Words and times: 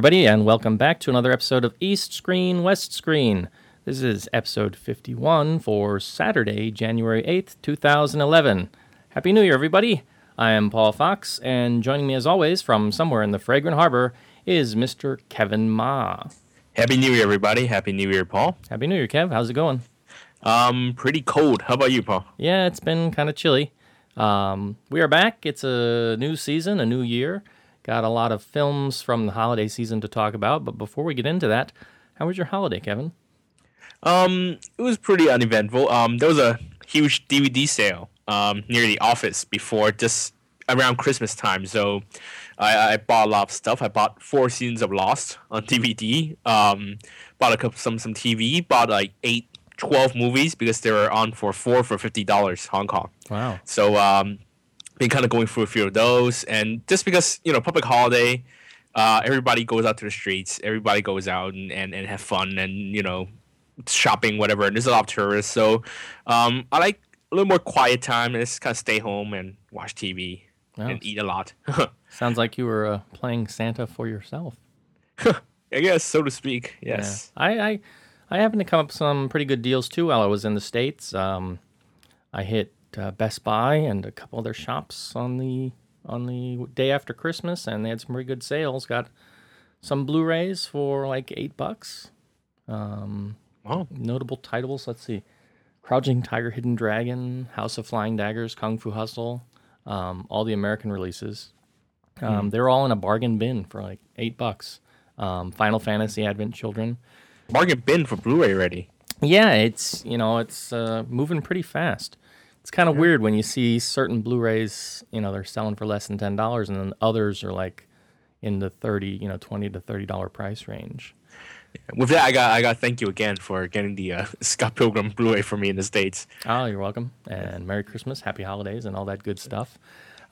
Everybody, 0.00 0.26
and 0.26 0.46
welcome 0.46 0.78
back 0.78 0.98
to 0.98 1.10
another 1.10 1.30
episode 1.30 1.62
of 1.62 1.74
East 1.78 2.14
Screen, 2.14 2.62
West 2.62 2.94
Screen. 2.94 3.50
This 3.84 4.00
is 4.00 4.30
episode 4.32 4.74
51 4.74 5.58
for 5.58 6.00
Saturday, 6.00 6.70
January 6.70 7.22
8th, 7.24 7.56
2011. 7.60 8.70
Happy 9.10 9.30
New 9.30 9.42
Year, 9.42 9.52
everybody. 9.52 10.04
I 10.38 10.52
am 10.52 10.70
Paul 10.70 10.92
Fox, 10.92 11.38
and 11.40 11.82
joining 11.82 12.06
me 12.06 12.14
as 12.14 12.26
always 12.26 12.62
from 12.62 12.92
somewhere 12.92 13.22
in 13.22 13.32
the 13.32 13.38
fragrant 13.38 13.76
harbor 13.76 14.14
is 14.46 14.74
Mr. 14.74 15.18
Kevin 15.28 15.68
Ma. 15.68 16.22
Happy 16.72 16.96
New 16.96 17.12
Year, 17.12 17.24
everybody. 17.24 17.66
Happy 17.66 17.92
New 17.92 18.08
Year, 18.08 18.24
Paul. 18.24 18.56
Happy 18.70 18.86
New 18.86 18.96
Year, 18.96 19.06
Kev. 19.06 19.30
How's 19.30 19.50
it 19.50 19.54
going? 19.54 19.82
Um, 20.42 20.94
pretty 20.96 21.20
cold. 21.20 21.60
How 21.60 21.74
about 21.74 21.92
you, 21.92 22.02
Paul? 22.02 22.24
Yeah, 22.38 22.64
it's 22.66 22.80
been 22.80 23.10
kind 23.10 23.28
of 23.28 23.36
chilly. 23.36 23.74
Um, 24.16 24.78
we 24.88 25.02
are 25.02 25.08
back. 25.08 25.44
It's 25.44 25.62
a 25.62 26.16
new 26.18 26.36
season, 26.36 26.80
a 26.80 26.86
new 26.86 27.02
year. 27.02 27.44
Got 27.90 28.04
a 28.04 28.08
lot 28.08 28.30
of 28.30 28.40
films 28.40 29.02
from 29.02 29.26
the 29.26 29.32
holiday 29.32 29.66
season 29.66 30.00
to 30.02 30.06
talk 30.06 30.32
about, 30.32 30.64
but 30.64 30.78
before 30.78 31.02
we 31.02 31.12
get 31.12 31.26
into 31.26 31.48
that, 31.48 31.72
how 32.14 32.28
was 32.28 32.36
your 32.36 32.46
holiday, 32.46 32.78
Kevin? 32.78 33.10
Um, 34.04 34.60
it 34.78 34.82
was 34.82 34.96
pretty 34.96 35.28
uneventful. 35.28 35.90
Um, 35.90 36.18
there 36.18 36.28
was 36.28 36.38
a 36.38 36.60
huge 36.86 37.26
DVD 37.26 37.68
sale 37.68 38.08
um 38.28 38.62
near 38.68 38.86
the 38.86 39.00
office 39.00 39.44
before 39.44 39.90
just 39.90 40.34
around 40.68 40.98
Christmas 40.98 41.34
time. 41.34 41.66
So 41.66 42.02
I, 42.58 42.92
I 42.92 42.96
bought 42.98 43.26
a 43.26 43.30
lot 43.32 43.48
of 43.48 43.50
stuff. 43.50 43.82
I 43.82 43.88
bought 43.88 44.22
four 44.22 44.50
seasons 44.50 44.82
of 44.82 44.92
Lost 44.92 45.38
on 45.50 45.64
DVD. 45.66 46.36
Um, 46.46 46.98
bought 47.40 47.52
a 47.52 47.56
couple 47.56 47.76
some 47.76 47.98
some 47.98 48.14
TV. 48.14 48.68
Bought 48.68 48.88
like 48.88 49.14
eight, 49.24 49.48
12 49.78 50.14
movies 50.14 50.54
because 50.54 50.80
they 50.82 50.92
were 50.92 51.10
on 51.10 51.32
for 51.32 51.52
four 51.52 51.82
for 51.82 51.98
fifty 51.98 52.22
dollars 52.22 52.66
Hong 52.66 52.86
Kong. 52.86 53.10
Wow. 53.28 53.58
So 53.64 53.96
um, 53.96 54.38
been 55.00 55.08
kind 55.08 55.24
of 55.24 55.30
going 55.30 55.46
through 55.46 55.64
a 55.64 55.66
few 55.66 55.86
of 55.86 55.94
those, 55.94 56.44
and 56.44 56.86
just 56.86 57.04
because 57.04 57.40
you 57.42 57.52
know 57.52 57.60
public 57.60 57.84
holiday, 57.84 58.44
uh, 58.94 59.22
everybody 59.24 59.64
goes 59.64 59.84
out 59.86 59.96
to 59.98 60.04
the 60.04 60.10
streets, 60.10 60.60
everybody 60.62 61.00
goes 61.00 61.26
out 61.26 61.54
and, 61.54 61.72
and, 61.72 61.94
and 61.94 62.06
have 62.06 62.20
fun, 62.20 62.58
and 62.58 62.94
you 62.94 63.02
know 63.02 63.26
shopping 63.88 64.36
whatever. 64.38 64.64
And 64.66 64.76
there's 64.76 64.86
a 64.86 64.90
lot 64.90 65.00
of 65.00 65.06
tourists, 65.06 65.50
so 65.50 65.82
um, 66.26 66.66
I 66.70 66.78
like 66.78 67.00
a 67.32 67.34
little 67.34 67.48
more 67.48 67.58
quiet 67.58 68.02
time 68.02 68.34
and 68.34 68.42
just 68.42 68.60
kind 68.60 68.72
of 68.72 68.78
stay 68.78 68.98
home 68.98 69.32
and 69.34 69.56
watch 69.72 69.94
TV 69.94 70.42
Oh, 70.78 70.82
and 70.82 71.04
eat 71.04 71.18
a 71.18 71.24
lot. 71.24 71.52
sounds 72.10 72.38
like 72.38 72.58
you 72.58 72.66
were 72.66 72.86
uh, 72.86 73.00
playing 73.12 73.48
Santa 73.48 73.86
for 73.86 74.06
yourself. 74.06 74.56
I 75.18 75.80
guess 75.80 76.04
so 76.04 76.22
to 76.22 76.30
speak. 76.30 76.76
Yes. 76.82 77.32
Yeah. 77.36 77.42
I, 77.42 77.58
I 77.70 77.80
I 78.32 78.38
happened 78.38 78.60
to 78.60 78.64
come 78.64 78.80
up 78.80 78.86
with 78.88 78.96
some 78.96 79.28
pretty 79.28 79.46
good 79.46 79.62
deals 79.62 79.88
too 79.88 80.06
while 80.06 80.20
I 80.20 80.26
was 80.26 80.44
in 80.44 80.54
the 80.54 80.60
states. 80.60 81.14
Um, 81.14 81.58
I 82.32 82.44
hit 82.44 82.72
uh, 82.98 83.10
Best 83.12 83.44
Buy 83.44 83.76
and 83.76 84.04
a 84.06 84.10
couple 84.12 84.38
other 84.38 84.54
shops 84.54 85.14
on 85.16 85.38
the 85.38 85.72
on 86.06 86.26
the 86.26 86.66
day 86.74 86.90
after 86.90 87.12
Christmas, 87.12 87.66
and 87.66 87.84
they 87.84 87.90
had 87.90 88.00
some 88.00 88.14
pretty 88.14 88.26
good 88.26 88.42
sales. 88.42 88.86
Got 88.86 89.08
some 89.80 90.04
Blu-rays 90.06 90.66
for 90.66 91.06
like 91.06 91.32
eight 91.36 91.56
bucks. 91.56 92.10
Um, 92.68 93.36
Wow. 93.64 93.86
notable 93.90 94.36
titles. 94.38 94.86
Let's 94.88 95.02
see: 95.02 95.22
Crouching 95.82 96.22
Tiger, 96.22 96.50
Hidden 96.50 96.74
Dragon, 96.76 97.48
House 97.52 97.76
of 97.78 97.86
Flying 97.86 98.16
Daggers, 98.16 98.54
Kung 98.54 98.78
Fu 98.78 98.90
Hustle. 98.90 99.44
Um, 99.86 100.26
all 100.30 100.44
the 100.44 100.52
American 100.52 100.90
releases. 100.92 101.52
Um, 102.22 102.50
They're 102.50 102.68
all 102.68 102.84
in 102.84 102.92
a 102.92 102.96
bargain 102.96 103.38
bin 103.38 103.64
for 103.64 103.82
like 103.82 103.98
eight 104.16 104.36
bucks. 104.36 104.80
Um, 105.18 105.52
Final 105.52 105.78
Fantasy 105.78 106.24
Advent 106.24 106.54
Children. 106.54 106.98
Bargain 107.50 107.80
bin 107.84 108.04
for 108.06 108.16
Blu-ray 108.16 108.52
ready. 108.54 108.88
Yeah, 109.22 109.52
it's 109.52 110.02
you 110.06 110.16
know 110.16 110.38
it's 110.38 110.72
uh, 110.72 111.04
moving 111.08 111.42
pretty 111.42 111.62
fast. 111.62 112.16
It's 112.70 112.76
kind 112.76 112.88
of 112.88 112.96
weird 112.96 113.20
when 113.20 113.34
you 113.34 113.42
see 113.42 113.80
certain 113.80 114.20
Blu-rays, 114.20 115.02
you 115.10 115.20
know, 115.20 115.32
they're 115.32 115.42
selling 115.42 115.74
for 115.74 115.86
less 115.86 116.06
than 116.06 116.18
ten 116.18 116.36
dollars, 116.36 116.68
and 116.68 116.78
then 116.78 116.94
others 117.00 117.42
are 117.42 117.52
like 117.52 117.88
in 118.42 118.60
the 118.60 118.70
thirty, 118.70 119.08
you 119.08 119.26
know, 119.26 119.38
twenty 119.38 119.68
to 119.70 119.80
thirty 119.80 120.06
dollar 120.06 120.28
price 120.28 120.68
range. 120.68 121.16
With 121.96 122.10
that, 122.10 122.24
I 122.24 122.30
got 122.30 122.52
I 122.52 122.62
got 122.62 122.78
thank 122.78 123.00
you 123.00 123.08
again 123.08 123.34
for 123.38 123.66
getting 123.66 123.96
the 123.96 124.12
uh, 124.12 124.26
Scott 124.40 124.76
Pilgrim 124.76 125.10
Blu-ray 125.10 125.42
for 125.42 125.56
me 125.56 125.68
in 125.68 125.74
the 125.74 125.82
states. 125.82 126.28
Oh, 126.46 126.66
you're 126.66 126.78
welcome, 126.78 127.10
and 127.26 127.66
Merry 127.66 127.82
Christmas, 127.82 128.20
Happy 128.20 128.44
Holidays, 128.44 128.84
and 128.84 128.94
all 128.94 129.04
that 129.06 129.24
good 129.24 129.40
stuff. 129.40 129.76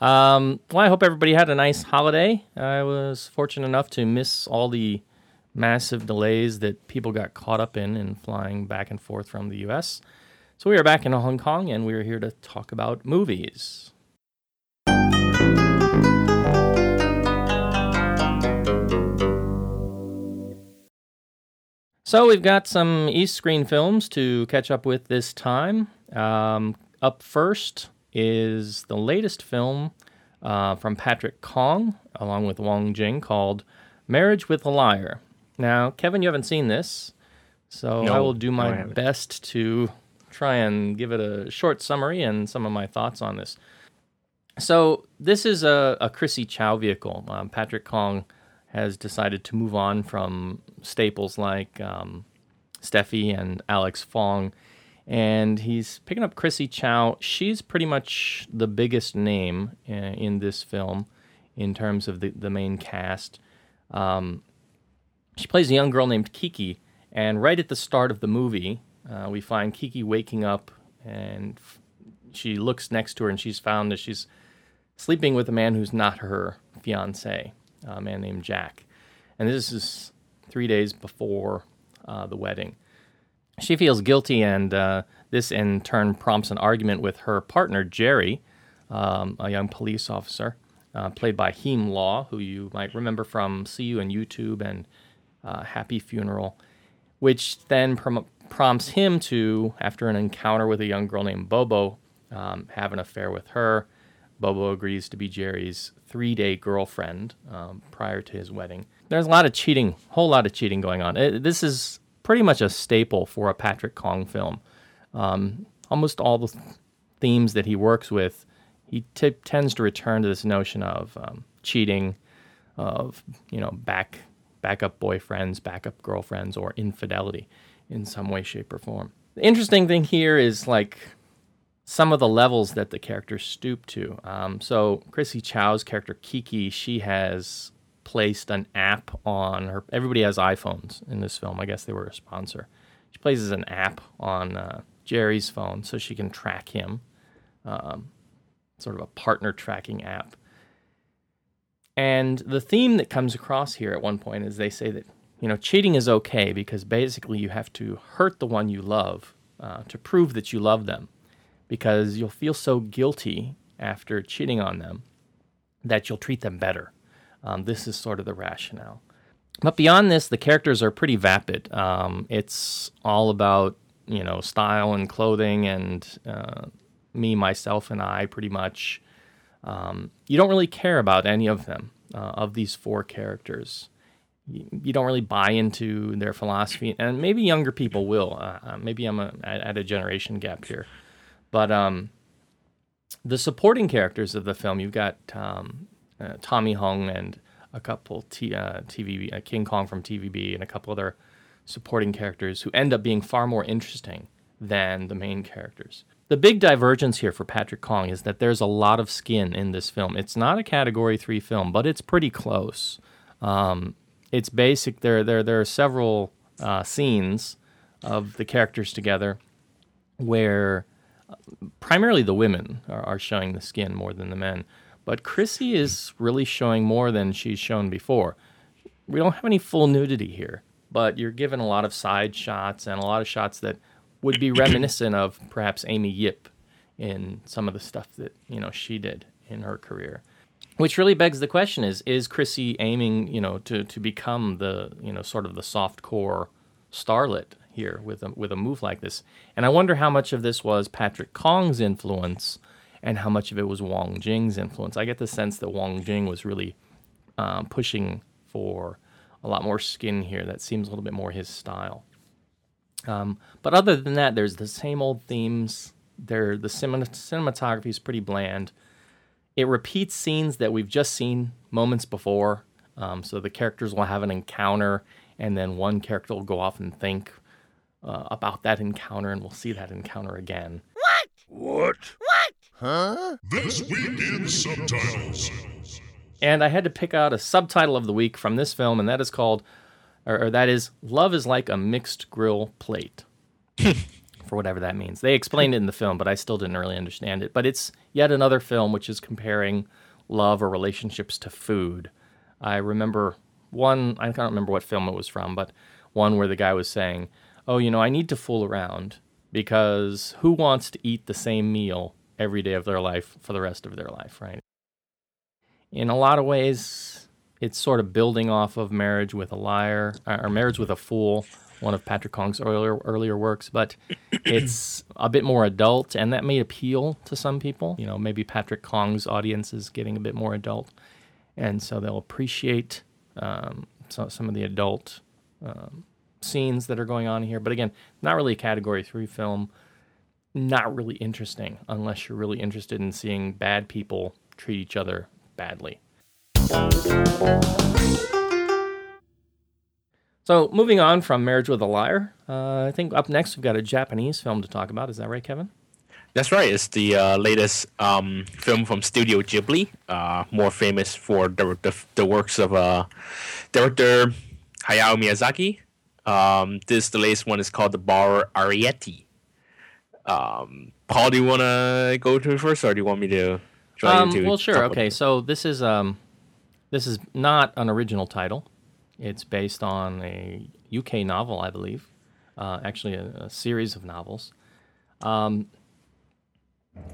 Um, 0.00 0.60
well, 0.70 0.84
I 0.84 0.88
hope 0.88 1.02
everybody 1.02 1.34
had 1.34 1.50
a 1.50 1.56
nice 1.56 1.82
holiday. 1.82 2.44
I 2.56 2.84
was 2.84 3.26
fortunate 3.34 3.66
enough 3.66 3.90
to 3.90 4.06
miss 4.06 4.46
all 4.46 4.68
the 4.68 5.02
massive 5.56 6.06
delays 6.06 6.60
that 6.60 6.86
people 6.86 7.10
got 7.10 7.34
caught 7.34 7.58
up 7.58 7.76
in 7.76 7.96
in 7.96 8.14
flying 8.14 8.66
back 8.66 8.92
and 8.92 9.00
forth 9.00 9.28
from 9.28 9.48
the 9.48 9.56
U.S. 9.56 10.00
So 10.60 10.70
we 10.70 10.76
are 10.76 10.82
back 10.82 11.06
in 11.06 11.12
Hong 11.12 11.38
Kong, 11.38 11.70
and 11.70 11.86
we 11.86 11.94
are 11.94 12.02
here 12.02 12.18
to 12.18 12.32
talk 12.32 12.72
about 12.72 13.04
movies. 13.04 13.92
So 22.04 22.26
we've 22.26 22.42
got 22.42 22.66
some 22.66 23.08
East 23.08 23.36
Screen 23.36 23.64
films 23.64 24.08
to 24.08 24.46
catch 24.46 24.72
up 24.72 24.84
with 24.84 25.06
this 25.06 25.32
time. 25.32 25.86
Um, 26.12 26.74
up 27.00 27.22
first 27.22 27.90
is 28.12 28.82
the 28.88 28.96
latest 28.96 29.44
film 29.44 29.92
uh, 30.42 30.74
from 30.74 30.96
Patrick 30.96 31.40
Kong, 31.40 31.96
along 32.16 32.48
with 32.48 32.58
Wong 32.58 32.94
Jing, 32.94 33.20
called 33.20 33.62
Marriage 34.08 34.48
with 34.48 34.66
a 34.66 34.70
Liar. 34.70 35.20
Now, 35.56 35.92
Kevin, 35.92 36.20
you 36.20 36.26
haven't 36.26 36.46
seen 36.46 36.66
this, 36.66 37.12
so 37.68 38.02
No, 38.02 38.12
I 38.12 38.18
will 38.18 38.34
do 38.34 38.50
my 38.50 38.82
best 38.82 39.44
to 39.50 39.90
try 40.38 40.54
and 40.54 40.96
give 40.96 41.10
it 41.10 41.20
a 41.20 41.50
short 41.50 41.82
summary 41.82 42.22
and 42.22 42.48
some 42.48 42.64
of 42.64 42.70
my 42.70 42.86
thoughts 42.86 43.20
on 43.20 43.36
this. 43.36 43.56
So, 44.58 45.04
this 45.18 45.44
is 45.44 45.64
a, 45.64 45.96
a 46.00 46.08
Chrissie 46.08 46.44
Chau 46.44 46.76
vehicle. 46.76 47.24
Um, 47.28 47.48
Patrick 47.48 47.84
Kong 47.84 48.24
has 48.68 48.96
decided 48.96 49.42
to 49.44 49.56
move 49.56 49.74
on 49.74 50.02
from 50.02 50.62
staples 50.82 51.38
like 51.38 51.80
um, 51.80 52.24
Steffi 52.80 53.36
and 53.36 53.62
Alex 53.68 54.02
Fong, 54.02 54.52
and 55.06 55.60
he's 55.60 56.00
picking 56.06 56.24
up 56.24 56.34
Chrissie 56.34 56.68
Chau. 56.68 57.16
She's 57.20 57.62
pretty 57.62 57.86
much 57.86 58.46
the 58.52 58.68
biggest 58.68 59.16
name 59.16 59.72
uh, 59.88 59.92
in 59.92 60.38
this 60.38 60.62
film 60.62 61.06
in 61.56 61.74
terms 61.74 62.06
of 62.06 62.20
the, 62.20 62.30
the 62.30 62.50
main 62.50 62.78
cast. 62.78 63.40
Um, 63.90 64.42
she 65.36 65.46
plays 65.46 65.70
a 65.70 65.74
young 65.74 65.90
girl 65.90 66.06
named 66.06 66.32
Kiki, 66.32 66.80
and 67.10 67.42
right 67.42 67.58
at 67.58 67.68
the 67.68 67.76
start 67.76 68.10
of 68.10 68.20
the 68.20 68.28
movie, 68.28 68.82
uh, 69.10 69.28
we 69.30 69.40
find 69.40 69.74
Kiki 69.74 70.02
waking 70.02 70.44
up, 70.44 70.70
and 71.04 71.58
f- 71.58 71.78
she 72.32 72.56
looks 72.56 72.90
next 72.90 73.14
to 73.14 73.24
her, 73.24 73.30
and 73.30 73.40
she's 73.40 73.58
found 73.58 73.90
that 73.90 73.98
she's 73.98 74.26
sleeping 74.96 75.34
with 75.34 75.48
a 75.48 75.52
man 75.52 75.74
who's 75.74 75.92
not 75.92 76.18
her 76.18 76.56
fiance, 76.82 77.52
a 77.86 78.00
man 78.00 78.20
named 78.20 78.42
Jack. 78.42 78.84
And 79.38 79.48
this 79.48 79.72
is 79.72 80.12
three 80.50 80.66
days 80.66 80.92
before 80.92 81.64
uh, 82.06 82.26
the 82.26 82.36
wedding. 82.36 82.76
She 83.60 83.76
feels 83.76 84.00
guilty, 84.00 84.42
and 84.42 84.72
uh, 84.72 85.02
this 85.30 85.50
in 85.50 85.80
turn 85.80 86.14
prompts 86.14 86.50
an 86.50 86.58
argument 86.58 87.00
with 87.00 87.18
her 87.18 87.40
partner, 87.40 87.84
Jerry, 87.84 88.40
um, 88.90 89.36
a 89.40 89.50
young 89.50 89.68
police 89.68 90.08
officer, 90.08 90.56
uh, 90.94 91.10
played 91.10 91.36
by 91.36 91.50
Him 91.50 91.90
Law, 91.90 92.26
who 92.30 92.38
you 92.38 92.70
might 92.72 92.94
remember 92.94 93.24
from 93.24 93.66
See 93.66 93.84
You 93.84 94.00
on 94.00 94.10
YouTube 94.10 94.62
and 94.62 94.86
uh, 95.44 95.64
Happy 95.64 95.98
Funeral, 95.98 96.56
which 97.18 97.64
then 97.66 97.96
prom- 97.96 98.26
prompts 98.48 98.88
him 98.88 99.20
to, 99.20 99.74
after 99.80 100.08
an 100.08 100.16
encounter 100.16 100.66
with 100.66 100.80
a 100.80 100.86
young 100.86 101.06
girl 101.06 101.24
named 101.24 101.48
Bobo, 101.48 101.98
um, 102.30 102.68
have 102.72 102.92
an 102.92 102.98
affair 102.98 103.30
with 103.30 103.48
her. 103.48 103.86
Bobo 104.40 104.72
agrees 104.72 105.08
to 105.08 105.16
be 105.16 105.28
Jerry's 105.28 105.92
three 106.06 106.34
day 106.34 106.56
girlfriend 106.56 107.34
um, 107.50 107.82
prior 107.90 108.22
to 108.22 108.32
his 108.32 108.50
wedding. 108.50 108.86
There's 109.08 109.26
a 109.26 109.30
lot 109.30 109.46
of 109.46 109.52
cheating, 109.52 109.96
whole 110.10 110.28
lot 110.28 110.46
of 110.46 110.52
cheating 110.52 110.80
going 110.80 111.02
on. 111.02 111.16
It, 111.16 111.42
this 111.42 111.62
is 111.62 112.00
pretty 112.22 112.42
much 112.42 112.60
a 112.60 112.68
staple 112.68 113.26
for 113.26 113.48
a 113.48 113.54
Patrick 113.54 113.94
Kong 113.94 114.26
film. 114.26 114.60
Um, 115.14 115.66
almost 115.90 116.20
all 116.20 116.38
the 116.38 116.54
themes 117.20 117.54
that 117.54 117.66
he 117.66 117.74
works 117.74 118.10
with, 118.10 118.44
he 118.86 119.04
t- 119.14 119.30
tends 119.44 119.74
to 119.74 119.82
return 119.82 120.22
to 120.22 120.28
this 120.28 120.44
notion 120.44 120.82
of 120.82 121.16
um, 121.16 121.44
cheating, 121.62 122.16
of 122.76 123.24
you 123.50 123.60
know 123.60 123.70
back 123.72 124.18
backup 124.60 125.00
boyfriends, 125.00 125.62
backup 125.62 126.00
girlfriends, 126.02 126.56
or 126.56 126.74
infidelity 126.76 127.48
in 127.90 128.04
some 128.04 128.28
way, 128.28 128.42
shape, 128.42 128.72
or 128.72 128.78
form. 128.78 129.12
The 129.34 129.44
interesting 129.44 129.86
thing 129.86 130.04
here 130.04 130.36
is 130.36 130.66
like 130.66 130.98
some 131.84 132.12
of 132.12 132.20
the 132.20 132.28
levels 132.28 132.74
that 132.74 132.90
the 132.90 132.98
characters 132.98 133.44
stoop 133.44 133.86
to. 133.86 134.18
Um, 134.24 134.60
so 134.60 135.02
Chrissie 135.10 135.40
Chau's 135.40 135.84
character 135.84 136.18
Kiki, 136.20 136.70
she 136.70 136.98
has 136.98 137.72
placed 138.04 138.50
an 138.50 138.66
app 138.74 139.18
on 139.24 139.68
her. 139.68 139.84
Everybody 139.92 140.22
has 140.22 140.36
iPhones 140.36 141.06
in 141.10 141.20
this 141.20 141.38
film. 141.38 141.60
I 141.60 141.66
guess 141.66 141.84
they 141.84 141.92
were 141.92 142.06
a 142.06 142.14
sponsor. 142.14 142.68
She 143.10 143.18
places 143.18 143.50
an 143.50 143.64
app 143.64 144.00
on 144.20 144.56
uh, 144.56 144.82
Jerry's 145.04 145.50
phone 145.50 145.82
so 145.82 145.98
she 145.98 146.14
can 146.14 146.30
track 146.30 146.70
him. 146.70 147.00
Um, 147.64 148.10
sort 148.78 148.96
of 148.96 149.02
a 149.02 149.06
partner 149.06 149.52
tracking 149.52 150.04
app. 150.04 150.36
And 151.96 152.38
the 152.38 152.60
theme 152.60 152.96
that 152.98 153.10
comes 153.10 153.34
across 153.34 153.74
here 153.74 153.92
at 153.92 154.02
one 154.02 154.18
point 154.18 154.44
is 154.44 154.56
they 154.56 154.70
say 154.70 154.90
that 154.90 155.06
you 155.40 155.48
know 155.48 155.56
cheating 155.56 155.94
is 155.94 156.08
okay 156.08 156.52
because 156.52 156.84
basically 156.84 157.38
you 157.38 157.48
have 157.48 157.72
to 157.74 157.98
hurt 158.14 158.38
the 158.38 158.46
one 158.46 158.68
you 158.68 158.82
love 158.82 159.34
uh, 159.60 159.82
to 159.88 159.98
prove 159.98 160.34
that 160.34 160.52
you 160.52 160.60
love 160.60 160.86
them, 160.86 161.08
because 161.68 162.16
you'll 162.16 162.28
feel 162.28 162.54
so 162.54 162.80
guilty 162.80 163.56
after 163.78 164.22
cheating 164.22 164.60
on 164.60 164.78
them 164.78 165.02
that 165.84 166.08
you'll 166.08 166.18
treat 166.18 166.40
them 166.40 166.58
better. 166.58 166.92
Um, 167.44 167.64
this 167.64 167.86
is 167.86 167.96
sort 167.96 168.18
of 168.18 168.26
the 168.26 168.34
rationale. 168.34 169.00
But 169.60 169.76
beyond 169.76 170.10
this, 170.10 170.28
the 170.28 170.36
characters 170.36 170.82
are 170.82 170.90
pretty 170.90 171.16
vapid. 171.16 171.72
Um, 171.72 172.26
it's 172.28 172.90
all 173.04 173.30
about 173.30 173.76
you 174.06 174.24
know 174.24 174.40
style 174.40 174.94
and 174.94 175.08
clothing 175.08 175.66
and 175.66 176.18
uh, 176.26 176.66
me, 177.14 177.34
myself, 177.34 177.90
and 177.90 178.02
I 178.02 178.26
pretty 178.26 178.48
much. 178.48 179.02
Um, 179.64 180.12
you 180.28 180.36
don't 180.36 180.48
really 180.48 180.68
care 180.68 181.00
about 181.00 181.26
any 181.26 181.48
of 181.48 181.66
them, 181.66 181.90
uh, 182.14 182.32
of 182.34 182.54
these 182.54 182.76
four 182.76 183.02
characters. 183.02 183.88
You, 184.50 184.92
don't 184.92 185.04
really 185.04 185.20
buy 185.20 185.50
into 185.50 186.16
their 186.16 186.32
philosophy, 186.32 186.94
and 186.98 187.20
maybe 187.20 187.42
younger 187.42 187.70
people 187.72 188.06
will. 188.06 188.38
Uh, 188.40 188.58
uh, 188.62 188.78
maybe 188.78 189.04
I'm 189.04 189.20
a, 189.20 189.32
at, 189.44 189.60
at 189.60 189.78
a 189.78 189.84
generation 189.84 190.38
gap 190.38 190.64
here. 190.64 190.86
But 191.50 191.70
um, 191.70 192.10
the 193.24 193.38
supporting 193.38 193.88
characters 193.88 194.34
of 194.34 194.44
the 194.44 194.54
film, 194.54 194.80
you've 194.80 194.92
got 194.92 195.18
um, 195.34 195.88
uh, 196.20 196.34
Tommy 196.40 196.72
Hung 196.72 197.08
and 197.08 197.38
a 197.72 197.80
couple 197.80 198.22
T, 198.30 198.54
uh, 198.54 198.80
TV, 198.82 199.32
uh, 199.32 199.40
King 199.44 199.64
Kong 199.64 199.86
from 199.86 200.02
TVB, 200.02 200.54
and 200.54 200.62
a 200.62 200.66
couple 200.66 200.92
other 200.92 201.16
supporting 201.64 202.12
characters 202.12 202.62
who 202.62 202.70
end 202.72 202.94
up 202.94 203.02
being 203.02 203.20
far 203.20 203.46
more 203.46 203.64
interesting 203.64 204.28
than 204.60 205.08
the 205.08 205.14
main 205.14 205.42
characters. 205.42 206.04
The 206.28 206.36
big 206.36 206.60
divergence 206.60 207.18
here 207.18 207.32
for 207.32 207.44
Patrick 207.44 207.80
Kong 207.80 208.10
is 208.10 208.22
that 208.22 208.38
there's 208.38 208.60
a 208.60 208.66
lot 208.66 209.00
of 209.00 209.10
skin 209.10 209.54
in 209.54 209.72
this 209.72 209.88
film. 209.88 210.16
It's 210.16 210.36
not 210.36 210.58
a 210.58 210.62
Category 210.62 211.16
Three 211.16 211.40
film, 211.40 211.72
but 211.72 211.86
it's 211.86 212.00
pretty 212.00 212.30
close. 212.30 213.00
Um, 213.40 213.94
it's 214.32 214.48
basic. 214.48 215.00
There, 215.00 215.24
there, 215.24 215.42
there 215.42 215.60
are 215.60 215.64
several 215.64 216.32
uh, 216.60 216.82
scenes 216.82 217.56
of 218.02 218.36
the 218.36 218.44
characters 218.44 218.92
together 218.92 219.38
where 220.18 220.86
uh, 221.28 221.34
primarily 221.80 222.22
the 222.22 222.34
women 222.34 222.80
are, 222.88 223.02
are 223.02 223.18
showing 223.18 223.52
the 223.52 223.60
skin 223.60 223.94
more 223.94 224.12
than 224.12 224.30
the 224.30 224.36
men. 224.36 224.64
But 225.04 225.22
Chrissy 225.22 225.74
is 225.74 226.12
really 226.18 226.44
showing 226.44 226.84
more 226.84 227.10
than 227.10 227.32
she's 227.32 227.58
shown 227.58 227.88
before. 227.88 228.36
We 229.06 229.18
don't 229.18 229.32
have 229.32 229.44
any 229.44 229.58
full 229.58 229.86
nudity 229.86 230.28
here, 230.28 230.62
but 230.92 231.18
you're 231.18 231.30
given 231.30 231.60
a 231.60 231.66
lot 231.66 231.86
of 231.86 231.94
side 231.94 232.34
shots 232.34 232.86
and 232.86 233.00
a 233.00 233.06
lot 233.06 233.22
of 233.22 233.28
shots 233.28 233.60
that 233.60 233.78
would 234.20 234.38
be 234.38 234.52
reminiscent 234.52 235.14
of 235.14 235.40
perhaps 235.48 235.84
Amy 235.88 236.10
Yip 236.10 236.48
in 236.98 237.40
some 237.44 237.68
of 237.68 237.74
the 237.74 237.80
stuff 237.80 238.08
that 238.16 238.34
you 238.48 238.60
know 238.60 238.70
she 238.70 238.98
did 238.98 239.24
in 239.48 239.62
her 239.62 239.78
career. 239.78 240.22
Which 240.78 240.96
really 240.96 241.14
begs 241.14 241.40
the 241.40 241.46
question: 241.46 241.84
Is 241.84 242.02
is 242.06 242.28
Chrissy 242.28 242.76
aiming, 242.78 243.28
you 243.28 243.40
know, 243.40 243.58
to 243.58 243.84
to 243.84 244.00
become 244.00 244.58
the 244.58 244.92
you 245.02 245.12
know 245.12 245.22
sort 245.22 245.44
of 245.44 245.54
the 245.54 245.62
soft 245.62 246.02
core 246.02 246.50
starlet 246.92 247.54
here 247.72 248.00
with 248.02 248.22
a, 248.22 248.30
with 248.34 248.52
a 248.52 248.56
move 248.56 248.82
like 248.82 249.00
this? 249.00 249.24
And 249.56 249.66
I 249.66 249.70
wonder 249.70 249.96
how 249.96 250.08
much 250.08 250.32
of 250.32 250.42
this 250.42 250.62
was 250.62 250.86
Patrick 250.88 251.32
Kong's 251.32 251.80
influence, 251.80 252.60
and 253.02 253.18
how 253.18 253.28
much 253.28 253.50
of 253.50 253.58
it 253.58 253.66
was 253.66 253.82
Wong 253.82 254.20
Jing's 254.20 254.56
influence. 254.56 254.96
I 254.96 255.04
get 255.04 255.18
the 255.18 255.26
sense 255.26 255.58
that 255.58 255.70
Wong 255.70 256.02
Jing 256.02 256.26
was 256.26 256.44
really 256.44 256.76
um, 257.36 257.66
pushing 257.66 258.22
for 258.46 258.98
a 259.42 259.48
lot 259.48 259.64
more 259.64 259.80
skin 259.80 260.22
here. 260.22 260.44
That 260.44 260.60
seems 260.60 260.86
a 260.86 260.90
little 260.90 261.04
bit 261.04 261.12
more 261.12 261.32
his 261.32 261.48
style. 261.48 262.04
Um, 263.06 263.38
but 263.62 263.74
other 263.74 263.96
than 263.96 264.14
that, 264.14 264.34
there's 264.34 264.56
the 264.56 264.66
same 264.68 265.02
old 265.02 265.22
themes. 265.22 265.92
There, 266.18 266.56
the 266.56 266.68
cinema- 266.68 267.06
cinematography 267.06 267.86
is 267.86 267.98
pretty 267.98 268.20
bland. 268.20 268.72
It 269.58 269.66
repeats 269.66 270.14
scenes 270.14 270.58
that 270.58 270.72
we've 270.72 270.86
just 270.86 271.14
seen 271.14 271.50
moments 271.72 272.04
before. 272.04 272.62
Um, 272.96 273.24
so 273.24 273.40
the 273.40 273.50
characters 273.50 273.92
will 273.92 274.04
have 274.04 274.22
an 274.22 274.30
encounter, 274.30 275.02
and 275.36 275.58
then 275.58 275.76
one 275.76 276.00
character 276.00 276.32
will 276.32 276.44
go 276.44 276.60
off 276.60 276.78
and 276.78 276.96
think 276.96 277.32
uh, 278.04 278.28
about 278.30 278.62
that 278.62 278.78
encounter, 278.78 279.32
and 279.32 279.40
we'll 279.40 279.50
see 279.50 279.72
that 279.72 279.90
encounter 279.90 280.36
again. 280.36 280.82
What? 280.94 281.28
What? 281.48 281.96
What? 282.18 282.52
Huh? 282.74 283.36
This 283.50 283.82
week 283.82 284.20
in 284.20 284.46
subtitles. 284.46 285.50
And 286.40 286.62
I 286.62 286.68
had 286.68 286.84
to 286.84 286.90
pick 286.90 287.12
out 287.12 287.32
a 287.32 287.38
subtitle 287.38 287.96
of 287.96 288.06
the 288.06 288.12
week 288.12 288.36
from 288.36 288.54
this 288.54 288.72
film, 288.72 289.00
and 289.00 289.08
that 289.08 289.20
is 289.20 289.28
called, 289.28 289.64
or, 290.24 290.40
or 290.44 290.50
that 290.50 290.68
is, 290.68 290.92
Love 291.02 291.34
is 291.34 291.48
Like 291.48 291.68
a 291.68 291.76
Mixed 291.76 292.30
Grill 292.30 292.72
Plate. 292.78 293.24
for 294.48 294.56
whatever 294.56 294.80
that 294.80 294.96
means. 294.96 295.20
They 295.20 295.34
explained 295.34 295.74
it 295.74 295.78
in 295.78 295.86
the 295.86 295.92
film, 295.92 296.18
but 296.18 296.28
I 296.28 296.34
still 296.34 296.58
didn't 296.58 296.76
really 296.76 296.96
understand 296.96 297.42
it. 297.42 297.52
But 297.52 297.66
it's 297.66 297.92
yet 298.12 298.32
another 298.32 298.60
film 298.60 298.92
which 298.92 299.08
is 299.08 299.20
comparing 299.20 299.86
love 300.28 300.62
or 300.62 300.68
relationships 300.68 301.38
to 301.38 301.50
food. 301.50 302.10
I 302.60 302.76
remember 302.76 303.36
one, 303.70 304.16
I 304.18 304.26
can't 304.32 304.50
remember 304.50 304.72
what 304.72 304.82
film 304.82 305.08
it 305.08 305.14
was 305.14 305.28
from, 305.28 305.54
but 305.54 305.72
one 306.12 306.36
where 306.36 306.48
the 306.48 306.56
guy 306.56 306.72
was 306.72 306.88
saying, 306.88 307.28
Oh, 307.66 307.78
you 307.78 307.90
know, 307.90 308.00
I 308.00 308.08
need 308.08 308.28
to 308.30 308.36
fool 308.36 308.64
around 308.64 309.18
because 309.52 310.34
who 310.40 310.52
wants 310.52 310.90
to 310.90 310.98
eat 311.02 311.26
the 311.26 311.34
same 311.34 311.72
meal 311.72 312.14
every 312.38 312.62
day 312.62 312.72
of 312.72 312.84
their 312.84 313.00
life 313.00 313.36
for 313.40 313.52
the 313.52 313.60
rest 313.60 313.84
of 313.84 313.96
their 313.96 314.08
life, 314.08 314.40
right? 314.40 314.60
In 315.90 316.08
a 316.08 316.16
lot 316.16 316.38
of 316.38 316.44
ways, 316.44 317.28
it's 317.60 317.78
sort 317.78 318.00
of 318.00 318.12
building 318.12 318.50
off 318.50 318.76
of 318.76 318.92
Marriage 318.92 319.34
with 319.34 319.52
a 319.52 319.56
Liar 319.56 320.14
uh, 320.26 320.38
or 320.42 320.48
Marriage 320.48 320.78
with 320.78 320.90
a 320.90 320.96
Fool, 320.96 321.46
one 321.80 321.94
of 321.94 322.04
Patrick 322.04 322.32
Kong's 322.32 322.60
earlier 322.60 322.98
earlier 322.98 323.36
works, 323.36 323.70
but 323.70 323.96
it's 324.44 325.04
a 325.16 325.28
bit 325.28 325.44
more 325.44 325.64
adult, 325.64 326.14
and 326.14 326.32
that 326.32 326.44
may 326.44 326.58
appeal 326.58 327.18
to 327.24 327.36
some 327.36 327.60
people. 327.60 327.96
You 327.98 328.06
know, 328.06 328.18
maybe 328.18 328.44
Patrick 328.44 328.82
Kong's 328.82 329.26
audience 329.26 329.72
is 329.72 329.88
getting 329.88 330.16
a 330.16 330.20
bit 330.20 330.34
more 330.34 330.54
adult, 330.54 330.90
and 331.56 331.82
so 331.82 332.00
they'll 332.00 332.18
appreciate 332.18 333.02
um, 333.36 333.86
so, 334.08 334.28
some 334.28 334.48
of 334.48 334.54
the 334.54 334.64
adult 334.64 335.20
um, 335.64 336.04
scenes 336.40 336.86
that 336.86 336.98
are 336.98 337.04
going 337.04 337.26
on 337.26 337.42
here. 337.42 337.60
But 337.60 337.72
again, 337.72 337.92
not 338.22 338.36
really 338.36 338.52
a 338.52 338.56
Category 338.56 339.02
Three 339.02 339.26
film. 339.26 339.70
Not 340.54 340.94
really 340.96 341.16
interesting 341.16 341.78
unless 341.88 342.28
you're 342.28 342.38
really 342.38 342.58
interested 342.58 343.00
in 343.00 343.12
seeing 343.12 343.52
bad 343.52 343.86
people 343.88 344.34
treat 344.56 344.80
each 344.80 344.96
other 344.96 345.28
badly. 345.56 346.00
So, 350.48 350.70
moving 350.72 350.98
on 350.98 351.20
from 351.20 351.44
Marriage 351.44 351.68
with 351.68 351.82
a 351.82 351.84
Liar, 351.84 352.32
uh, 352.48 352.86
I 352.86 352.90
think 352.90 353.12
up 353.12 353.28
next 353.28 353.54
we've 353.54 353.62
got 353.62 353.76
a 353.76 353.82
Japanese 353.82 354.40
film 354.40 354.62
to 354.62 354.68
talk 354.68 354.88
about. 354.88 355.10
Is 355.10 355.18
that 355.18 355.28
right, 355.28 355.44
Kevin? 355.44 355.68
That's 356.32 356.50
right. 356.50 356.72
It's 356.72 356.88
the 356.88 357.16
uh, 357.16 357.36
latest 357.36 357.84
um, 357.98 358.46
film 358.52 358.86
from 358.86 359.02
Studio 359.02 359.42
Ghibli, 359.42 359.88
uh, 360.08 360.44
more 360.50 360.70
famous 360.70 361.14
for 361.14 361.48
the, 361.48 361.76
the, 361.82 361.94
the 362.14 362.24
works 362.24 362.58
of 362.58 362.72
uh, 362.72 363.04
director 363.72 364.32
Hayao 364.84 365.16
Miyazaki. 365.16 365.80
Um, 366.24 366.80
this 366.86 367.10
the 367.10 367.18
latest 367.18 367.46
one 367.46 367.60
is 367.60 367.68
called 367.68 367.92
The 367.92 367.98
Borrower 367.98 368.48
Arrietty. 368.56 369.24
Um, 370.24 370.92
Paul, 371.08 371.28
do 371.28 371.36
you 371.36 371.44
want 371.44 371.60
to 371.60 372.16
go 372.22 372.38
to 372.38 372.52
it 372.52 372.58
first, 372.58 372.82
or 372.84 372.94
do 372.94 373.00
you 373.00 373.04
want 373.04 373.20
me 373.20 373.26
to? 373.26 373.60
Try 373.96 374.16
Um, 374.16 374.30
to 374.30 374.46
well, 374.46 374.56
sure. 374.56 374.84
Okay, 374.84 375.10
so 375.10 375.42
this 375.42 375.66
is 375.66 375.82
um, 375.82 376.16
this 376.90 377.06
is 377.06 377.18
not 377.34 377.74
an 377.76 377.90
original 377.90 378.26
title. 378.26 378.64
It's 379.18 379.44
based 379.44 379.82
on 379.82 380.22
a 380.22 380.68
UK 380.96 381.14
novel, 381.26 381.60
I 381.60 381.70
believe. 381.70 382.08
Uh, 382.56 382.80
actually, 382.84 383.14
a, 383.14 383.24
a 383.36 383.50
series 383.50 383.96
of 383.96 384.04
novels. 384.04 384.52
Um, 385.22 385.66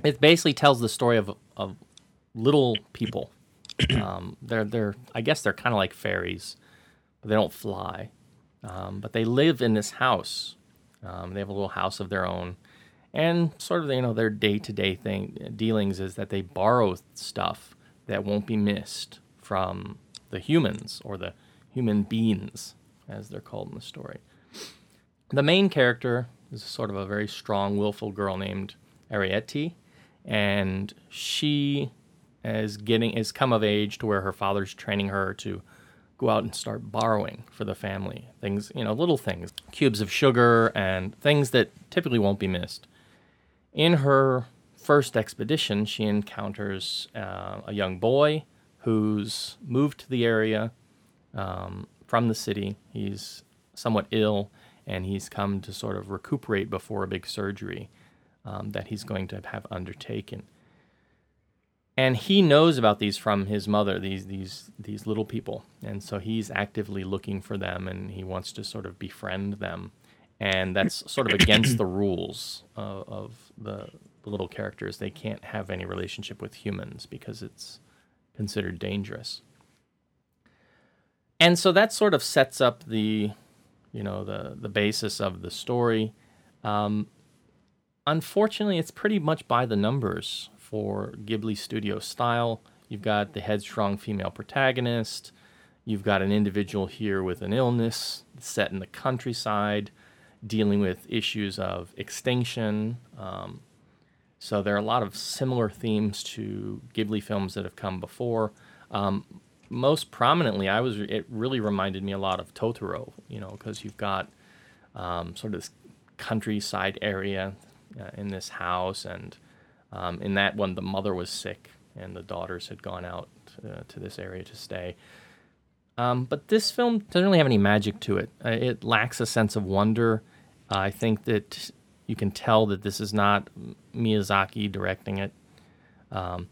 it 0.02 0.20
basically 0.20 0.54
tells 0.54 0.80
the 0.80 0.88
story 0.88 1.16
of 1.16 1.34
of 1.56 1.76
little 2.34 2.76
people. 2.92 3.30
Um, 4.00 4.36
they're 4.40 4.64
they're 4.64 4.94
I 5.16 5.20
guess 5.20 5.42
they're 5.42 5.52
kind 5.52 5.74
of 5.74 5.78
like 5.78 5.92
fairies, 5.92 6.56
but 7.20 7.28
they 7.28 7.34
don't 7.34 7.52
fly. 7.52 8.10
Um, 8.62 9.00
but 9.00 9.12
they 9.12 9.24
live 9.24 9.60
in 9.60 9.74
this 9.74 9.92
house. 9.92 10.54
Um, 11.02 11.34
they 11.34 11.40
have 11.40 11.48
a 11.48 11.52
little 11.52 11.70
house 11.70 11.98
of 12.00 12.08
their 12.08 12.24
own, 12.24 12.56
and 13.12 13.50
sort 13.58 13.82
of 13.82 13.90
you 13.90 14.00
know 14.00 14.12
their 14.12 14.30
day 14.30 14.58
to 14.58 14.72
day 14.72 14.94
thing 14.94 15.52
dealings 15.56 15.98
is 15.98 16.14
that 16.14 16.30
they 16.30 16.40
borrow 16.40 16.94
stuff 17.14 17.74
that 18.06 18.24
won't 18.24 18.46
be 18.46 18.56
missed 18.56 19.18
from 19.42 19.98
the 20.30 20.38
humans 20.38 21.02
or 21.04 21.16
the 21.16 21.34
human 21.74 22.04
beings 22.04 22.74
as 23.08 23.28
they're 23.28 23.40
called 23.40 23.68
in 23.68 23.74
the 23.74 23.80
story. 23.80 24.20
The 25.30 25.42
main 25.42 25.68
character 25.68 26.28
is 26.52 26.62
sort 26.62 26.90
of 26.90 26.96
a 26.96 27.04
very 27.04 27.26
strong, 27.26 27.76
willful 27.76 28.12
girl 28.12 28.36
named 28.36 28.76
Arrietty, 29.10 29.74
and 30.24 30.94
she 31.08 31.90
is 32.44 32.76
getting 32.76 33.12
is 33.12 33.32
come 33.32 33.52
of 33.52 33.64
age 33.64 33.98
to 33.98 34.06
where 34.06 34.20
her 34.20 34.32
father's 34.32 34.74
training 34.74 35.08
her 35.08 35.34
to 35.34 35.62
go 36.18 36.30
out 36.30 36.44
and 36.44 36.54
start 36.54 36.92
borrowing 36.92 37.44
for 37.50 37.64
the 37.64 37.74
family 37.74 38.28
things, 38.40 38.70
you 38.74 38.84
know, 38.84 38.92
little 38.92 39.18
things, 39.18 39.52
cubes 39.72 40.00
of 40.00 40.12
sugar 40.12 40.70
and 40.74 41.18
things 41.20 41.50
that 41.50 41.70
typically 41.90 42.18
won't 42.18 42.38
be 42.38 42.46
missed. 42.46 42.86
In 43.72 43.94
her 43.94 44.46
first 44.76 45.16
expedition, 45.16 45.84
she 45.84 46.04
encounters 46.04 47.08
uh, 47.14 47.62
a 47.66 47.72
young 47.72 47.98
boy 47.98 48.44
who's 48.78 49.56
moved 49.66 49.98
to 50.00 50.08
the 50.08 50.24
area 50.24 50.70
um, 51.34 51.86
from 52.06 52.28
the 52.28 52.34
city. 52.34 52.76
He's 52.92 53.42
somewhat 53.74 54.06
ill, 54.10 54.50
and 54.86 55.06
he's 55.06 55.28
come 55.28 55.60
to 55.62 55.72
sort 55.72 55.96
of 55.96 56.10
recuperate 56.10 56.70
before 56.70 57.02
a 57.02 57.08
big 57.08 57.26
surgery 57.26 57.88
um, 58.44 58.70
that 58.70 58.88
he's 58.88 59.04
going 59.04 59.28
to 59.28 59.40
have 59.46 59.66
undertaken. 59.70 60.44
And 61.96 62.16
he 62.16 62.42
knows 62.42 62.76
about 62.76 62.98
these 62.98 63.16
from 63.16 63.46
his 63.46 63.68
mother, 63.68 64.00
these 64.00 64.26
these 64.26 64.70
these 64.78 65.06
little 65.06 65.24
people, 65.24 65.64
and 65.80 66.02
so 66.02 66.18
he's 66.18 66.50
actively 66.50 67.04
looking 67.04 67.40
for 67.40 67.56
them, 67.56 67.86
and 67.86 68.10
he 68.10 68.24
wants 68.24 68.50
to 68.52 68.64
sort 68.64 68.84
of 68.84 68.98
befriend 68.98 69.54
them, 69.54 69.92
and 70.40 70.74
that's 70.74 71.08
sort 71.10 71.32
of 71.32 71.40
against 71.40 71.78
the 71.78 71.86
rules 71.86 72.64
of, 72.74 73.08
of 73.08 73.52
the, 73.56 73.90
the 74.24 74.30
little 74.30 74.48
characters. 74.48 74.98
They 74.98 75.10
can't 75.10 75.44
have 75.44 75.70
any 75.70 75.84
relationship 75.84 76.42
with 76.42 76.54
humans 76.54 77.06
because 77.06 77.42
it's 77.42 77.78
considered 78.36 78.80
dangerous. 78.80 79.42
And 81.44 81.58
so 81.58 81.72
that 81.72 81.92
sort 81.92 82.14
of 82.14 82.22
sets 82.22 82.62
up 82.62 82.84
the, 82.84 83.32
you 83.92 84.02
know, 84.02 84.24
the 84.24 84.56
the 84.58 84.70
basis 84.70 85.20
of 85.20 85.42
the 85.42 85.50
story. 85.50 86.14
Um, 86.62 87.08
unfortunately, 88.06 88.78
it's 88.78 88.90
pretty 88.90 89.18
much 89.18 89.46
by 89.46 89.66
the 89.66 89.76
numbers 89.76 90.48
for 90.56 91.12
Ghibli 91.22 91.54
studio 91.54 91.98
style. 91.98 92.62
You've 92.88 93.02
got 93.02 93.34
the 93.34 93.42
headstrong 93.42 93.98
female 93.98 94.30
protagonist. 94.30 95.32
You've 95.84 96.02
got 96.02 96.22
an 96.22 96.32
individual 96.32 96.86
here 96.86 97.22
with 97.22 97.42
an 97.42 97.52
illness 97.52 98.24
set 98.38 98.72
in 98.72 98.78
the 98.78 98.86
countryside, 98.86 99.90
dealing 100.46 100.80
with 100.80 101.06
issues 101.10 101.58
of 101.58 101.92
extinction. 101.98 102.96
Um, 103.18 103.60
so 104.38 104.62
there 104.62 104.74
are 104.74 104.78
a 104.78 104.82
lot 104.94 105.02
of 105.02 105.14
similar 105.14 105.68
themes 105.68 106.22
to 106.22 106.80
Ghibli 106.94 107.22
films 107.22 107.52
that 107.52 107.64
have 107.64 107.76
come 107.76 108.00
before. 108.00 108.52
Um, 108.90 109.42
most 109.68 110.10
prominently, 110.10 110.68
I 110.68 110.80
was 110.80 110.98
it 110.98 111.26
really 111.28 111.60
reminded 111.60 112.02
me 112.02 112.12
a 112.12 112.18
lot 112.18 112.40
of 112.40 112.54
Totoro, 112.54 113.12
you 113.28 113.40
know, 113.40 113.50
because 113.50 113.84
you've 113.84 113.96
got 113.96 114.28
um, 114.94 115.36
sort 115.36 115.54
of 115.54 115.60
this 115.60 115.70
countryside 116.16 116.98
area 117.02 117.54
uh, 118.00 118.10
in 118.16 118.28
this 118.28 118.48
house, 118.48 119.04
and 119.04 119.36
um, 119.92 120.20
in 120.22 120.34
that 120.34 120.56
one, 120.56 120.74
the 120.74 120.82
mother 120.82 121.14
was 121.14 121.30
sick, 121.30 121.70
and 121.96 122.14
the 122.14 122.22
daughters 122.22 122.68
had 122.68 122.82
gone 122.82 123.04
out 123.04 123.28
uh, 123.64 123.80
to 123.88 124.00
this 124.00 124.18
area 124.18 124.44
to 124.44 124.56
stay. 124.56 124.96
Um, 125.96 126.24
but 126.24 126.48
this 126.48 126.70
film 126.70 126.98
doesn't 127.10 127.24
really 127.24 127.38
have 127.38 127.46
any 127.46 127.58
magic 127.58 128.00
to 128.00 128.16
it. 128.16 128.28
Uh, 128.44 128.50
it 128.50 128.82
lacks 128.82 129.20
a 129.20 129.26
sense 129.26 129.54
of 129.54 129.64
wonder. 129.64 130.22
I 130.68 130.90
think 130.90 131.24
that 131.24 131.70
you 132.06 132.16
can 132.16 132.30
tell 132.30 132.66
that 132.66 132.82
this 132.82 133.00
is 133.00 133.14
not 133.14 133.48
Miyazaki 133.94 134.70
directing 134.70 135.18
it. 135.18 135.32
Um, 136.10 136.48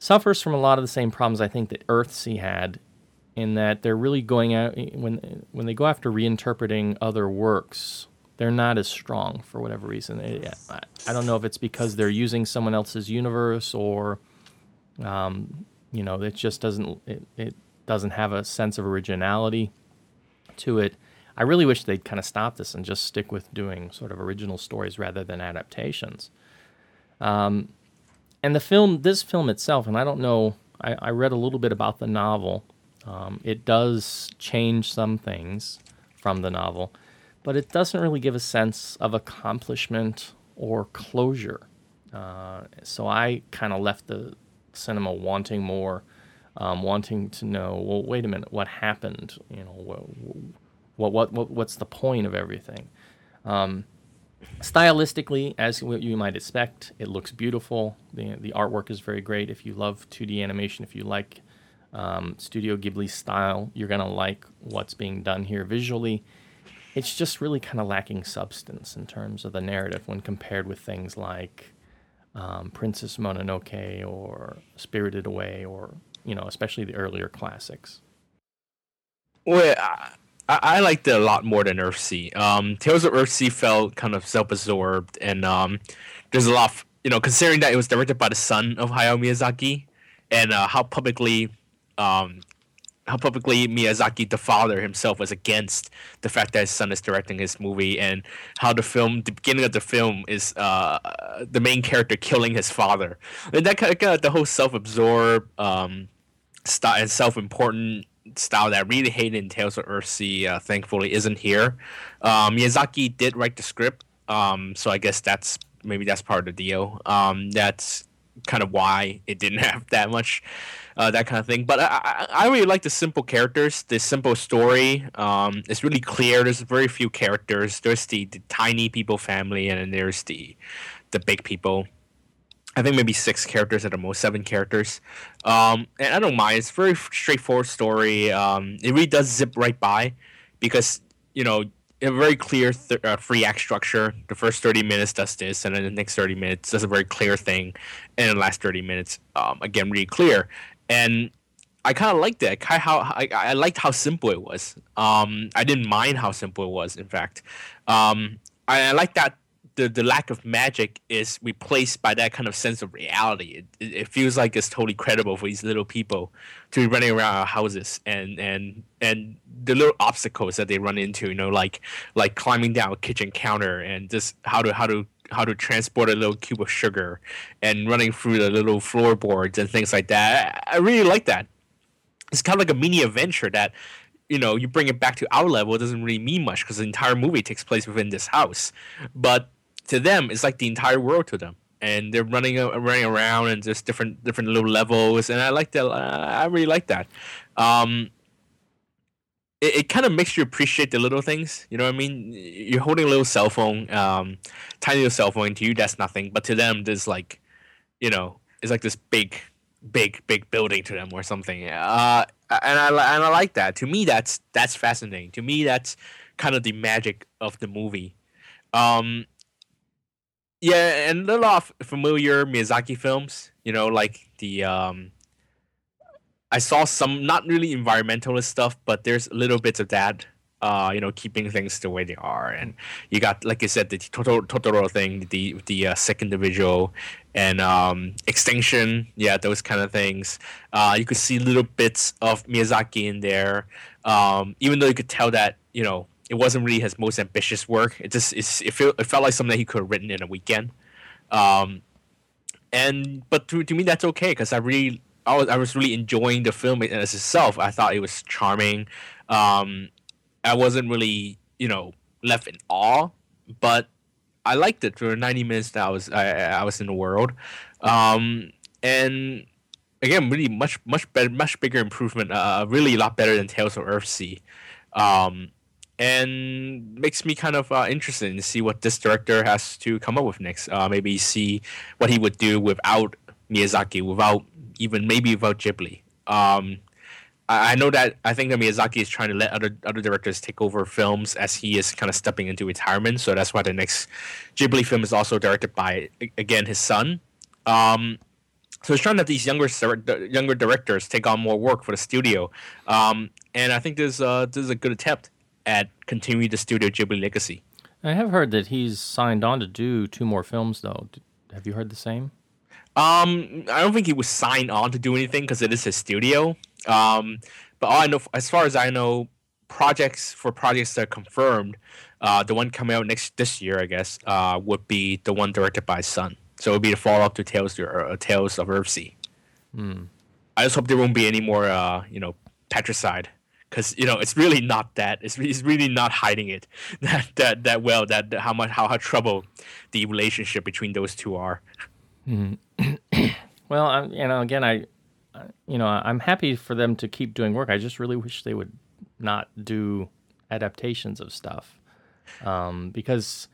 suffers 0.00 0.42
from 0.42 0.52
a 0.54 0.58
lot 0.58 0.78
of 0.78 0.82
the 0.82 0.88
same 0.88 1.12
problems 1.12 1.40
I 1.40 1.46
think 1.46 1.68
that 1.68 1.86
Earthsea 1.86 2.40
had, 2.40 2.80
in 3.36 3.54
that 3.54 3.82
they're 3.82 3.96
really 3.96 4.22
going 4.22 4.52
out 4.54 4.74
when 4.94 5.44
when 5.52 5.66
they 5.66 5.74
go 5.74 5.86
after 5.86 6.10
reinterpreting 6.10 6.96
other 7.00 7.28
works. 7.28 8.08
They're 8.38 8.50
not 8.50 8.78
as 8.78 8.88
strong 8.88 9.42
for 9.44 9.60
whatever 9.60 9.86
reason. 9.86 10.18
It- 10.20 10.42
I, 10.70 10.80
I 11.06 11.12
don't 11.12 11.26
know 11.26 11.36
if 11.36 11.44
it's 11.44 11.58
because 11.58 11.94
they're 11.96 12.08
using 12.08 12.46
someone 12.46 12.74
else's 12.74 13.10
universe 13.10 13.74
or, 13.74 14.18
um, 15.04 15.66
you 15.92 16.02
know, 16.02 16.20
it 16.22 16.34
just 16.34 16.60
doesn't 16.62 17.00
it, 17.06 17.22
it 17.36 17.54
doesn't 17.86 18.10
have 18.10 18.32
a 18.32 18.42
sense 18.44 18.78
of 18.78 18.86
originality 18.86 19.70
to 20.56 20.78
it. 20.78 20.96
I 21.36 21.42
really 21.42 21.66
wish 21.66 21.84
they'd 21.84 22.04
kind 22.04 22.18
of 22.18 22.24
stop 22.24 22.56
this 22.56 22.74
and 22.74 22.84
just 22.84 23.04
stick 23.04 23.30
with 23.30 23.52
doing 23.54 23.90
sort 23.90 24.10
of 24.12 24.18
original 24.20 24.56
stories 24.58 24.98
rather 24.98 25.22
than 25.22 25.40
adaptations. 25.40 26.30
Um, 27.20 27.68
and 28.42 28.54
the 28.54 28.60
film, 28.60 29.02
this 29.02 29.22
film 29.22 29.50
itself, 29.50 29.86
and 29.86 29.96
I 29.96 30.04
don't 30.04 30.20
know, 30.20 30.56
I, 30.80 30.96
I 30.98 31.10
read 31.10 31.32
a 31.32 31.36
little 31.36 31.58
bit 31.58 31.72
about 31.72 31.98
the 31.98 32.06
novel. 32.06 32.64
Um, 33.06 33.40
it 33.44 33.64
does 33.64 34.30
change 34.38 34.92
some 34.92 35.18
things 35.18 35.78
from 36.16 36.42
the 36.42 36.50
novel, 36.50 36.92
but 37.42 37.56
it 37.56 37.70
doesn't 37.70 38.00
really 38.00 38.20
give 38.20 38.34
a 38.34 38.40
sense 38.40 38.96
of 38.96 39.14
accomplishment 39.14 40.32
or 40.56 40.86
closure. 40.92 41.60
Uh, 42.12 42.62
so 42.82 43.06
I 43.06 43.42
kind 43.50 43.72
of 43.72 43.80
left 43.80 44.06
the 44.06 44.34
cinema 44.72 45.12
wanting 45.12 45.62
more, 45.62 46.02
um, 46.56 46.82
wanting 46.82 47.30
to 47.30 47.44
know. 47.44 47.82
Well, 47.82 48.02
wait 48.02 48.24
a 48.24 48.28
minute, 48.28 48.52
what 48.52 48.68
happened? 48.68 49.38
You 49.48 49.64
know, 49.64 49.72
what, 49.72 50.02
what, 50.96 51.12
what, 51.12 51.32
what 51.32 51.50
what's 51.50 51.76
the 51.76 51.86
point 51.86 52.26
of 52.26 52.34
everything? 52.34 52.88
Um, 53.44 53.84
stylistically, 54.60 55.54
as 55.58 55.82
you 55.82 56.16
might 56.16 56.36
expect, 56.36 56.92
it 56.98 57.08
looks 57.08 57.32
beautiful. 57.32 57.96
the 58.12 58.36
The 58.38 58.52
artwork 58.52 58.90
is 58.90 59.00
very 59.00 59.20
great. 59.20 59.50
If 59.50 59.64
you 59.66 59.74
love 59.74 60.08
2D 60.10 60.42
animation, 60.42 60.84
if 60.84 60.94
you 60.94 61.04
like 61.04 61.42
um, 61.92 62.34
Studio 62.38 62.76
Ghibli 62.76 63.10
style, 63.10 63.70
you're 63.74 63.88
gonna 63.88 64.08
like 64.08 64.44
what's 64.60 64.94
being 64.94 65.22
done 65.22 65.44
here 65.44 65.64
visually. 65.64 66.22
It's 66.94 67.16
just 67.16 67.40
really 67.40 67.60
kind 67.60 67.80
of 67.80 67.86
lacking 67.86 68.24
substance 68.24 68.96
in 68.96 69.06
terms 69.06 69.44
of 69.44 69.52
the 69.52 69.60
narrative 69.60 70.02
when 70.06 70.20
compared 70.20 70.66
with 70.66 70.80
things 70.80 71.16
like 71.16 71.72
um, 72.34 72.70
Princess 72.70 73.16
Mononoke 73.16 74.06
or 74.06 74.58
Spirited 74.76 75.26
Away 75.26 75.64
or 75.64 75.94
you 76.24 76.34
know 76.34 76.44
especially 76.46 76.84
the 76.84 76.94
earlier 76.94 77.28
classics. 77.28 78.00
Well, 79.46 79.74
I 80.62 80.80
liked 80.80 81.06
it 81.06 81.12
a 81.12 81.18
lot 81.18 81.44
more 81.44 81.64
than 81.64 81.76
Earthsea. 81.76 82.36
Um, 82.36 82.76
Tales 82.76 83.04
of 83.04 83.12
Earthsea 83.12 83.52
felt 83.52 83.94
kind 83.94 84.14
of 84.14 84.26
self-absorbed, 84.26 85.18
and 85.20 85.44
um, 85.44 85.78
there's 86.32 86.46
a 86.46 86.52
lot 86.52 86.70
of 86.70 86.86
you 87.04 87.10
know 87.10 87.20
considering 87.20 87.60
that 87.60 87.72
it 87.72 87.76
was 87.76 87.88
directed 87.88 88.18
by 88.18 88.28
the 88.28 88.34
son 88.34 88.76
of 88.78 88.90
Hayao 88.90 89.18
Miyazaki, 89.20 89.84
and 90.30 90.52
uh, 90.52 90.66
how 90.66 90.82
publicly 90.82 91.50
um, 91.98 92.40
how 93.06 93.16
publicly 93.16 93.66
Miyazaki, 93.68 94.28
the 94.28 94.38
father 94.38 94.80
himself, 94.80 95.18
was 95.18 95.30
against 95.30 95.90
the 96.22 96.28
fact 96.28 96.52
that 96.52 96.60
his 96.60 96.70
son 96.70 96.92
is 96.92 97.00
directing 97.00 97.38
his 97.38 97.60
movie, 97.60 97.98
and 97.98 98.22
how 98.58 98.72
the 98.72 98.82
film, 98.82 99.22
the 99.22 99.32
beginning 99.32 99.64
of 99.64 99.72
the 99.72 99.80
film, 99.80 100.24
is 100.28 100.54
uh, 100.56 100.98
the 101.50 101.60
main 101.60 101.82
character 101.82 102.16
killing 102.16 102.54
his 102.54 102.70
father, 102.70 103.18
and 103.52 103.66
that 103.66 103.76
kind 103.78 103.96
of 104.02 104.22
the 104.22 104.30
whole 104.30 104.46
self-absorbed 104.46 105.48
um, 105.58 106.08
style 106.64 107.00
and 107.00 107.10
self-important 107.10 108.06
style 108.36 108.70
that 108.70 108.84
I 108.84 108.88
really 108.88 109.10
hated 109.10 109.42
in 109.42 109.48
Tales 109.48 109.78
of 109.78 109.86
Earthsea. 109.86 110.48
Uh, 110.48 110.58
thankfully, 110.58 111.12
isn't 111.12 111.38
here. 111.38 111.76
Um, 112.22 112.56
Miyazaki 112.56 113.16
did 113.16 113.36
write 113.36 113.56
the 113.56 113.62
script, 113.62 114.04
um, 114.28 114.74
so 114.76 114.90
I 114.90 114.98
guess 114.98 115.20
that's 115.20 115.58
maybe 115.82 116.04
that's 116.04 116.22
part 116.22 116.40
of 116.40 116.56
the 116.56 116.64
deal. 116.64 117.00
Um, 117.06 117.50
that's 117.50 118.04
kind 118.46 118.62
of 118.62 118.72
why 118.72 119.20
it 119.26 119.38
didn't 119.38 119.58
have 119.70 119.86
that 119.90 120.10
much 120.10 120.42
uh, 120.96 121.10
that 121.10 121.26
kind 121.26 121.40
of 121.40 121.46
thing. 121.46 121.64
But 121.64 121.80
I, 121.80 122.26
I, 122.30 122.48
really 122.48 122.66
like 122.66 122.82
the 122.82 122.90
simple 122.90 123.22
characters, 123.22 123.82
the 123.84 123.98
simple 123.98 124.34
story. 124.34 125.06
Um, 125.14 125.62
it's 125.68 125.82
really 125.82 126.00
clear. 126.00 126.44
There's 126.44 126.60
very 126.60 126.88
few 126.88 127.08
characters. 127.08 127.80
There's 127.80 128.04
the, 128.06 128.26
the 128.26 128.40
tiny 128.48 128.88
people 128.88 129.16
family, 129.16 129.68
and 129.68 129.80
then 129.80 129.90
there's 129.90 130.22
the 130.24 130.56
the 131.10 131.20
big 131.20 131.42
people. 131.42 131.86
I 132.80 132.82
think 132.82 132.96
maybe 132.96 133.12
six 133.12 133.44
characters 133.44 133.84
at 133.84 133.90
the 133.90 133.98
most, 133.98 134.20
seven 134.20 134.42
characters. 134.42 135.02
Um, 135.44 135.86
and 135.98 136.14
I 136.14 136.18
don't 136.18 136.34
mind. 136.34 136.56
It's 136.56 136.70
a 136.70 136.72
very 136.72 136.94
straightforward 136.94 137.66
story. 137.66 138.32
Um, 138.32 138.78
it 138.82 138.92
really 138.92 139.06
does 139.06 139.26
zip 139.26 139.54
right 139.54 139.78
by 139.78 140.14
because 140.60 141.02
you 141.34 141.44
know 141.44 141.64
a 142.00 142.10
very 142.10 142.36
clear 142.36 142.72
th- 142.72 143.04
uh, 143.04 143.18
free 143.18 143.44
act 143.44 143.60
structure. 143.60 144.14
The 144.28 144.34
first 144.34 144.62
thirty 144.62 144.82
minutes 144.82 145.12
does 145.12 145.36
this, 145.36 145.66
and 145.66 145.76
then 145.76 145.84
the 145.84 145.90
next 145.90 146.14
thirty 146.14 146.34
minutes 146.34 146.70
does 146.70 146.82
a 146.82 146.86
very 146.86 147.04
clear 147.04 147.36
thing, 147.36 147.74
and 148.16 148.30
the 148.30 148.40
last 148.40 148.62
thirty 148.62 148.80
minutes, 148.80 149.20
um, 149.36 149.58
again, 149.60 149.90
really 149.90 150.06
clear. 150.06 150.48
And 150.88 151.30
I 151.84 151.92
kind 151.92 152.12
of 152.12 152.18
liked 152.18 152.42
it. 152.42 152.62
How 152.64 153.00
I, 153.00 153.28
I 153.30 153.52
liked 153.52 153.76
how 153.76 153.90
simple 153.90 154.30
it 154.30 154.40
was. 154.40 154.74
Um, 154.96 155.50
I 155.54 155.64
didn't 155.64 155.86
mind 155.86 156.16
how 156.16 156.32
simple 156.32 156.64
it 156.64 156.70
was. 156.70 156.96
In 156.96 157.08
fact, 157.08 157.42
um, 157.86 158.40
I, 158.66 158.88
I 158.88 158.92
like 158.92 159.12
that 159.14 159.36
the, 159.80 159.88
the 159.88 160.02
lack 160.02 160.28
of 160.28 160.44
magic 160.44 161.00
is 161.08 161.38
replaced 161.42 162.02
by 162.02 162.12
that 162.14 162.32
kind 162.32 162.46
of 162.46 162.54
sense 162.54 162.82
of 162.82 162.92
reality. 162.92 163.64
It, 163.80 163.92
it, 163.92 164.08
feels 164.08 164.36
like 164.36 164.54
it's 164.54 164.68
totally 164.68 164.92
credible 164.92 165.38
for 165.38 165.46
these 165.46 165.62
little 165.62 165.86
people 165.86 166.30
to 166.72 166.80
be 166.80 166.86
running 166.86 167.10
around 167.10 167.34
our 167.34 167.46
houses 167.46 167.98
and 168.04 168.38
and 168.38 168.82
and 169.00 169.36
the 169.64 169.74
little 169.74 169.94
obstacles 169.98 170.56
that 170.56 170.68
they 170.68 170.78
run 170.78 170.98
into. 170.98 171.28
You 171.28 171.34
know, 171.34 171.48
like 171.48 171.80
like 172.14 172.34
climbing 172.34 172.74
down 172.74 172.92
a 172.92 172.96
kitchen 172.96 173.30
counter 173.30 173.80
and 173.80 174.10
just 174.10 174.36
how 174.44 174.60
to 174.60 174.74
how 174.74 174.86
to 174.86 175.06
how 175.30 175.46
to 175.46 175.54
transport 175.54 176.10
a 176.10 176.14
little 176.14 176.36
cube 176.36 176.60
of 176.60 176.70
sugar 176.70 177.20
and 177.62 177.88
running 177.88 178.12
through 178.12 178.38
the 178.38 178.50
little 178.50 178.80
floorboards 178.80 179.56
and 179.56 179.70
things 179.70 179.92
like 179.94 180.08
that. 180.08 180.62
I 180.66 180.76
really 180.76 181.08
like 181.08 181.24
that. 181.24 181.46
It's 182.32 182.42
kind 182.42 182.60
of 182.60 182.68
like 182.68 182.76
a 182.76 182.78
mini 182.78 183.02
adventure 183.02 183.48
that 183.50 183.72
you 184.28 184.38
know 184.38 184.56
you 184.56 184.68
bring 184.68 184.88
it 184.88 185.00
back 185.00 185.16
to 185.16 185.26
our 185.32 185.48
level 185.48 185.74
it 185.74 185.78
doesn't 185.78 186.04
really 186.04 186.18
mean 186.18 186.44
much 186.44 186.64
because 186.64 186.76
the 186.76 186.84
entire 186.84 187.16
movie 187.16 187.42
takes 187.42 187.64
place 187.64 187.88
within 187.88 188.10
this 188.10 188.28
house 188.28 188.72
but 189.12 189.50
to 189.90 190.00
them 190.00 190.30
it's 190.30 190.44
like 190.44 190.58
the 190.58 190.68
entire 190.68 191.00
world 191.00 191.26
to 191.28 191.36
them. 191.36 191.56
And 191.82 192.12
they're 192.12 192.24
running 192.24 192.58
uh, 192.58 192.78
running 192.78 193.04
around 193.04 193.48
and 193.48 193.62
just 193.62 193.86
different 193.86 194.22
different 194.22 194.50
little 194.50 194.70
levels. 194.70 195.30
And 195.30 195.40
i 195.40 195.50
like 195.50 195.72
that 195.72 195.86
i 195.86 196.44
really 196.46 196.66
like 196.66 196.86
that. 196.88 197.06
Um, 197.56 198.10
it, 199.60 199.76
it 199.76 199.88
kind 199.88 200.06
of 200.06 200.12
makes 200.12 200.36
you 200.36 200.42
appreciate 200.42 200.90
the 200.90 200.98
little 200.98 201.22
things 201.22 201.66
you 201.70 201.78
know 201.78 201.84
what 201.84 201.94
i 201.94 201.98
mean? 201.98 202.32
You're 202.34 202.82
holding 202.82 203.06
a 203.06 203.08
little 203.08 203.24
cell 203.24 203.50
phone 203.50 203.90
um, 203.90 204.38
tiny 204.80 204.98
little 204.98 205.10
cell 205.10 205.32
phone 205.32 205.54
to 205.54 205.64
you 205.64 205.74
that's 205.74 205.98
nothing. 205.98 206.30
But 206.32 206.44
to 206.44 206.54
them 206.54 206.84
there's 206.84 207.06
like 207.08 207.40
you 208.00 208.10
know 208.10 208.40
it's 208.62 208.70
like 208.70 208.82
this 208.82 208.96
big 208.96 209.36
big 209.90 210.22
big 210.26 210.50
building 210.50 210.82
to 210.84 210.92
them 210.92 211.08
or 211.12 211.22
something. 211.22 211.66
Uh, 211.68 212.26
and 212.50 212.78
i 212.78 212.88
and 212.88 213.24
i 213.24 213.28
like 213.28 213.54
that. 213.54 213.74
To 213.76 213.86
me 213.86 214.04
that's 214.04 214.40
that's 214.52 214.76
fascinating. 214.76 215.30
To 215.32 215.42
me 215.42 215.64
that's 215.64 215.96
kind 216.36 216.54
of 216.54 216.62
the 216.62 216.72
magic 216.72 217.26
of 217.40 217.58
the 217.58 217.68
movie. 217.68 218.14
Um, 218.72 219.26
yeah, 220.60 221.10
and 221.10 221.28
a 221.28 221.38
lot 221.38 221.70
of 221.80 221.86
familiar 221.86 222.44
Miyazaki 222.44 222.96
films. 222.96 223.50
You 223.64 223.72
know, 223.72 223.86
like 223.86 224.30
the 224.38 224.64
um, 224.64 225.12
I 226.52 226.58
saw 226.58 226.84
some 226.84 227.24
not 227.24 227.46
really 227.46 227.74
environmentalist 227.74 228.44
stuff, 228.44 228.76
but 228.84 229.04
there's 229.04 229.30
little 229.32 229.58
bits 229.58 229.80
of 229.80 229.88
that. 229.88 230.26
Uh, 230.62 230.90
you 230.92 231.00
know, 231.00 231.10
keeping 231.12 231.50
things 231.50 231.78
the 231.78 231.88
way 231.88 232.04
they 232.04 232.16
are, 232.16 232.50
and 232.50 232.74
you 233.08 233.18
got, 233.18 233.42
like 233.46 233.62
I 233.62 233.66
said, 233.66 233.88
the 233.88 233.96
Totoro, 233.96 234.42
Totoro 234.46 234.90
thing, 234.90 235.26
the 235.30 235.56
the 235.64 235.86
uh, 235.86 235.94
second 235.94 236.26
individual, 236.26 236.92
and 237.34 237.62
um, 237.62 238.14
extinction. 238.26 239.08
Yeah, 239.16 239.38
those 239.38 239.62
kind 239.62 239.80
of 239.80 239.90
things. 239.90 240.38
Uh, 240.74 240.96
you 240.98 241.06
could 241.06 241.16
see 241.16 241.38
little 241.38 241.62
bits 241.62 242.12
of 242.20 242.46
Miyazaki 242.46 243.06
in 243.08 243.20
there, 243.20 243.68
um, 244.04 244.54
even 244.60 244.80
though 244.80 244.86
you 244.86 244.92
could 244.92 245.08
tell 245.08 245.30
that 245.30 245.56
you 245.72 245.82
know 245.82 246.06
it 246.30 246.36
wasn't 246.36 246.64
really 246.64 246.80
his 246.80 246.96
most 246.96 247.18
ambitious 247.18 247.68
work. 247.68 247.96
It 247.98 248.12
just 248.12 248.32
it, 248.32 248.44
felt, 248.72 248.94
it 249.00 249.04
felt 249.04 249.24
like 249.24 249.32
something 249.32 249.50
that 249.50 249.58
he 249.58 249.64
could 249.64 249.82
have 249.82 249.90
written 249.90 250.12
in 250.12 250.22
a 250.22 250.26
weekend. 250.26 250.70
Um, 251.32 251.82
and 252.72 253.28
but 253.30 253.48
to, 253.48 253.64
to 253.64 253.74
me 253.74 253.82
that's 253.82 254.04
okay 254.04 254.30
because 254.30 254.52
I 254.52 254.58
really 254.58 255.02
I 255.26 255.36
was 255.36 255.48
I 255.48 255.56
was 255.56 255.74
really 255.74 255.92
enjoying 255.92 256.44
the 256.44 256.52
film 256.52 256.82
as 256.84 257.14
itself. 257.14 257.58
I 257.58 257.72
thought 257.72 257.94
it 257.96 258.00
was 258.00 258.22
charming. 258.22 258.86
Um, 259.28 259.88
I 260.44 260.54
wasn't 260.54 260.88
really 260.88 261.36
you 261.58 261.66
know 261.66 261.92
left 262.22 262.46
in 262.46 262.54
awe, 262.68 263.08
but 263.60 263.88
I 264.46 264.54
liked 264.54 264.84
it 264.84 264.98
for 265.00 265.16
90 265.16 265.42
minutes 265.42 265.72
that 265.72 265.84
I 265.84 265.90
was 265.90 266.10
I, 266.10 266.60
I 266.60 266.62
was 266.62 266.80
in 266.80 266.86
the 266.86 266.92
world. 266.92 267.32
Um, 267.80 268.52
and 268.84 269.46
again, 270.00 270.30
really 270.30 270.48
much 270.48 270.78
much 270.84 271.12
better, 271.12 271.28
much 271.28 271.58
bigger 271.58 271.80
improvement. 271.80 272.30
Uh, 272.30 272.66
really 272.68 272.94
a 272.94 272.98
lot 272.98 273.16
better 273.16 273.36
than 273.36 273.48
Tales 273.48 273.76
of 273.76 273.82
Earthsea. 273.82 274.40
Um, 274.92 275.50
and 276.00 276.94
makes 276.94 277.26
me 277.26 277.34
kind 277.34 277.54
of 277.54 277.70
uh, 277.70 277.86
interested 277.88 278.34
to 278.34 278.42
see 278.42 278.62
what 278.62 278.80
this 278.80 278.98
director 278.98 279.44
has 279.44 279.76
to 279.76 280.00
come 280.00 280.16
up 280.16 280.24
with 280.24 280.40
next. 280.40 280.70
Uh, 280.70 280.88
maybe 280.88 281.18
see 281.18 281.60
what 281.98 282.08
he 282.08 282.18
would 282.18 282.38
do 282.38 282.58
without 282.58 283.16
Miyazaki, 283.50 284.00
without 284.00 284.42
even 284.78 285.06
maybe 285.06 285.36
without 285.36 285.58
Ghibli. 285.58 286.00
Um, 286.26 286.78
I, 287.50 287.72
I 287.72 287.74
know 287.74 287.90
that 287.90 288.16
I 288.24 288.32
think 288.32 288.50
that 288.50 288.58
Miyazaki 288.58 289.02
is 289.02 289.10
trying 289.10 289.28
to 289.28 289.34
let 289.34 289.52
other 289.52 289.76
other 289.84 290.00
directors 290.00 290.40
take 290.40 290.62
over 290.62 290.86
films 290.86 291.36
as 291.36 291.54
he 291.54 291.78
is 291.78 291.92
kind 291.92 292.08
of 292.08 292.16
stepping 292.16 292.48
into 292.48 292.64
retirement. 292.64 293.20
So 293.20 293.34
that's 293.34 293.52
why 293.52 293.60
the 293.62 293.74
next 293.74 294.08
Ghibli 294.56 294.86
film 294.86 295.02
is 295.02 295.12
also 295.12 295.38
directed 295.38 295.74
by 295.74 296.08
again 296.38 296.64
his 296.64 296.78
son. 296.78 297.20
Um, 297.66 298.18
so 298.82 298.94
he's 298.94 299.02
trying 299.02 299.16
to 299.16 299.20
have 299.20 299.26
these 299.26 299.44
younger 299.44 299.68
younger 300.30 300.54
directors 300.54 301.08
take 301.08 301.26
on 301.26 301.40
more 301.40 301.60
work 301.60 301.84
for 301.84 301.90
the 301.90 301.98
studio, 301.98 302.50
um, 302.88 303.28
and 303.54 303.70
I 303.70 303.80
think 303.80 303.98
this 303.98 304.18
uh, 304.18 304.46
this 304.46 304.64
is 304.64 304.70
a 304.70 304.74
good 304.74 304.92
attempt 304.92 305.28
at 305.66 305.90
continuing 306.06 306.50
the 306.50 306.56
Studio 306.56 306.88
Ghibli 306.88 307.20
legacy. 307.20 307.62
I 308.02 308.14
have 308.14 308.30
heard 308.30 308.50
that 308.52 308.68
he's 308.68 308.98
signed 308.98 309.44
on 309.44 309.60
to 309.60 309.66
do 309.66 310.06
two 310.06 310.24
more 310.24 310.42
films, 310.42 310.80
though. 310.80 311.08
Have 311.52 311.66
you 311.66 311.74
heard 311.74 311.90
the 311.90 311.96
same? 311.96 312.30
Um, 312.96 313.64
I 313.70 313.82
don't 313.82 313.92
think 313.92 314.06
he 314.06 314.12
was 314.12 314.28
signed 314.28 314.70
on 314.70 314.90
to 314.92 314.98
do 314.98 315.14
anything 315.14 315.42
because 315.42 315.62
it 315.62 315.72
is 315.72 315.84
his 315.84 315.96
studio. 315.96 316.56
Um, 316.86 317.38
but 317.78 317.88
all 317.88 318.00
I 318.00 318.06
know, 318.06 318.20
as 318.34 318.48
far 318.50 318.64
as 318.64 318.74
I 318.74 318.90
know, 318.90 319.28
projects 319.68 320.32
for 320.32 320.50
projects 320.50 320.94
that 320.94 321.02
are 321.02 321.06
confirmed, 321.06 321.76
uh, 322.20 322.42
the 322.42 322.54
one 322.54 322.70
coming 322.70 322.96
out 322.96 323.06
next 323.06 323.36
this 323.36 323.62
year, 323.62 323.80
I 323.80 323.86
guess, 323.86 324.18
uh, 324.26 324.60
would 324.62 324.88
be 324.88 325.20
the 325.24 325.32
one 325.32 325.52
directed 325.52 325.86
by 325.86 326.00
Son. 326.00 326.36
So 326.58 326.72
it 326.72 326.74
would 326.74 326.82
be 326.82 326.90
the 326.90 326.96
follow 326.96 327.24
up 327.24 327.34
to 327.34 327.44
Tales 327.44 327.74
to 327.74 327.88
uh, 327.88 328.16
Tales 328.18 328.58
of 328.58 328.68
Earthsea. 328.68 329.14
Hmm. 329.74 330.04
I 330.56 330.64
just 330.64 330.74
hope 330.74 330.88
there 330.88 330.96
won't 330.96 331.14
be 331.14 331.26
any 331.26 331.40
more, 331.40 331.66
uh, 331.66 332.04
you 332.10 332.20
know, 332.20 332.34
patricide 332.70 333.28
because 333.70 333.96
you 333.96 334.04
know 334.04 334.18
it's 334.18 334.36
really 334.36 334.60
not 334.60 334.94
that 334.96 335.20
it's, 335.22 335.38
it's 335.38 335.62
really 335.62 335.88
not 335.88 336.10
hiding 336.10 336.48
it 336.48 336.66
that 337.00 337.28
that 337.36 337.64
that 337.64 337.82
well 337.82 338.04
that, 338.04 338.30
that 338.30 338.40
how 338.40 338.52
much 338.52 338.70
how 338.70 338.88
how 338.88 338.96
trouble 338.96 339.44
the 339.92 340.04
relationship 340.06 340.64
between 340.64 340.92
those 340.92 341.14
two 341.14 341.36
are. 341.36 341.62
Mm-hmm. 342.28 342.94
well, 343.68 343.86
I, 343.86 344.04
you 344.04 344.28
know, 344.28 344.40
again, 344.40 344.64
I, 344.64 344.84
you 345.66 345.78
know, 345.78 345.86
I'm 345.86 346.20
happy 346.20 346.56
for 346.56 346.74
them 346.74 346.96
to 346.96 347.08
keep 347.08 347.34
doing 347.34 347.54
work. 347.54 347.70
I 347.70 347.78
just 347.78 347.98
really 347.98 348.16
wish 348.16 348.42
they 348.42 348.54
would 348.54 348.72
not 349.18 349.48
do 349.62 350.08
adaptations 350.50 351.20
of 351.20 351.32
stuff 351.32 351.80
um, 352.44 352.90
because, 352.90 353.48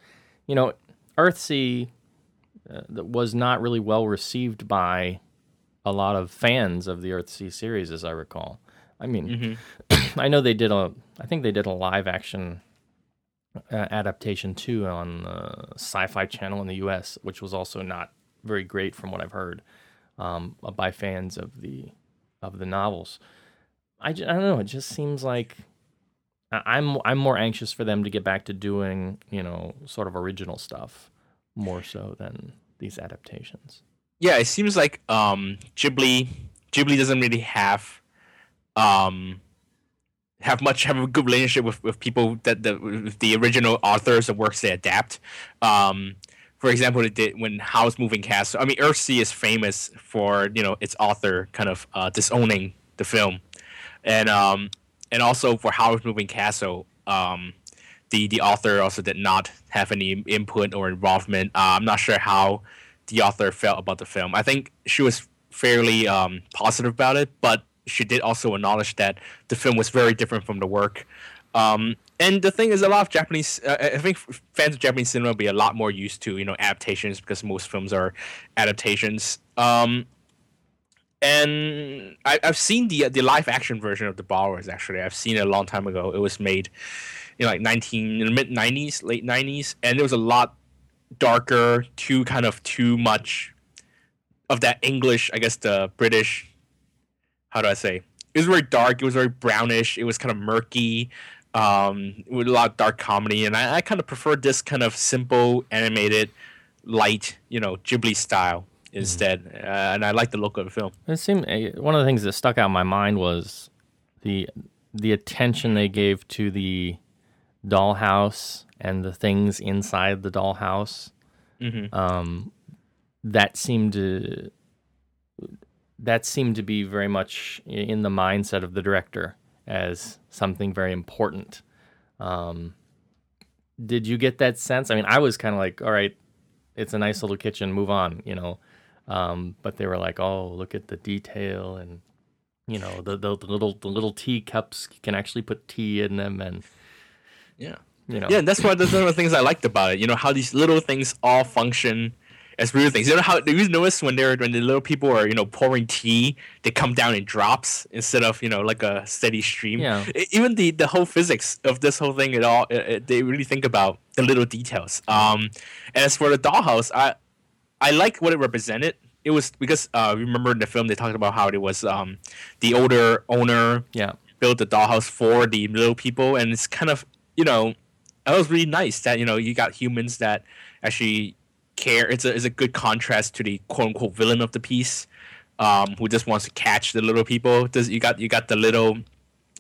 you 0.47 0.55
know, 0.55 0.73
Earthsea 1.19 1.89
uh, 2.71 2.81
was 2.89 3.35
not 3.35 3.61
really 3.61 3.81
well 3.81 4.07
received 4.07 4.67
by 4.67 5.21
a 5.85 5.93
lot 5.93 6.17
of 6.17 6.31
fans 6.31 6.89
of 6.89 7.03
the 7.03 7.11
Earthsea 7.11 7.53
series, 7.53 7.91
as 7.91 8.05
I 8.05 8.11
recall. 8.11 8.61
I 8.99 9.07
mean, 9.07 9.29
mm-hmm. 9.29 9.55
I 10.19 10.29
know 10.29 10.41
they 10.41 10.55
did 10.55 10.73
a. 10.73 10.93
I 11.21 11.27
think 11.27 11.43
they 11.43 11.53
did 11.53 11.67
a 11.67 11.73
live 11.73 12.07
action 12.07 12.61
uh, 13.71 13.87
adaptation 13.91 14.55
too 14.55 14.87
on 14.87 15.23
the 15.23 15.73
Sci-Fi 15.75 16.27
Channel 16.27 16.61
in 16.61 16.67
the 16.67 16.77
U.S., 16.77 17.19
which 17.23 17.41
was 17.41 17.55
also 17.55 17.83
not 17.83 18.13
very 18.45 18.65
great 18.65 18.95
from 18.95 19.11
what 19.11 19.23
I've 19.23 19.33
heard 19.33 19.63
um, 20.19 20.57
by 20.75 20.91
fans 20.91 21.37
of 21.37 21.61
the 21.61 21.91
of 22.43 22.59
the 22.59 22.67
novels. 22.67 23.19
I, 24.01 24.11
I 24.11 24.13
don't 24.13 24.41
know. 24.41 24.59
It 24.59 24.65
just 24.65 24.89
seems 24.89 25.25
like 25.25 25.57
I'm 26.53 26.99
I'm 27.05 27.19
more 27.19 27.39
anxious 27.39 27.73
for 27.73 27.85
them 27.85 28.05
to 28.05 28.11
get 28.11 28.25
back 28.25 28.45
to 28.47 28.53
doing 28.53 29.19
you 29.31 29.43
know 29.43 29.75
sort 29.85 30.09
of 30.09 30.17
original 30.17 30.59
stuff 30.59 31.11
more 31.55 31.83
so 31.83 32.15
than 32.19 32.53
these 32.79 32.99
adaptations. 32.99 33.83
Yeah, 34.19 34.39
it 34.39 34.47
seems 34.47 34.77
like 34.77 35.01
um, 35.09 35.59
Ghibli 35.77 36.29
Ghibli 36.73 36.97
doesn't 36.97 37.21
really 37.21 37.41
have 37.41 38.01
um, 38.77 39.41
have 40.41 40.61
much 40.61 40.85
have 40.85 40.99
a 40.99 41.07
good 41.07 41.25
relationship 41.25 41.65
with, 41.65 41.83
with 41.83 41.99
people 41.99 42.39
that 42.43 42.63
the 42.63 43.15
the 43.21 43.37
original 43.37 43.79
authors 43.83 44.29
of 44.29 44.37
works 44.37 44.61
they 44.61 44.71
adapt. 44.71 45.21
Um, 45.63 46.17
for 46.59 46.71
example, 46.71 47.05
it 47.05 47.15
did 47.15 47.39
when 47.41 47.59
Howl's 47.59 47.99
Moving 47.99 48.23
Castle. 48.23 48.61
I 48.61 48.65
mean, 48.65 48.77
Earthsea 48.79 49.21
is 49.21 49.33
famous 49.33 49.91
for 49.99 50.49
you 50.55 50.63
know 50.63 50.77
its 50.81 50.97
author 50.99 51.49
kind 51.53 51.69
of 51.69 51.87
uh, 51.95 52.11
disowning 52.11 52.75
the 52.97 53.05
film, 53.05 53.41
and 54.05 54.29
um, 54.29 54.71
and 55.11 55.23
also 55.23 55.57
for 55.57 55.71
Howl's 55.71 56.05
Moving 56.05 56.27
Castle. 56.27 56.87
Um, 57.07 57.55
the 58.11 58.29
the 58.29 58.41
author 58.41 58.81
also 58.81 59.03
did 59.03 59.17
not 59.17 59.51
have 59.71 59.91
any 59.91 60.25
input 60.27 60.75
or 60.75 60.89
involvement. 60.89 61.51
Uh, 61.55 61.77
I'm 61.77 61.85
not 61.85 61.99
sure 61.99 62.19
how 62.19 62.63
the 63.09 63.23
author 63.23 63.51
felt 63.53 63.79
about 63.79 63.99
the 63.99 64.07
film. 64.07 64.35
I 64.35 64.43
think 64.43 64.73
she 64.87 65.03
was 65.03 65.27
fairly 65.51 66.07
um, 66.07 66.43
positive 66.55 66.93
about 66.93 67.17
it, 67.17 67.31
but 67.41 67.65
she 67.87 68.05
did 68.05 68.21
also 68.21 68.55
acknowledge 68.55 68.97
that 68.97 69.19
the 69.49 69.57
film 69.57 69.77
was 69.77 69.91
very 69.91 70.15
different 70.15 70.45
from 70.45 70.59
the 70.59 70.67
work. 70.67 71.07
Um, 71.55 71.97
and 72.21 72.43
the 72.43 72.51
thing 72.51 72.71
is, 72.71 72.83
a 72.83 72.89
lot 72.89 73.01
of 73.01 73.09
Japanese, 73.09 73.61
uh, 73.67 73.77
I 73.81 73.99
think 73.99 74.19
fans 74.53 74.75
of 74.75 74.81
Japanese 74.81 75.11
cinema 75.11 75.31
will 75.31 75.37
be 75.37 75.47
a 75.47 75.53
lot 75.53 75.75
more 75.75 75.91
used 75.91 76.21
to 76.23 76.37
you 76.37 76.45
know 76.45 76.57
adaptations 76.59 77.21
because 77.21 77.43
most 77.43 77.69
films 77.69 77.93
are 77.93 78.13
adaptations. 78.57 79.39
Um, 79.57 80.07
and 81.23 82.17
I, 82.25 82.39
have 82.43 82.57
seen 82.57 82.89
the 82.89 83.09
the 83.09 83.23
live 83.23 83.49
action 83.49 83.81
version 83.81 84.07
of 84.07 84.17
the 84.17 84.23
Borrowers. 84.23 84.69
Actually, 84.69 85.01
I've 85.01 85.15
seen 85.15 85.37
it 85.37 85.47
a 85.47 85.49
long 85.49 85.67
time 85.67 85.87
ago. 85.87 86.11
It 86.13 86.19
was 86.19 86.39
made 86.39 86.69
in 87.39 87.47
like 87.47 87.61
nineteen 87.61 88.21
in 88.21 88.27
the 88.27 88.33
mid 88.33 88.51
nineties, 88.51 89.03
late 89.03 89.25
nineties, 89.25 89.77
and 89.83 89.99
it 89.99 90.03
was 90.03 90.13
a 90.13 90.19
lot 90.19 90.57
darker, 91.19 91.85
too 91.97 92.25
kind 92.25 92.45
of 92.45 92.63
too 92.65 92.99
much 92.99 93.55
of 94.51 94.61
that 94.61 94.79
English, 94.83 95.31
I 95.33 95.39
guess 95.39 95.57
the 95.57 95.91
British. 95.97 96.51
How 97.57 97.63
do 97.63 97.69
I 97.69 97.75
say? 97.75 98.03
It 98.35 98.39
was 98.41 98.45
very 98.45 98.61
dark. 98.61 99.01
It 99.01 99.07
was 99.07 99.15
very 99.15 99.31
brownish. 99.31 99.97
It 99.97 100.05
was 100.05 100.19
kind 100.19 100.31
of 100.31 100.37
murky, 100.37 101.09
um, 101.55 102.23
with 102.31 102.49
a 102.49 102.51
lot 102.51 102.73
of 102.73 102.77
dark 102.77 102.99
comedy, 102.99 103.47
and 103.47 103.57
I, 103.57 103.77
I 103.77 103.81
kind 103.81 103.99
of 103.99 104.07
prefer 104.07 104.37
this 104.37 104.61
kind 104.61 104.83
of 104.83 104.95
simple, 104.95 105.65
animated, 105.71 106.29
light, 106.85 107.39
you 107.49 107.59
know, 107.59 107.77
Ghibli 107.77 108.15
style 108.15 108.67
instead. 108.93 109.43
Mm. 109.47 109.65
Uh, 109.65 109.95
and 109.95 110.05
I 110.05 110.11
like 110.11 110.33
the 110.33 110.37
look 110.37 110.59
of 110.59 110.67
the 110.67 110.71
film. 110.71 110.93
It 111.09 111.17
seemed 111.17 111.47
eh, 111.49 111.71
one 111.77 111.95
of 111.95 112.01
the 112.01 112.05
things 112.05 112.25
that 112.25 112.35
stuck 112.35 112.59
out 112.59 112.67
in 112.67 112.73
my 112.73 112.83
mind 112.83 113.17
was 113.17 113.71
the 114.21 114.51
the 114.93 115.13
attention 115.13 115.73
they 115.73 115.89
gave 115.89 116.29
to 116.29 116.51
the 116.51 116.97
dollhouse 117.67 118.65
and 118.79 119.03
the 119.03 119.15
things 119.15 119.61
inside 119.61 120.23
the 120.23 120.31
dollhouse. 120.31 121.11
Mm-hmm. 121.59 121.95
Um, 121.95 122.53
that 123.25 123.57
seemed 123.57 123.95
to 123.95 124.51
that 125.99 126.27
seemed 126.27 126.57
to 126.57 126.63
be 126.63 126.83
very 126.83 127.09
much 127.09 127.61
in 127.67 128.03
the 128.03 128.09
mindset 128.09 128.63
of 128.63 128.75
the 128.75 128.83
director 128.83 129.37
as 129.67 130.19
something 130.31 130.73
very 130.73 130.93
important. 130.93 131.63
Um, 132.21 132.75
did 133.85 134.07
you 134.07 134.19
get 134.19 134.39
that 134.39 134.59
sense? 134.59 134.91
I 134.91 134.95
mean, 134.95 135.05
I 135.07 135.19
was 135.19 135.37
kind 135.37 135.55
of 135.55 135.59
like, 135.59 135.83
all 135.83 135.91
right, 135.91 136.17
it's 136.75 136.95
a 136.95 136.99
nice 136.99 137.23
little 137.23 137.37
kitchen, 137.37 137.73
move 137.73 137.91
on, 137.91 138.23
you 138.25 138.35
know. 138.35 138.59
Um, 139.09 139.57
but 139.63 139.77
they 139.77 139.87
were 139.87 139.99
like, 139.99 140.21
oh, 140.21 140.49
look 140.49 140.75
at 140.75 140.89
the 140.89 140.97
detail 140.97 141.77
and 141.77 142.01
you 142.69 142.81
know 142.81 143.01
the, 143.01 143.17
the, 143.17 143.37
the 143.37 143.47
little 143.47 143.75
the 143.81 143.87
little 143.87 144.13
teacups 144.13 144.89
you 144.93 144.99
can 145.01 145.15
actually 145.15 145.43
put 145.43 145.69
tea 145.69 146.03
in 146.03 146.17
them 146.17 146.41
and 146.41 146.65
yeah 147.59 147.77
you 148.09 148.21
know. 148.21 148.29
Yeah, 148.31 148.41
that's 148.41 148.63
one 148.63 148.73
of 148.73 148.79
the 148.79 149.13
things 149.13 149.33
I 149.33 149.41
liked 149.41 149.65
about 149.65 149.95
it. 149.95 149.99
You 149.99 150.07
know 150.07 150.15
how 150.15 150.33
these 150.33 150.55
little 150.55 150.81
things 150.81 151.15
all 151.23 151.45
function 151.45 152.15
as 152.59 152.75
real 152.75 152.91
things. 152.91 153.09
You 153.09 153.17
know 153.17 153.23
how 153.23 153.41
do 153.41 153.55
you 153.55 153.69
notice 153.69 154.03
when 154.03 154.17
they're 154.17 154.37
when 154.37 154.53
the 154.53 154.61
little 154.61 154.81
people 154.81 155.11
are 155.11 155.27
you 155.27 155.35
know 155.35 155.47
pouring 155.47 155.87
tea, 155.87 156.37
they 156.63 156.71
come 156.71 156.95
down 156.95 157.15
in 157.15 157.25
drops 157.25 157.87
instead 157.91 158.23
of 158.23 158.43
you 158.43 158.49
know 158.49 158.61
like 158.61 158.83
a 158.83 159.07
steady 159.07 159.43
stream. 159.43 159.81
Yeah. 159.81 160.05
Even 160.33 160.55
the 160.55 160.71
the 160.71 160.87
whole 160.87 161.05
physics 161.05 161.61
of 161.65 161.81
this 161.81 161.99
whole 161.99 162.13
thing, 162.13 162.35
at 162.35 162.45
all 162.45 162.67
it, 162.71 162.77
it, 162.77 163.07
they 163.07 163.23
really 163.23 163.45
think 163.45 163.65
about 163.65 163.99
the 164.17 164.23
little 164.23 164.45
details. 164.45 165.03
Um, 165.09 165.51
and 165.95 166.05
as 166.05 166.17
for 166.17 166.31
the 166.31 166.39
dollhouse, 166.39 166.91
I 166.95 167.15
I 167.81 167.91
like 167.91 168.19
what 168.19 168.33
it 168.33 168.39
represented. 168.39 168.95
It 169.25 169.31
was 169.31 169.53
because 169.59 169.89
uh, 169.93 170.15
remember 170.17 170.53
in 170.53 170.59
the 170.59 170.67
film 170.67 170.87
they 170.87 170.95
talked 170.95 171.17
about 171.17 171.35
how 171.35 171.49
it 171.49 171.61
was 171.61 171.85
um, 171.85 172.19
the 172.61 172.75
older 172.75 173.25
owner 173.29 173.85
yeah 173.93 174.13
built 174.39 174.59
the 174.59 174.67
dollhouse 174.67 175.09
for 175.09 175.47
the 175.47 175.69
little 175.69 175.95
people, 175.95 176.37
and 176.37 176.53
it's 176.53 176.67
kind 176.67 176.91
of 176.91 177.05
you 177.37 177.45
know 177.45 177.75
that 178.25 178.37
was 178.37 178.51
really 178.51 178.67
nice 178.67 179.01
that 179.01 179.19
you 179.19 179.25
know 179.25 179.37
you 179.37 179.55
got 179.55 179.73
humans 179.75 180.19
that 180.19 180.45
actually 180.83 181.37
care. 181.77 182.09
It's 182.09 182.25
a 182.25 182.35
it's 182.35 182.45
a 182.45 182.51
good 182.51 182.73
contrast 182.73 183.35
to 183.37 183.43
the 183.43 183.61
quote 183.69 183.89
unquote 183.89 184.15
villain 184.15 184.41
of 184.41 184.53
the 184.53 184.61
piece, 184.61 185.07
um, 185.59 185.95
who 185.99 186.09
just 186.09 186.27
wants 186.27 186.45
to 186.47 186.51
catch 186.53 186.93
the 186.93 187.03
little 187.03 187.25
people. 187.25 187.67
Does 187.67 187.89
you 187.89 188.01
got 188.01 188.19
you 188.19 188.29
got 188.29 188.49
the 188.49 188.57
little. 188.57 188.99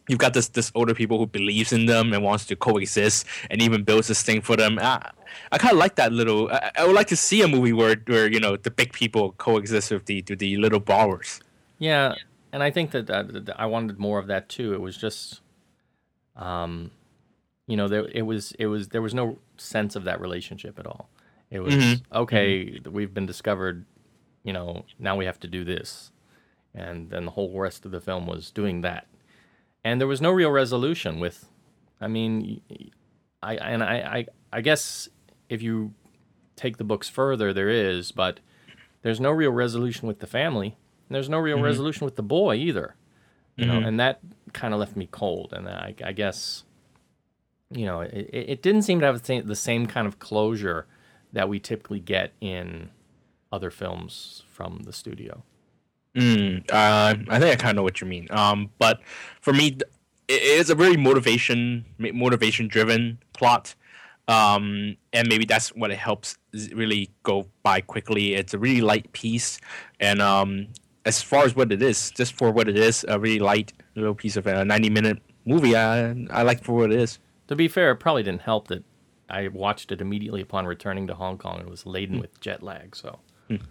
You've 0.09 0.21
got 0.21 0.35
this 0.35 0.49
this 0.49 0.71
older 0.77 0.95
people 0.95 1.19
who 1.19 1.27
believes 1.27 1.73
in 1.73 1.87
them 1.87 2.13
and 2.13 2.23
wants 2.23 2.47
to 2.47 2.55
coexist 2.55 3.27
and 3.51 3.61
even 3.61 3.83
builds 3.83 4.07
this 4.07 4.23
thing 4.23 4.41
for 4.41 4.55
them. 4.55 4.79
I, 4.81 5.11
I 5.51 5.59
kind 5.59 5.73
of 5.73 5.79
like 5.79 5.97
that 5.97 6.13
little. 6.13 6.49
I, 6.49 6.71
I, 6.77 6.87
would 6.87 6.95
like 6.95 7.09
to 7.09 7.17
see 7.17 7.43
a 7.43 7.49
movie 7.49 7.73
where 7.73 7.97
where 8.07 8.31
you 8.31 8.39
know 8.39 8.57
the 8.57 8.71
big 8.71 8.93
people 8.93 9.33
coexist 9.33 9.91
with 9.91 10.07
the 10.07 10.25
with 10.29 10.39
the 10.39 10.57
little 10.59 10.79
borrowers. 10.79 11.41
Yeah, 11.79 12.15
and 12.53 12.63
I 12.63 12.71
think 12.71 12.93
that, 12.93 13.07
that 13.07 13.53
I 13.61 13.67
wanted 13.67 13.99
more 13.99 14.19
of 14.19 14.29
that 14.29 14.49
too. 14.49 14.73
It 14.73 14.81
was 14.81 14.97
just, 14.97 15.41
um, 16.37 16.91
you 17.67 17.77
know, 17.77 17.89
there 17.89 18.07
it 18.13 18.23
was 18.23 18.53
it 18.59 18.67
was 18.67 18.89
there 18.89 19.03
was 19.03 19.13
no 19.13 19.39
sense 19.57 19.97
of 19.97 20.05
that 20.05 20.21
relationship 20.21 20.79
at 20.79 20.87
all. 20.87 21.11
It 21.51 21.61
was 21.61 21.75
mm-hmm. 21.75 22.17
okay. 22.17 22.65
Mm-hmm. 22.65 22.93
We've 22.93 23.13
been 23.13 23.27
discovered. 23.27 23.85
You 24.43 24.53
know, 24.53 24.85
now 24.99 25.17
we 25.17 25.25
have 25.25 25.41
to 25.41 25.49
do 25.49 25.65
this, 25.65 26.13
and 26.75 27.11
then 27.11 27.25
the 27.25 27.33
whole 27.33 27.59
rest 27.59 27.85
of 27.85 27.91
the 27.91 28.01
film 28.01 28.27
was 28.27 28.51
doing 28.51 28.83
that, 28.83 29.07
and 29.85 30.01
there 30.01 30.09
was 30.09 30.21
no 30.21 30.31
real 30.31 30.51
resolution 30.51 31.19
with. 31.19 31.47
I 32.01 32.09
mean, 32.09 32.61
I 33.43 33.57
and 33.57 33.83
I 33.83 33.97
I, 33.97 34.27
I 34.53 34.61
guess 34.61 35.09
if 35.49 35.63
you 35.63 35.95
take 36.55 36.77
the 36.77 36.85
books 36.85 37.09
further, 37.09 37.53
there 37.53 37.69
is, 37.69 38.13
but 38.13 38.41
there's 39.03 39.21
no 39.21 39.31
real 39.31 39.53
resolution 39.53 40.09
with 40.09 40.21
the 40.21 40.27
family. 40.27 40.77
there's 41.09 41.29
no 41.29 41.39
real 41.39 41.57
mm-hmm. 41.57 41.65
resolution 41.65 42.05
with 42.05 42.17
the 42.17 42.23
boy 42.23 42.57
either. 42.57 42.97
You 43.57 43.65
know, 43.65 43.79
mm-hmm. 43.79 43.87
and 43.87 44.01
that 44.01 44.21
kind 44.53 44.75
of 44.75 44.81
left 44.81 44.97
me 44.97 45.09
cold. 45.11 45.55
And 45.55 45.67
I, 45.67 45.95
I 46.05 46.13
guess 46.13 46.65
you 47.71 47.87
know, 47.87 48.01
it, 48.01 48.31
it 48.33 48.63
didn't 48.63 48.83
seem 48.83 49.01
to 49.01 49.07
have 49.07 49.23
the 49.23 49.57
same 49.57 49.87
kind 49.87 50.07
of 50.07 50.19
closure 50.19 50.87
that 51.33 51.49
we 51.49 51.59
typically 51.59 52.01
get 52.01 52.33
in 52.41 52.91
other 53.53 53.71
films 53.71 54.43
from 54.49 54.83
the 54.85 54.93
studio. 54.93 55.43
Mm, 56.15 56.71
uh, 56.71 57.15
I 57.29 57.39
think 57.39 57.53
I 57.53 57.57
kind 57.57 57.71
of 57.71 57.77
know 57.77 57.83
what 57.83 58.01
you 58.01 58.07
mean. 58.07 58.27
Um, 58.31 58.71
but 58.79 59.01
for 59.41 59.53
me, 59.53 59.77
it 60.29 60.43
is 60.43 60.71
a 60.71 60.75
very 60.75 60.97
motivation 60.97 61.85
motivation 61.99 62.69
driven 62.69 63.19
plot. 63.33 63.75
Um, 64.29 64.97
and 65.12 65.29
maybe 65.29 65.45
that's 65.45 65.69
what 65.77 65.91
it 65.93 65.99
helps 65.99 66.37
really 66.73 67.11
go 67.23 67.47
by 67.62 67.81
quickly. 67.81 68.35
It's 68.35 68.55
a 68.55 68.59
really 68.59 68.81
light 68.81 69.12
piece, 69.12 69.61
and 70.01 70.21
um, 70.21 70.67
as 71.05 71.23
far 71.23 71.45
as 71.45 71.55
what 71.55 71.71
it 71.71 71.81
is, 71.81 72.11
just 72.11 72.33
for 72.33 72.51
what 72.51 72.69
it 72.69 72.77
is, 72.77 73.05
a 73.07 73.21
really 73.21 73.39
light 73.39 73.73
little 73.95 74.17
piece 74.17 74.37
of 74.37 74.49
a 74.49 74.65
ninety 74.65 74.91
minute 74.91 75.23
movie. 75.45 75.77
I 75.77 76.11
I 76.31 76.43
like 76.43 76.65
for 76.65 76.73
what 76.73 76.91
it 76.93 76.99
is. 76.99 77.21
To 77.47 77.55
be 77.55 77.69
fair, 77.69 77.93
it 77.93 77.97
probably 77.97 78.25
didn't 78.25 78.43
help 78.43 78.67
that 78.67 78.83
I 79.29 79.49
watched 79.49 79.93
it 79.93 80.01
immediately 80.01 80.41
upon 80.41 80.67
returning 80.67 81.07
to 81.09 81.15
Hong 81.15 81.39
Kong 81.39 81.61
and 81.61 81.69
was 81.69 81.87
laden 81.87 82.19
mm. 82.19 82.21
with 82.21 82.41
jet 82.41 82.62
lag. 82.62 82.95
So. 82.97 83.19
Mm. 83.51 83.62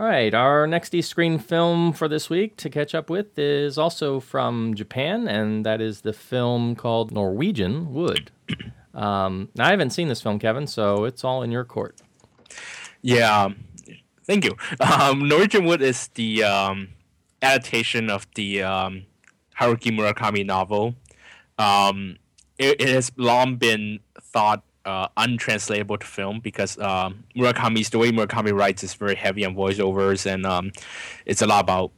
All 0.00 0.06
right, 0.06 0.32
our 0.32 0.68
next 0.68 0.94
East 0.94 1.10
Screen 1.10 1.40
film 1.40 1.92
for 1.92 2.06
this 2.06 2.30
week 2.30 2.56
to 2.58 2.70
catch 2.70 2.94
up 2.94 3.10
with 3.10 3.36
is 3.36 3.76
also 3.76 4.20
from 4.20 4.74
Japan, 4.74 5.26
and 5.26 5.66
that 5.66 5.80
is 5.80 6.02
the 6.02 6.12
film 6.12 6.76
called 6.76 7.10
Norwegian 7.10 7.92
Wood. 7.92 8.30
Um, 8.94 9.50
I 9.56 9.70
haven't 9.70 9.90
seen 9.90 10.08
this 10.08 10.20
film, 10.20 10.40
Kevin, 10.40 10.66
so 10.66 11.04
it's 11.04 11.22
all 11.22 11.44
in 11.44 11.52
your 11.52 11.64
court. 11.64 12.00
Yeah, 13.00 13.44
um, 13.44 13.64
thank 14.24 14.44
you. 14.44 14.56
Um, 14.80 15.28
Norwegian 15.28 15.66
Wood 15.66 15.82
is 15.82 16.08
the 16.14 16.42
um, 16.42 16.88
adaptation 17.40 18.10
of 18.10 18.26
the 18.34 18.64
um, 18.64 19.04
Haruki 19.60 19.96
Murakami 19.96 20.44
novel. 20.44 20.96
It, 22.58 22.80
it, 22.80 22.88
has 22.88 23.12
long 23.16 23.56
been 23.56 24.00
thought 24.20 24.62
uh, 24.84 25.08
untranslatable 25.16 25.98
to 25.98 26.06
film 26.06 26.40
because 26.40 26.78
um, 26.78 27.24
Murakami's 27.36 27.90
the 27.90 27.98
way 27.98 28.10
Murakami 28.10 28.52
writes 28.52 28.82
is 28.82 28.94
very 28.94 29.14
heavy 29.14 29.44
on 29.44 29.54
voiceovers 29.54 30.26
and 30.26 30.44
um, 30.46 30.72
it's 31.26 31.42
a 31.42 31.46
lot 31.46 31.60
about 31.60 31.92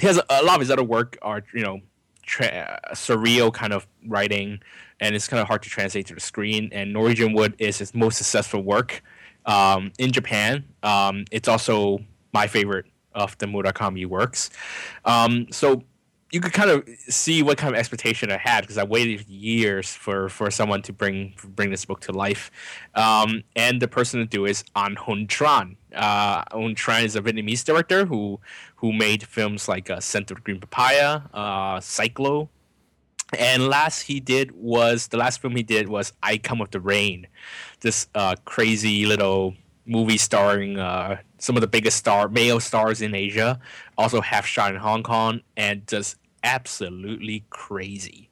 he 0.00 0.06
has 0.06 0.18
a, 0.18 0.24
a, 0.28 0.42
lot 0.42 0.56
of 0.56 0.60
his 0.60 0.70
other 0.70 0.84
work 0.84 1.16
are 1.22 1.42
you 1.54 1.62
know 1.62 1.80
tra- 2.22 2.80
surreal 2.92 3.52
kind 3.52 3.72
of 3.72 3.86
writing 4.06 4.60
and 5.00 5.14
it's 5.14 5.28
kind 5.28 5.40
of 5.40 5.46
hard 5.46 5.62
to 5.62 5.68
translate 5.68 6.06
to 6.06 6.14
the 6.14 6.20
screen 6.20 6.68
and 6.72 6.92
Norwegian 6.92 7.32
Wood 7.32 7.54
is 7.58 7.78
his 7.78 7.94
most 7.94 8.18
successful 8.18 8.62
work 8.62 9.02
Um, 9.46 9.92
in 9.98 10.10
Japan, 10.10 10.64
um, 10.82 11.24
it's 11.30 11.46
also 11.46 12.00
my 12.32 12.48
favorite 12.48 12.86
of 13.14 13.38
the 13.38 13.46
Murakami 13.46 14.04
works. 14.06 14.50
Um, 15.04 15.46
so 15.50 15.82
you 16.32 16.40
could 16.40 16.52
kind 16.52 16.70
of 16.70 16.88
see 17.08 17.42
what 17.42 17.56
kind 17.56 17.74
of 17.74 17.78
expectation 17.78 18.32
I 18.32 18.36
had 18.36 18.62
because 18.62 18.78
I 18.78 18.84
waited 18.84 19.28
years 19.28 19.92
for, 19.92 20.28
for 20.28 20.50
someone 20.50 20.82
to 20.82 20.92
bring 20.92 21.34
bring 21.54 21.70
this 21.70 21.84
book 21.84 22.00
to 22.00 22.12
life. 22.12 22.50
Um, 22.94 23.44
and 23.54 23.80
the 23.80 23.88
person 23.88 24.20
to 24.20 24.26
do 24.26 24.44
is 24.44 24.64
Anh 24.74 24.96
Hung 24.96 25.26
Tran. 25.26 25.76
Uh, 25.94 26.44
Tran 26.44 27.04
is 27.04 27.16
a 27.16 27.22
Vietnamese 27.22 27.64
director 27.64 28.06
who 28.06 28.40
who 28.76 28.92
made 28.92 29.22
films 29.22 29.68
like 29.68 29.88
uh, 29.88 30.00
Scent 30.00 30.30
of 30.30 30.42
Green 30.42 30.60
Papaya, 30.60 31.22
uh, 31.32 31.78
Cyclo, 31.78 32.48
and 33.38 33.68
last 33.68 34.02
he 34.02 34.18
did 34.18 34.50
was 34.52 35.08
the 35.08 35.16
last 35.16 35.40
film 35.40 35.54
he 35.54 35.62
did 35.62 35.88
was 35.88 36.12
I 36.22 36.38
Come 36.38 36.58
with 36.58 36.72
the 36.72 36.80
Rain, 36.80 37.28
this 37.80 38.08
uh, 38.14 38.34
crazy 38.44 39.06
little 39.06 39.54
movie 39.86 40.18
starring 40.18 40.78
uh, 40.78 41.18
some 41.46 41.56
of 41.56 41.60
the 41.60 41.68
biggest 41.68 41.96
star 41.96 42.28
male 42.28 42.58
stars 42.58 43.00
in 43.00 43.14
Asia, 43.14 43.60
also 43.96 44.20
half 44.20 44.44
shot 44.44 44.74
in 44.74 44.80
Hong 44.80 45.04
Kong, 45.04 45.40
and 45.56 45.86
just 45.86 46.16
absolutely 46.42 47.44
crazy. 47.50 48.28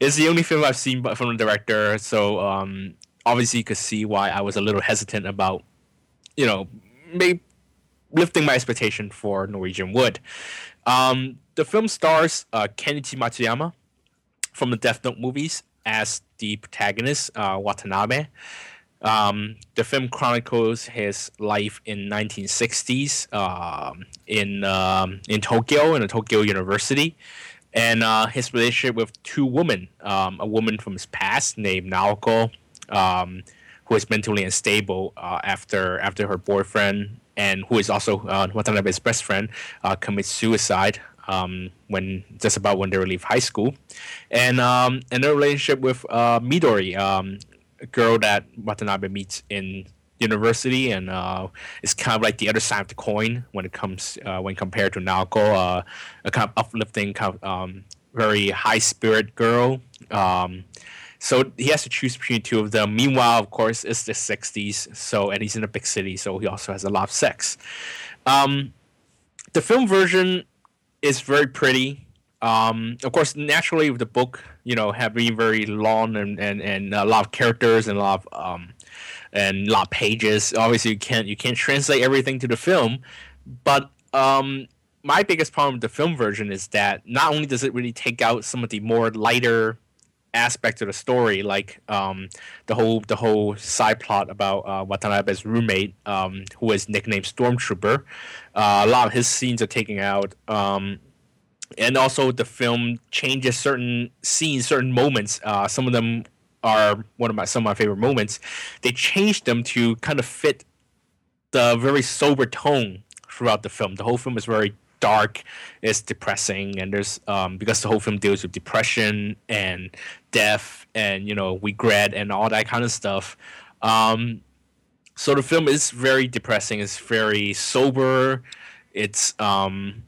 It's 0.00 0.16
the 0.16 0.26
only 0.26 0.42
film 0.42 0.64
I've 0.64 0.76
seen 0.76 1.04
from 1.14 1.28
the 1.28 1.36
director, 1.36 1.96
so 1.98 2.40
um, 2.40 2.94
obviously 3.24 3.58
you 3.58 3.64
could 3.64 3.76
see 3.76 4.04
why 4.04 4.30
I 4.30 4.40
was 4.40 4.56
a 4.56 4.60
little 4.60 4.80
hesitant 4.80 5.26
about, 5.28 5.62
you 6.36 6.44
know, 6.44 6.66
maybe 7.14 7.40
lifting 8.10 8.44
my 8.44 8.56
expectation 8.56 9.10
for 9.10 9.46
Norwegian 9.46 9.92
Wood. 9.92 10.18
Um, 10.86 11.38
the 11.54 11.64
film 11.64 11.86
stars 11.86 12.46
uh, 12.52 12.66
Kenichi 12.76 13.16
Matsuyama 13.16 13.74
from 14.52 14.72
the 14.72 14.76
Death 14.76 15.04
Note 15.04 15.20
movies 15.20 15.62
as 15.84 16.20
the 16.38 16.56
protagonist, 16.56 17.30
uh, 17.36 17.58
Watanabe. 17.60 18.26
Um, 19.06 19.54
the 19.76 19.84
film 19.84 20.08
chronicles 20.08 20.86
his 20.86 21.30
life 21.38 21.80
in 21.84 22.08
1960s 22.10 23.32
um, 23.32 24.04
in 24.26 24.64
um, 24.64 25.20
in 25.28 25.40
Tokyo 25.40 25.94
in 25.94 26.02
a 26.02 26.08
Tokyo 26.08 26.40
University, 26.40 27.16
and 27.72 28.02
uh, 28.02 28.26
his 28.26 28.52
relationship 28.52 28.96
with 28.96 29.12
two 29.22 29.46
women, 29.46 29.86
um, 30.00 30.38
a 30.40 30.46
woman 30.46 30.78
from 30.78 30.94
his 30.94 31.06
past 31.06 31.56
named 31.56 31.92
Naoko, 31.92 32.50
um, 32.88 33.44
who 33.84 33.94
is 33.94 34.10
mentally 34.10 34.42
unstable 34.42 35.12
uh, 35.16 35.38
after 35.44 36.00
after 36.00 36.26
her 36.26 36.36
boyfriend, 36.36 37.20
and 37.36 37.64
who 37.68 37.78
is 37.78 37.88
also 37.88 38.26
uh, 38.26 38.48
Watanabe's 38.52 38.98
best 38.98 39.22
friend, 39.22 39.50
uh, 39.84 39.94
commits 39.94 40.28
suicide 40.28 41.00
um, 41.28 41.70
when 41.86 42.24
just 42.40 42.56
about 42.56 42.76
when 42.76 42.90
they 42.90 42.98
leave 42.98 43.22
high 43.22 43.38
school, 43.38 43.72
and 44.32 44.58
um, 44.58 45.02
and 45.12 45.24
a 45.24 45.32
relationship 45.32 45.78
with 45.78 46.04
uh, 46.10 46.40
Midori, 46.40 46.98
girl 47.92 48.18
that 48.18 48.44
Watanabe 48.56 49.08
meets 49.08 49.42
in 49.50 49.86
university, 50.18 50.90
and 50.92 51.10
uh, 51.10 51.48
it's 51.82 51.94
kind 51.94 52.16
of 52.16 52.22
like 52.22 52.38
the 52.38 52.48
other 52.48 52.60
side 52.60 52.80
of 52.80 52.88
the 52.88 52.94
coin 52.94 53.44
when 53.52 53.64
it 53.64 53.72
comes 53.72 54.18
uh, 54.24 54.40
when 54.40 54.54
compared 54.54 54.92
to 54.94 55.00
Naoko, 55.00 55.54
uh, 55.54 55.82
a 56.24 56.30
kind 56.30 56.48
of 56.48 56.52
uplifting, 56.56 57.12
kind 57.12 57.34
of 57.34 57.44
um, 57.44 57.84
very 58.14 58.50
high 58.50 58.78
spirit 58.78 59.34
girl. 59.34 59.80
Um, 60.10 60.64
so 61.18 61.50
he 61.56 61.68
has 61.68 61.82
to 61.82 61.88
choose 61.88 62.16
between 62.16 62.42
two 62.42 62.60
of 62.60 62.70
them. 62.70 62.94
Meanwhile, 62.94 63.40
of 63.40 63.50
course, 63.50 63.84
it's 63.84 64.04
the 64.04 64.12
'60s, 64.12 64.94
so 64.96 65.30
and 65.30 65.42
he's 65.42 65.56
in 65.56 65.64
a 65.64 65.68
big 65.68 65.86
city, 65.86 66.16
so 66.16 66.38
he 66.38 66.46
also 66.46 66.72
has 66.72 66.84
a 66.84 66.90
lot 66.90 67.04
of 67.04 67.10
sex. 67.10 67.56
Um, 68.26 68.72
the 69.52 69.62
film 69.62 69.86
version 69.86 70.44
is 71.02 71.20
very 71.20 71.46
pretty. 71.46 72.05
Um, 72.42 72.98
of 73.02 73.12
course, 73.12 73.34
naturally, 73.34 73.90
the 73.90 74.06
book, 74.06 74.44
you 74.64 74.74
know, 74.74 74.92
having 74.92 75.36
very 75.36 75.66
long 75.66 76.16
and, 76.16 76.38
and, 76.38 76.60
and 76.60 76.94
a 76.94 77.04
lot 77.04 77.26
of 77.26 77.32
characters 77.32 77.88
and 77.88 77.98
a 77.98 78.00
lot 78.00 78.26
of 78.30 78.54
um, 78.54 78.74
and 79.32 79.68
a 79.68 79.72
lot 79.72 79.84
of 79.84 79.90
pages. 79.90 80.52
Obviously, 80.54 80.92
you 80.92 80.98
can't 80.98 81.26
you 81.26 81.36
can't 81.36 81.56
translate 81.56 82.02
everything 82.02 82.38
to 82.40 82.48
the 82.48 82.56
film, 82.56 82.98
but 83.64 83.90
um, 84.12 84.66
my 85.02 85.22
biggest 85.22 85.52
problem 85.52 85.74
with 85.74 85.82
the 85.82 85.88
film 85.88 86.16
version 86.16 86.50
is 86.50 86.68
that 86.68 87.02
not 87.06 87.32
only 87.32 87.46
does 87.46 87.62
it 87.62 87.72
really 87.72 87.92
take 87.92 88.20
out 88.20 88.44
some 88.44 88.64
of 88.64 88.70
the 88.70 88.80
more 88.80 89.10
lighter 89.10 89.78
aspects 90.34 90.82
of 90.82 90.88
the 90.88 90.92
story, 90.92 91.42
like 91.42 91.80
um, 91.88 92.28
the 92.66 92.74
whole 92.74 93.00
the 93.00 93.16
whole 93.16 93.56
side 93.56 94.00
plot 94.00 94.30
about 94.30 94.60
uh, 94.60 94.84
Watanabe's 94.84 95.46
roommate, 95.46 95.94
um, 96.06 96.44
who 96.58 96.72
is 96.72 96.88
nicknamed 96.88 97.24
Stormtrooper. 97.24 98.04
Uh, 98.54 98.82
a 98.84 98.86
lot 98.86 99.06
of 99.06 99.12
his 99.12 99.26
scenes 99.26 99.62
are 99.62 99.66
taken 99.66 99.98
out. 99.98 100.34
Um, 100.48 100.98
and 101.78 101.96
also, 101.96 102.32
the 102.32 102.44
film 102.44 102.98
changes 103.10 103.58
certain 103.58 104.10
scenes, 104.22 104.66
certain 104.66 104.92
moments. 104.92 105.40
Uh, 105.44 105.68
some 105.68 105.86
of 105.86 105.92
them 105.92 106.24
are 106.62 107.04
one 107.16 107.30
of 107.30 107.36
my 107.36 107.44
some 107.44 107.62
of 107.62 107.64
my 107.64 107.74
favorite 107.74 107.98
moments. 107.98 108.40
They 108.82 108.92
changed 108.92 109.44
them 109.44 109.62
to 109.64 109.96
kind 109.96 110.18
of 110.18 110.24
fit 110.24 110.64
the 111.50 111.76
very 111.76 112.02
sober 112.02 112.46
tone 112.46 113.02
throughout 113.30 113.62
the 113.62 113.68
film. 113.68 113.96
The 113.96 114.04
whole 114.04 114.18
film 114.18 114.36
is 114.36 114.44
very 114.44 114.74
dark, 115.00 115.42
it's 115.82 116.02
depressing, 116.02 116.78
and 116.80 116.92
there's 116.92 117.20
um, 117.28 117.58
because 117.58 117.82
the 117.82 117.88
whole 117.88 118.00
film 118.00 118.18
deals 118.18 118.42
with 118.42 118.52
depression 118.52 119.36
and 119.48 119.90
death 120.30 120.86
and 120.94 121.28
you 121.28 121.34
know 121.34 121.58
regret 121.58 122.14
and 122.14 122.32
all 122.32 122.48
that 122.48 122.66
kind 122.66 122.84
of 122.84 122.90
stuff. 122.90 123.36
Um, 123.82 124.40
so 125.16 125.34
the 125.34 125.42
film 125.42 125.68
is 125.68 125.90
very 125.90 126.26
depressing. 126.26 126.80
It's 126.80 126.98
very 126.98 127.52
sober. 127.54 128.42
It's 128.92 129.34
um, 129.38 130.02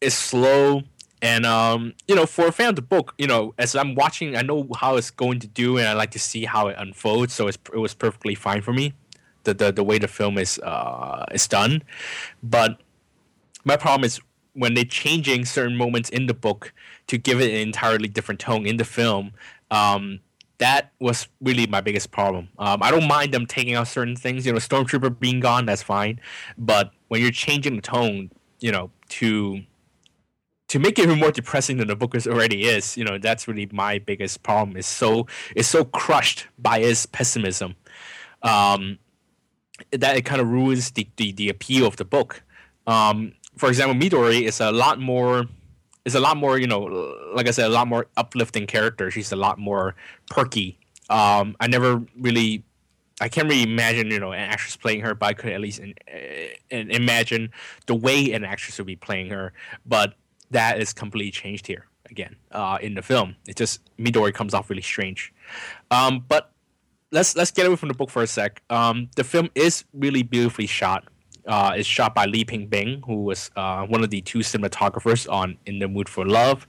it's 0.00 0.14
slow 0.14 0.82
and 1.20 1.44
um, 1.44 1.94
you 2.06 2.14
know, 2.14 2.26
for 2.26 2.46
a 2.46 2.52
fan 2.52 2.70
of 2.70 2.76
the 2.76 2.82
book, 2.82 3.14
you 3.18 3.26
know, 3.26 3.54
as 3.58 3.74
I'm 3.74 3.94
watching, 3.94 4.36
I 4.36 4.42
know 4.42 4.68
how 4.76 4.96
it's 4.96 5.10
going 5.10 5.40
to 5.40 5.46
do, 5.48 5.78
and 5.78 5.88
I 5.88 5.92
like 5.94 6.12
to 6.12 6.18
see 6.18 6.44
how 6.44 6.68
it 6.68 6.76
unfolds. 6.78 7.34
So 7.34 7.48
it 7.48 7.58
was 7.74 7.94
perfectly 7.94 8.34
fine 8.34 8.62
for 8.62 8.72
me, 8.72 8.94
the 9.44 9.54
the, 9.54 9.72
the 9.72 9.84
way 9.84 9.98
the 9.98 10.08
film 10.08 10.38
is 10.38 10.58
uh, 10.60 11.26
is 11.32 11.48
done. 11.48 11.82
But 12.42 12.80
my 13.64 13.76
problem 13.76 14.04
is 14.04 14.20
when 14.54 14.74
they're 14.74 14.84
changing 14.84 15.44
certain 15.44 15.76
moments 15.76 16.08
in 16.08 16.26
the 16.26 16.34
book 16.34 16.72
to 17.08 17.18
give 17.18 17.40
it 17.40 17.50
an 17.50 17.60
entirely 17.60 18.08
different 18.08 18.40
tone 18.40 18.66
in 18.66 18.76
the 18.76 18.84
film. 18.84 19.32
Um, 19.70 20.20
that 20.58 20.90
was 20.98 21.28
really 21.40 21.68
my 21.68 21.80
biggest 21.80 22.10
problem. 22.10 22.48
Um, 22.58 22.82
I 22.82 22.90
don't 22.90 23.06
mind 23.06 23.32
them 23.32 23.46
taking 23.46 23.74
out 23.74 23.86
certain 23.86 24.16
things. 24.16 24.44
You 24.44 24.52
know, 24.52 24.58
Stormtrooper 24.58 25.16
being 25.20 25.38
gone, 25.38 25.66
that's 25.66 25.82
fine. 25.82 26.20
But 26.56 26.90
when 27.08 27.20
you're 27.20 27.30
changing 27.30 27.76
the 27.76 27.82
tone, 27.82 28.30
you 28.58 28.72
know, 28.72 28.90
to 29.10 29.62
to 30.68 30.78
make 30.78 30.98
it 30.98 31.02
even 31.02 31.18
more 31.18 31.32
depressing 31.32 31.78
than 31.78 31.88
the 31.88 31.96
book 31.96 32.14
is 32.14 32.26
already 32.26 32.64
is, 32.64 32.96
you 32.96 33.04
know, 33.04 33.18
that's 33.18 33.48
really 33.48 33.68
my 33.72 33.98
biggest 33.98 34.42
problem. 34.42 34.76
Is 34.76 34.86
so 34.86 35.26
it's 35.56 35.68
so 35.68 35.84
crushed 35.84 36.46
by 36.58 36.78
its 36.78 37.06
pessimism, 37.06 37.74
um, 38.42 38.98
that 39.90 40.16
it 40.16 40.22
kind 40.24 40.40
of 40.40 40.48
ruins 40.48 40.90
the, 40.92 41.08
the, 41.16 41.32
the 41.32 41.48
appeal 41.48 41.86
of 41.86 41.96
the 41.96 42.04
book. 42.04 42.42
Um, 42.86 43.32
for 43.56 43.68
example, 43.68 43.94
Midori 43.96 44.42
is 44.42 44.60
a 44.60 44.70
lot 44.70 45.00
more 45.00 45.46
is 46.04 46.14
a 46.14 46.20
lot 46.20 46.36
more, 46.36 46.58
you 46.58 46.66
know, 46.66 46.80
like 47.34 47.48
I 47.48 47.50
said, 47.50 47.66
a 47.66 47.74
lot 47.74 47.86
more 47.86 48.06
uplifting 48.16 48.66
character. 48.66 49.10
She's 49.10 49.30
a 49.32 49.36
lot 49.36 49.58
more 49.58 49.94
perky. 50.30 50.78
Um, 51.10 51.56
I 51.60 51.66
never 51.66 52.02
really 52.18 52.64
I 53.20 53.28
can't 53.28 53.48
really 53.48 53.64
imagine, 53.64 54.10
you 54.10 54.20
know, 54.20 54.32
an 54.32 54.40
actress 54.40 54.76
playing 54.76 55.00
her, 55.00 55.14
but 55.14 55.26
I 55.26 55.32
could 55.32 55.52
at 55.52 55.60
least 55.60 55.80
in, 55.80 55.94
in, 56.70 56.90
imagine 56.90 57.50
the 57.86 57.94
way 57.94 58.32
an 58.32 58.44
actress 58.44 58.78
would 58.78 58.86
be 58.86 58.96
playing 58.96 59.30
her. 59.30 59.52
But 59.84 60.14
that 60.50 60.80
is 60.80 60.92
completely 60.92 61.30
changed 61.30 61.66
here 61.66 61.86
again 62.10 62.36
uh, 62.52 62.78
in 62.80 62.94
the 62.94 63.02
film. 63.02 63.36
It 63.46 63.56
just 63.56 63.80
Midori 63.98 64.32
comes 64.32 64.54
off 64.54 64.70
really 64.70 64.82
strange. 64.82 65.32
Um, 65.90 66.24
but 66.28 66.52
let's 67.10 67.36
let's 67.36 67.50
get 67.50 67.66
away 67.66 67.76
from 67.76 67.88
the 67.88 67.94
book 67.94 68.10
for 68.10 68.22
a 68.22 68.26
sec. 68.26 68.62
Um, 68.70 69.10
the 69.16 69.24
film 69.24 69.50
is 69.54 69.84
really 69.92 70.22
beautifully 70.22 70.66
shot. 70.66 71.04
Uh, 71.46 71.72
it's 71.76 71.88
shot 71.88 72.14
by 72.14 72.26
Li 72.26 72.44
Pingbing, 72.44 73.02
who 73.06 73.24
was 73.24 73.50
uh, 73.56 73.86
one 73.86 74.04
of 74.04 74.10
the 74.10 74.20
two 74.20 74.40
cinematographers 74.40 75.30
on 75.32 75.56
In 75.64 75.78
the 75.78 75.88
Mood 75.88 76.08
for 76.08 76.26
Love. 76.26 76.66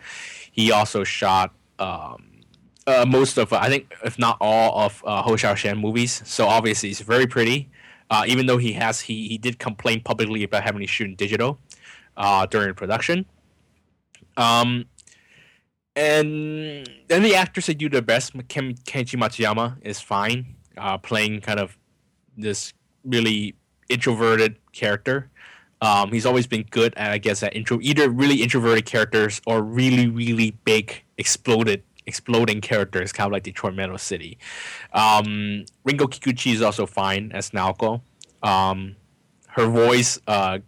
He 0.52 0.72
also 0.72 1.04
shot 1.04 1.54
um, 1.80 2.42
uh, 2.88 3.06
most 3.06 3.38
of, 3.38 3.52
I 3.52 3.68
think, 3.68 3.94
if 4.06 4.18
not 4.18 4.38
all 4.40 4.86
of 4.86 5.04
uh, 5.06 5.22
Hou 5.22 5.32
Hsiao-hsien 5.32 5.78
movies. 5.78 6.22
So 6.26 6.48
obviously, 6.48 6.90
it's 6.90 7.02
very 7.02 7.28
pretty. 7.28 7.70
Uh, 8.10 8.24
even 8.26 8.46
though 8.46 8.58
he 8.58 8.74
has, 8.74 9.02
he 9.02 9.28
he 9.28 9.38
did 9.38 9.60
complain 9.60 10.02
publicly 10.02 10.44
about 10.44 10.64
having 10.64 10.82
to 10.82 10.88
shoot 10.88 11.10
in 11.10 11.16
digital 11.16 11.60
uh, 12.18 12.46
during 12.46 12.74
production. 12.74 13.26
Um, 14.40 14.86
and 15.96 16.90
then 17.10 17.24
the 17.24 17.36
actors 17.36 17.66
that 17.66 17.78
do 17.78 17.90
the 17.90 18.02
best, 18.02 18.32
Ken, 18.48 18.74
Kenichi 18.74 19.20
Matsuyama 19.20 19.78
is 19.82 20.00
fine, 20.00 20.56
uh, 20.78 20.98
playing 20.98 21.42
kind 21.42 21.60
of 21.60 21.78
this 22.38 22.74
really 23.04 23.56
introverted 23.90 24.56
character. 24.72 25.30
Um, 25.82 26.12
he's 26.12 26.26
always 26.26 26.48
been 26.48 26.66
good 26.70 26.94
at, 26.96 27.12
I 27.12 27.18
guess, 27.18 27.44
at 27.44 27.54
intro, 27.56 27.80
either 27.82 28.10
really 28.10 28.42
introverted 28.42 28.86
characters 28.86 29.42
or 29.46 29.62
really, 29.62 30.08
really 30.08 30.52
big, 30.64 31.04
exploded, 31.18 31.84
exploding 32.06 32.62
characters, 32.62 33.12
kind 33.12 33.28
of 33.28 33.34
like 33.34 33.44
Detroit 33.44 33.76
Metal 33.76 33.98
City. 33.98 34.38
Um, 34.94 35.66
Rinko 35.86 36.08
Kikuchi 36.08 36.54
is 36.54 36.62
also 36.62 36.86
fine 36.86 37.32
as 37.34 37.52
Naoko. 37.52 38.02
Um, 38.42 38.96
her 39.48 39.68
voice 39.68 40.20
uh, 40.28 40.60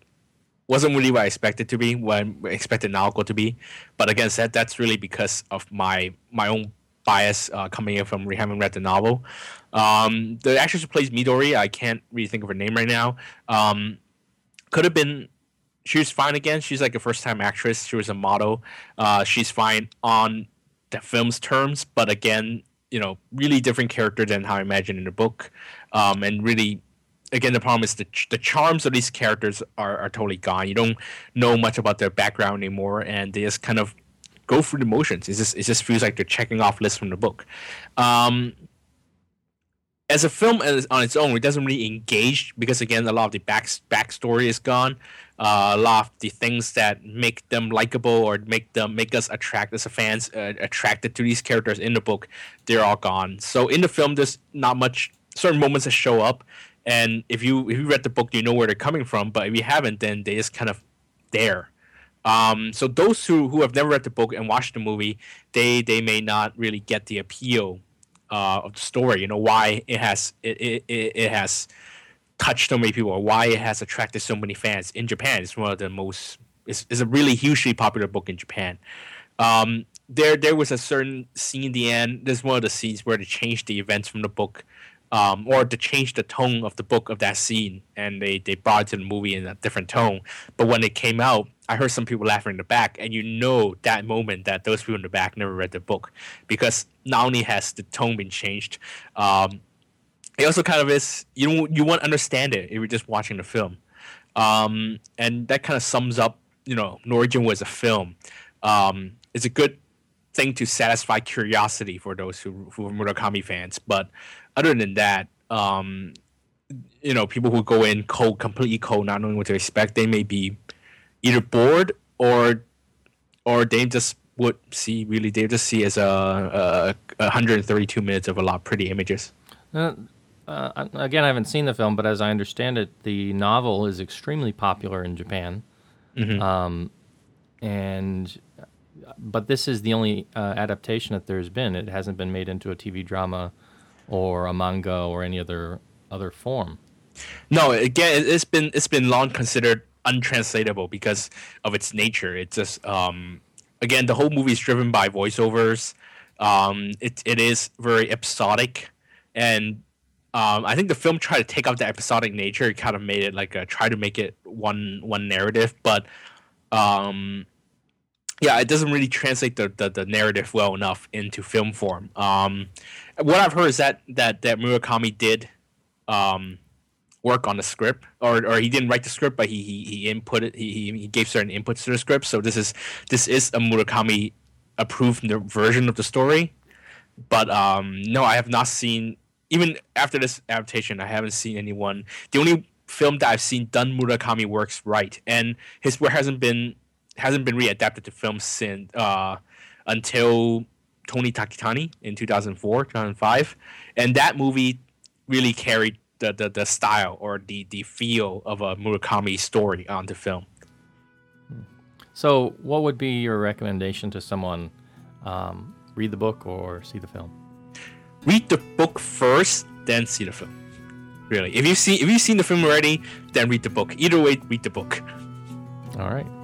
wasn't 0.72 0.96
really 0.96 1.12
what 1.12 1.24
I 1.24 1.26
expected 1.26 1.68
to 1.68 1.78
be, 1.78 1.96
what 1.96 2.24
I 2.24 2.48
expected 2.48 2.94
Naoko 2.94 3.26
to 3.26 3.34
be. 3.34 3.58
But 3.98 4.10
again, 4.10 4.30
said 4.30 4.54
that's 4.54 4.80
really 4.80 4.96
because 4.96 5.44
of 5.52 5.70
my 5.70 6.14
my 6.32 6.48
own 6.48 6.72
bias 7.04 7.50
uh, 7.52 7.68
coming 7.68 7.98
in 7.98 8.06
from 8.06 8.30
having 8.32 8.58
read 8.58 8.72
the 8.72 8.80
novel. 8.80 9.26
Um, 9.74 10.40
the 10.44 10.58
actress 10.58 10.82
who 10.82 10.88
plays 10.88 11.10
Midori, 11.10 11.58
I 11.58 11.68
can't 11.68 12.02
really 12.14 12.30
think 12.30 12.44
of 12.44 12.48
her 12.48 12.56
name 12.56 12.74
right 12.74 12.88
now. 12.88 13.18
Um, 13.50 13.98
could 14.72 14.86
have 14.86 14.94
been. 14.94 15.28
She 15.84 15.98
was 15.98 16.10
fine 16.10 16.36
again. 16.36 16.62
She's 16.62 16.80
like 16.80 16.96
a 16.96 17.00
first 17.00 17.22
time 17.22 17.42
actress. 17.42 17.84
She 17.84 17.98
was 17.98 18.08
a 18.08 18.14
model. 18.14 18.64
Uh, 18.98 19.26
she's 19.26 19.52
fine 19.52 19.90
on 20.04 20.48
the 20.92 21.02
film's 21.02 21.38
terms, 21.40 21.84
but 21.84 22.10
again, 22.10 22.64
you 22.92 23.00
know, 23.00 23.18
really 23.34 23.60
different 23.60 23.90
character 23.90 24.26
than 24.26 24.46
how 24.46 24.56
I 24.56 24.62
imagined 24.62 25.00
in 25.00 25.04
the 25.04 25.12
book, 25.12 25.52
um, 25.92 26.24
and 26.24 26.42
really 26.44 26.82
again, 27.32 27.54
the 27.54 27.60
problem 27.60 27.84
is 27.84 27.96
the 27.96 28.08
the 28.30 28.38
charms 28.38 28.86
of 28.86 28.94
these 28.94 29.10
characters 29.10 29.64
are, 29.78 29.98
are 29.98 30.10
totally 30.10 30.38
gone. 30.38 30.68
You 30.68 30.76
don't 30.76 30.98
know 31.36 31.58
much 31.58 31.78
about 31.78 31.98
their 31.98 32.10
background 32.10 32.64
anymore, 32.64 33.02
and 33.02 33.34
they 33.34 33.42
just 33.42 33.62
kind 33.62 33.80
of 33.80 33.96
go 34.48 34.62
through 34.62 34.80
the 34.80 34.86
motions. 34.86 35.30
It 35.30 35.36
just 35.36 35.56
it 35.56 35.64
just 35.64 35.84
feels 35.84 36.02
like 36.02 36.16
they're 36.16 36.26
checking 36.26 36.62
off 36.62 36.82
lists 36.82 36.98
from 36.98 37.10
the 37.10 37.18
book. 37.18 37.46
Um, 37.98 38.54
as 40.10 40.26
a 40.26 40.30
film 40.30 40.62
on 40.62 41.04
its 41.04 41.16
own, 41.16 41.36
it 41.38 41.42
doesn't 41.42 41.64
really 41.66 41.86
engage 41.86 42.54
because 42.60 42.82
again, 42.82 43.08
a 43.08 43.14
lot 43.14 43.26
of 43.26 43.32
the 43.32 43.40
back 43.40 43.66
backstory 43.90 44.48
is 44.48 44.60
gone. 44.60 44.98
Uh, 45.40 45.74
a 45.74 45.78
lot 45.78 46.06
of 46.06 46.12
the 46.20 46.30
things 46.30 46.74
that 46.74 47.04
make 47.04 47.48
them 47.50 47.70
likable 47.70 48.12
or 48.12 48.38
make 48.46 48.72
them 48.74 48.94
make 48.94 49.16
us 49.16 49.30
attract 49.32 49.74
as 49.74 49.86
fans 49.86 50.30
uh, 50.36 50.54
attracted 50.60 51.16
to 51.16 51.24
these 51.24 51.42
characters 51.42 51.80
in 51.80 51.94
the 51.94 52.02
book, 52.02 52.28
they're 52.66 52.84
all 52.84 52.98
gone. 52.98 53.40
So 53.40 53.68
in 53.68 53.82
the 53.82 53.88
film, 53.88 54.16
there's 54.16 54.38
not 54.54 54.78
much 54.78 55.12
certain 55.36 55.60
moments 55.60 55.86
that 55.86 55.92
show 55.92 56.22
up, 56.22 56.44
and 56.86 57.24
if 57.30 57.44
you 57.44 57.70
if 57.70 57.78
you 57.78 57.88
read 57.88 58.04
the 58.04 58.10
book, 58.10 58.34
you 58.34 58.42
know 58.42 58.54
where 58.54 58.68
they're 58.68 58.76
coming 58.76 59.06
from. 59.06 59.32
But 59.32 59.48
if 59.48 59.56
you 59.56 59.64
haven't, 59.64 60.00
then 60.00 60.24
they 60.24 60.36
just 60.36 60.54
kind 60.54 60.70
of 60.70 60.84
there. 61.32 61.70
Um, 62.24 62.74
so 62.74 62.88
those 62.88 63.26
who 63.26 63.50
who 63.50 63.62
have 63.62 63.76
never 63.76 63.90
read 63.90 64.04
the 64.04 64.10
book 64.10 64.34
and 64.34 64.48
watched 64.48 64.74
the 64.74 64.80
movie, 64.80 65.18
they 65.54 65.82
they 65.82 66.02
may 66.02 66.22
not 66.22 66.58
really 66.58 66.80
get 66.80 67.08
the 67.08 67.18
appeal 67.18 67.80
uh, 68.30 68.62
of 68.64 68.74
the 68.74 68.80
story. 68.80 69.22
You 69.22 69.28
know 69.28 69.38
why 69.38 69.84
it 69.88 70.00
has 70.00 70.34
it, 70.44 70.84
it, 70.88 71.12
it 71.16 71.32
has 71.32 71.68
touched 72.38 72.70
so 72.70 72.78
many 72.78 72.92
people, 72.92 73.12
or 73.12 73.24
why 73.24 73.48
it 73.48 73.60
has 73.60 73.82
attracted 73.82 74.22
so 74.22 74.36
many 74.36 74.54
fans 74.54 74.92
in 74.92 75.08
Japan. 75.08 75.42
It's 75.42 75.58
one 75.58 75.72
of 75.72 75.78
the 75.78 75.90
most 75.90 76.40
it's, 76.66 76.86
it's 76.90 77.02
a 77.02 77.06
really 77.06 77.36
hugely 77.36 77.74
popular 77.74 78.08
book 78.08 78.30
in 78.30 78.38
Japan. 78.38 78.78
Um, 79.40 79.86
there 80.10 80.38
there 80.38 80.56
was 80.56 80.72
a 80.72 80.78
certain 80.78 81.28
scene 81.36 81.64
in 81.64 81.72
the 81.72 81.92
end. 81.92 82.22
There's 82.26 82.44
one 82.44 82.56
of 82.56 82.62
the 82.62 82.70
scenes 82.70 83.06
where 83.06 83.18
they 83.18 83.24
changed 83.24 83.68
the 83.68 83.80
events 83.80 84.08
from 84.08 84.22
the 84.22 84.30
book 84.30 84.64
um, 85.12 85.48
or 85.48 85.66
to 85.66 85.78
change 85.78 86.14
the 86.14 86.24
tone 86.24 86.64
of 86.64 86.76
the 86.78 86.84
book 86.84 87.10
of 87.10 87.20
that 87.20 87.38
scene, 87.38 87.82
and 87.96 88.22
they 88.22 88.40
they 88.40 88.56
brought 88.56 88.84
it 88.84 88.88
to 88.90 88.98
the 88.98 89.04
movie 89.04 89.36
in 89.36 89.46
a 89.46 89.56
different 89.56 89.90
tone. 89.90 90.22
But 90.58 90.68
when 90.68 90.84
it 90.84 90.96
came 90.96 91.20
out, 91.20 91.48
I 91.68 91.76
heard 91.76 91.92
some 91.92 92.06
people 92.06 92.26
laughing 92.26 92.52
in 92.52 92.58
the 92.58 92.64
back, 92.64 92.98
and 93.00 93.14
you 93.14 93.24
know 93.24 93.76
that 93.82 94.06
moment 94.06 94.46
that 94.46 94.64
those 94.64 94.82
people 94.82 94.96
in 94.96 95.02
the 95.02 95.10
back 95.10 95.36
never 95.38 95.54
read 95.54 95.72
the 95.72 95.80
book 95.80 96.12
because 96.48 96.86
not 97.06 97.26
only 97.26 97.44
has 97.44 97.74
the 97.74 97.84
tone 97.84 98.16
been 98.16 98.30
changed, 98.30 98.80
um, 99.16 99.60
it 100.38 100.46
also 100.46 100.64
kind 100.64 100.82
of 100.82 100.90
is 100.90 101.26
you 101.36 101.68
you 101.70 101.84
won't 101.84 102.02
understand 102.04 102.54
it 102.54 102.66
if 102.66 102.72
you're 102.72 102.88
just 102.88 103.08
watching 103.08 103.38
the 103.38 103.44
film, 103.44 103.78
um, 104.36 105.00
and 105.18 105.48
that 105.50 105.64
kind 105.64 105.76
of 105.76 105.84
sums 105.84 106.20
up 106.20 106.38
you 106.66 106.76
know 106.76 107.00
Norwegian 107.06 107.44
was 107.44 107.62
a 107.62 107.66
film. 107.66 108.16
Um, 108.64 109.14
it's 109.34 109.46
a 109.46 109.50
good 109.50 109.78
thing 110.34 110.54
to 110.56 110.66
satisfy 110.66 111.20
curiosity 111.20 111.98
for 111.98 112.16
those 112.16 112.40
who 112.40 112.72
who 112.74 112.88
are 112.88 112.92
Murakami 112.92 113.44
fans, 113.44 113.80
but 113.80 114.10
other 114.56 114.74
than 114.74 114.94
that, 114.96 115.28
um, 115.50 116.14
you 117.02 117.14
know, 117.14 117.28
people 117.28 117.52
who 117.52 117.64
go 117.64 117.84
in 117.84 118.04
cold, 118.04 118.40
completely 118.40 118.78
cold, 118.78 119.06
not 119.06 119.22
knowing 119.22 119.38
what 119.38 119.48
to 119.48 119.54
expect, 119.54 119.96
they 119.96 120.08
may 120.08 120.24
be 120.24 120.58
either 121.22 121.42
bored 121.42 121.94
or 122.18 122.64
or 123.46 123.66
they 123.66 123.86
just 123.86 124.18
would 124.38 124.58
see 124.72 125.06
really 125.06 125.30
they 125.30 125.48
just 125.48 125.66
see 125.66 125.84
as 125.84 125.98
a, 125.98 126.96
a 127.20 127.24
132 127.24 128.02
minutes 128.02 128.28
of 128.28 128.38
a 128.38 128.42
lot 128.42 128.56
of 128.56 128.64
pretty 128.64 128.90
images. 128.90 129.34
Uh, 129.74 129.94
uh, 130.48 130.88
again, 130.94 131.24
I 131.24 131.28
haven't 131.28 131.46
seen 131.46 131.66
the 131.66 131.74
film, 131.74 131.96
but 131.96 132.06
as 132.06 132.22
I 132.22 132.30
understand 132.30 132.78
it, 132.78 133.04
the 133.04 133.34
novel 133.34 133.86
is 133.86 134.00
extremely 134.00 134.52
popular 134.52 135.04
in 135.04 135.16
Japan. 135.16 135.64
Mm-hmm. 136.18 136.42
Um, 136.42 136.92
and 137.62 138.42
but 139.18 139.48
this 139.48 139.68
is 139.68 139.82
the 139.82 139.94
only 139.94 140.28
uh, 140.36 140.54
adaptation 140.58 141.14
that 141.14 141.28
there's 141.28 141.50
been. 141.50 141.76
It 141.76 141.90
hasn't 141.90 142.18
been 142.18 142.32
made 142.32 142.50
into 142.50 142.72
a 142.72 142.76
TV 142.76 143.06
drama 143.06 143.52
or 144.08 144.46
a 144.46 144.54
manga 144.54 145.04
or 145.04 145.24
any 145.24 145.40
other 145.40 145.80
other 146.10 146.32
form. 146.32 146.80
No, 147.50 147.72
again, 147.72 148.24
it's 148.26 148.46
been 148.46 148.72
it's 148.74 148.88
been 148.88 149.10
long 149.10 149.30
considered 149.30 149.84
untranslatable 150.06 150.88
because 150.88 151.30
of 151.64 151.74
its 151.74 151.94
nature. 151.94 152.36
It's 152.36 152.56
just 152.56 152.86
um, 152.86 153.42
again 153.82 154.06
the 154.06 154.16
whole 154.16 154.30
movie 154.30 154.54
is 154.54 154.60
driven 154.60 154.92
by 154.92 155.10
voiceovers. 155.10 155.94
Um, 156.40 156.92
it 157.00 157.22
it 157.26 157.40
is 157.40 157.70
very 157.80 158.12
episodic, 158.12 158.90
and 159.36 159.84
um, 160.34 160.66
I 160.66 160.76
think 160.76 160.88
the 160.88 160.96
film 160.96 161.20
tried 161.20 161.40
to 161.40 161.44
take 161.44 161.68
out 161.68 161.78
the 161.78 161.88
episodic 161.88 162.34
nature. 162.34 162.66
It 162.66 162.78
kind 162.78 162.96
of 162.96 163.02
made 163.02 163.24
it 163.24 163.34
like 163.34 163.54
a, 163.56 163.66
try 163.66 163.90
to 163.90 163.98
make 163.98 164.18
it 164.18 164.36
one 164.44 165.00
one 165.04 165.28
narrative, 165.28 165.76
but 165.84 166.06
um, 166.72 167.46
yeah, 168.42 168.60
it 168.60 168.68
doesn't 168.68 168.92
really 168.92 169.08
translate 169.08 169.56
the, 169.56 169.72
the, 169.78 169.90
the, 169.90 170.06
narrative 170.06 170.52
well 170.54 170.74
enough 170.74 171.08
into 171.14 171.44
film 171.44 171.72
form. 171.72 172.10
Um, 172.16 172.68
what 173.18 173.36
I've 173.36 173.54
heard 173.54 173.70
is 173.70 173.78
that 173.78 174.02
that 174.10 174.42
that 174.42 174.58
Murakami 174.58 175.16
did 175.16 175.48
um, 176.08 176.58
work 177.22 177.48
on 177.48 177.58
the 177.58 177.64
script, 177.64 178.04
or 178.20 178.44
or 178.46 178.60
he 178.60 178.68
didn't 178.68 178.90
write 178.90 179.04
the 179.04 179.10
script, 179.10 179.38
but 179.38 179.48
he 179.48 179.62
he, 179.62 179.84
he 179.84 180.14
inputted 180.14 180.56
he, 180.56 180.92
he 180.92 181.08
gave 181.08 181.28
certain 181.28 181.52
inputs 181.52 181.84
to 181.84 181.92
the 181.92 182.00
script. 182.00 182.26
So 182.26 182.42
this 182.42 182.58
is 182.58 182.74
this 183.12 183.28
is 183.28 183.50
a 183.50 183.60
Murakami 183.60 184.34
approved 184.80 185.24
version 185.46 185.88
of 185.88 185.96
the 185.96 186.04
story. 186.04 186.54
But 187.30 187.48
um, 187.52 188.02
no, 188.02 188.24
I 188.24 188.36
have 188.36 188.50
not 188.50 188.68
seen 188.68 189.18
even 189.52 189.78
after 189.96 190.18
this 190.18 190.42
adaptation. 190.50 191.00
I 191.00 191.06
haven't 191.06 191.32
seen 191.32 191.58
anyone. 191.58 192.06
The 192.32 192.40
only 192.40 192.68
film 192.88 193.20
that 193.20 193.30
I've 193.30 193.42
seen 193.42 193.68
done 193.72 194.00
Murakami 194.00 194.48
works 194.48 194.82
right, 194.84 195.22
and 195.28 195.56
his 195.82 196.02
work 196.02 196.12
hasn't 196.12 196.40
been 196.40 196.76
hasn't 197.18 197.46
been 197.46 197.56
readapted 197.56 198.04
to 198.04 198.12
film 198.12 198.40
since 198.40 198.94
uh, 198.96 199.38
until 199.86 200.66
Tony 201.08 201.32
Takitani 201.32 201.92
in 202.02 202.16
2004, 202.16 202.86
2005, 202.86 203.56
and 203.98 204.16
that 204.16 204.38
movie 204.38 204.80
really 205.28 205.54
carried 205.54 205.98
the, 206.20 206.34
the, 206.34 206.50
the 206.50 206.66
style 206.66 207.18
or 207.20 207.42
the, 207.46 207.68
the 207.70 207.84
feel 207.84 208.42
of 208.46 208.62
a 208.62 208.76
Murakami 208.76 209.38
story 209.38 209.88
onto 209.90 210.14
film. 210.14 210.46
So, 212.14 212.54
what 212.62 212.84
would 212.84 212.98
be 212.98 213.22
your 213.22 213.40
recommendation 213.40 214.12
to 214.12 214.22
someone? 214.22 214.70
Um, 215.26 215.76
read 215.96 216.12
the 216.12 216.18
book 216.18 216.46
or 216.46 216.84
see 216.84 217.00
the 217.00 217.08
film? 217.08 217.32
Read 218.26 218.50
the 218.50 218.58
book 218.58 219.00
first, 219.00 219.66
then 219.86 220.06
see 220.06 220.26
the 220.26 220.32
film. 220.32 220.58
Really, 221.30 221.56
if 221.56 221.66
you 221.66 221.76
see 221.76 221.96
if 221.96 222.10
you've 222.10 222.22
seen 222.22 222.38
the 222.38 222.44
film 222.44 222.64
already, 222.64 223.02
then 223.34 223.50
read 223.50 223.64
the 223.64 223.70
book. 223.70 223.96
Either 223.98 224.20
way, 224.20 224.38
read 224.48 224.64
the 224.64 224.70
book. 224.70 225.02
All 225.98 226.10
right. 226.10 226.41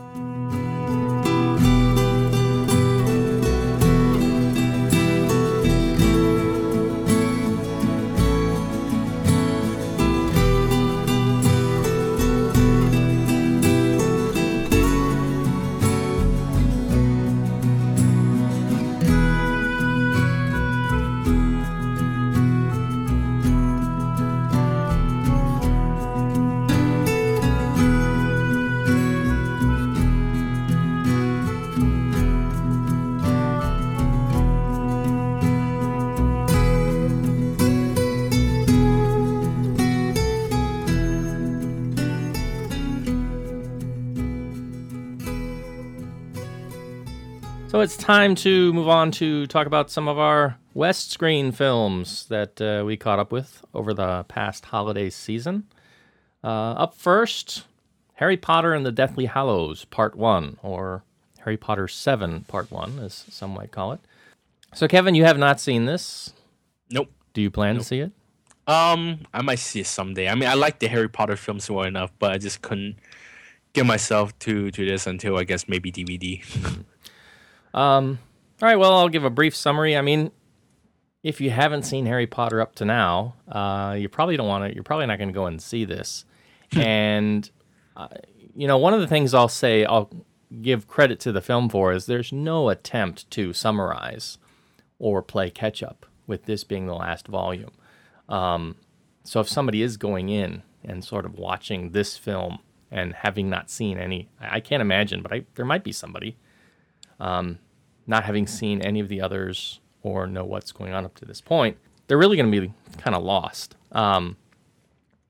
So 47.78 47.82
it's 47.82 47.96
time 47.96 48.34
to 48.38 48.74
move 48.74 48.90
on 48.90 49.12
to 49.12 49.46
talk 49.46 49.68
about 49.68 49.92
some 49.92 50.08
of 50.08 50.18
our 50.18 50.58
West 50.74 51.12
Screen 51.12 51.52
films 51.52 52.26
that 52.26 52.60
uh, 52.60 52.84
we 52.84 52.98
caught 52.98 53.20
up 53.20 53.32
with 53.32 53.64
over 53.72 53.94
the 53.94 54.24
past 54.24 54.66
holiday 54.66 55.12
season. 55.12 55.68
Uh, 56.44 56.72
up 56.72 56.96
first, 56.96 57.66
Harry 58.16 58.36
Potter 58.36 58.74
and 58.74 58.84
the 58.84 58.92
Deathly 58.92 59.28
Hallows, 59.28 59.86
Part 59.86 60.16
1, 60.16 60.58
or 60.64 61.04
Harry 61.42 61.56
Potter 61.56 61.88
7, 61.88 62.46
Part 62.46 62.72
1, 62.72 62.98
as 62.98 63.14
some 63.30 63.52
might 63.52 63.70
call 63.70 63.92
it. 63.92 64.00
So, 64.74 64.88
Kevin, 64.88 65.14
you 65.14 65.26
have 65.26 65.38
not 65.38 65.60
seen 65.60 65.86
this. 65.86 66.34
Nope. 66.90 67.12
Do 67.34 67.44
you 67.44 67.52
plan 67.52 67.76
nope. 67.76 67.84
to 67.84 67.88
see 67.88 68.00
it? 68.00 68.12
Um, 68.66 69.20
I 69.36 69.44
might 69.44 69.60
see 69.60 69.82
it 69.82 69.86
someday. 69.86 70.30
I 70.30 70.34
mean, 70.34 70.50
I 70.50 70.56
like 70.56 70.80
the 70.80 70.88
Harry 70.88 71.10
Potter 71.10 71.38
films 71.38 71.70
well 71.70 71.86
enough, 71.86 72.12
but 72.18 72.32
I 72.32 72.40
just 72.40 72.64
couldn't 72.64 72.96
get 73.74 73.86
myself 73.86 74.38
to 74.40 74.72
to 74.72 74.84
this 74.84 75.06
until 75.06 75.38
I 75.38 75.44
guess 75.44 75.68
maybe 75.68 75.92
DVD. 75.92 76.42
Um, 77.78 78.18
all 78.60 78.68
right, 78.68 78.76
well, 78.76 78.96
I'll 78.96 79.08
give 79.08 79.24
a 79.24 79.30
brief 79.30 79.56
summary. 79.56 79.96
I 79.96 80.02
mean, 80.02 80.32
if 81.22 81.40
you 81.40 81.52
haven't 81.52 81.84
seen 81.84 82.08
Harry 82.08 82.26
Potter 82.26 82.60
up 82.60 82.74
to 82.76 82.86
now, 82.86 83.36
uh, 83.48 83.96
you 83.98 84.10
probably 84.10 84.36
don't 84.36 84.48
want 84.48 84.68
to. 84.68 84.74
You're 84.74 84.84
probably 84.84 85.06
not 85.06 85.20
going 85.20 85.30
to 85.30 85.34
go 85.34 85.46
and 85.46 85.62
see 85.62 85.86
this. 85.86 86.26
and 86.76 87.50
uh, 87.96 88.08
you 88.56 88.68
know, 88.68 88.80
one 88.80 88.96
of 88.96 89.00
the 89.00 89.08
things 89.08 89.36
I'll 89.36 89.48
say, 89.48 89.86
I'll 89.86 90.10
give 90.62 90.88
credit 90.88 91.20
to 91.20 91.32
the 91.32 91.42
film 91.42 91.70
for 91.70 91.94
is 91.94 92.08
there's 92.08 92.34
no 92.34 92.70
attempt 92.70 93.30
to 93.32 93.54
summarize 93.54 94.40
or 94.98 95.22
play 95.22 95.52
catch 95.52 95.84
up 95.84 96.08
with 96.26 96.46
this 96.46 96.64
being 96.64 96.88
the 96.88 96.96
last 96.96 97.28
volume. 97.28 97.72
Um, 98.28 98.76
so 99.24 99.40
if 99.40 99.48
somebody 99.48 99.84
is 99.84 99.98
going 99.98 100.30
in 100.30 100.64
and 100.84 101.06
sort 101.06 101.26
of 101.26 101.36
watching 101.36 101.92
this 101.92 102.18
film 102.18 102.58
and 102.90 103.14
having 103.14 103.52
not 103.52 103.70
seen 103.70 104.00
any, 104.00 104.30
I 104.40 104.62
can't 104.62 104.82
imagine, 104.82 105.22
but 105.22 105.32
I, 105.32 105.46
there 105.54 105.66
might 105.66 105.84
be 105.84 105.92
somebody 105.92 106.38
um, 107.20 107.60
not 108.08 108.24
having 108.24 108.48
seen 108.48 108.82
any 108.82 109.00
of 109.00 109.10
the 109.10 109.22
others 109.22 109.80
or 110.02 110.26
know 110.26 110.46
what's 110.46 110.72
going 110.72 110.94
on 110.94 111.06
up 111.06 111.16
to 111.16 111.26
this 111.26 111.42
point, 111.42 111.78
they're 112.08 112.18
really 112.18 112.38
going 112.38 112.52
to 112.52 112.62
be 112.62 112.74
kind 112.98 113.16
of 113.16 113.24
lost. 113.24 113.76
Um, 113.92 114.38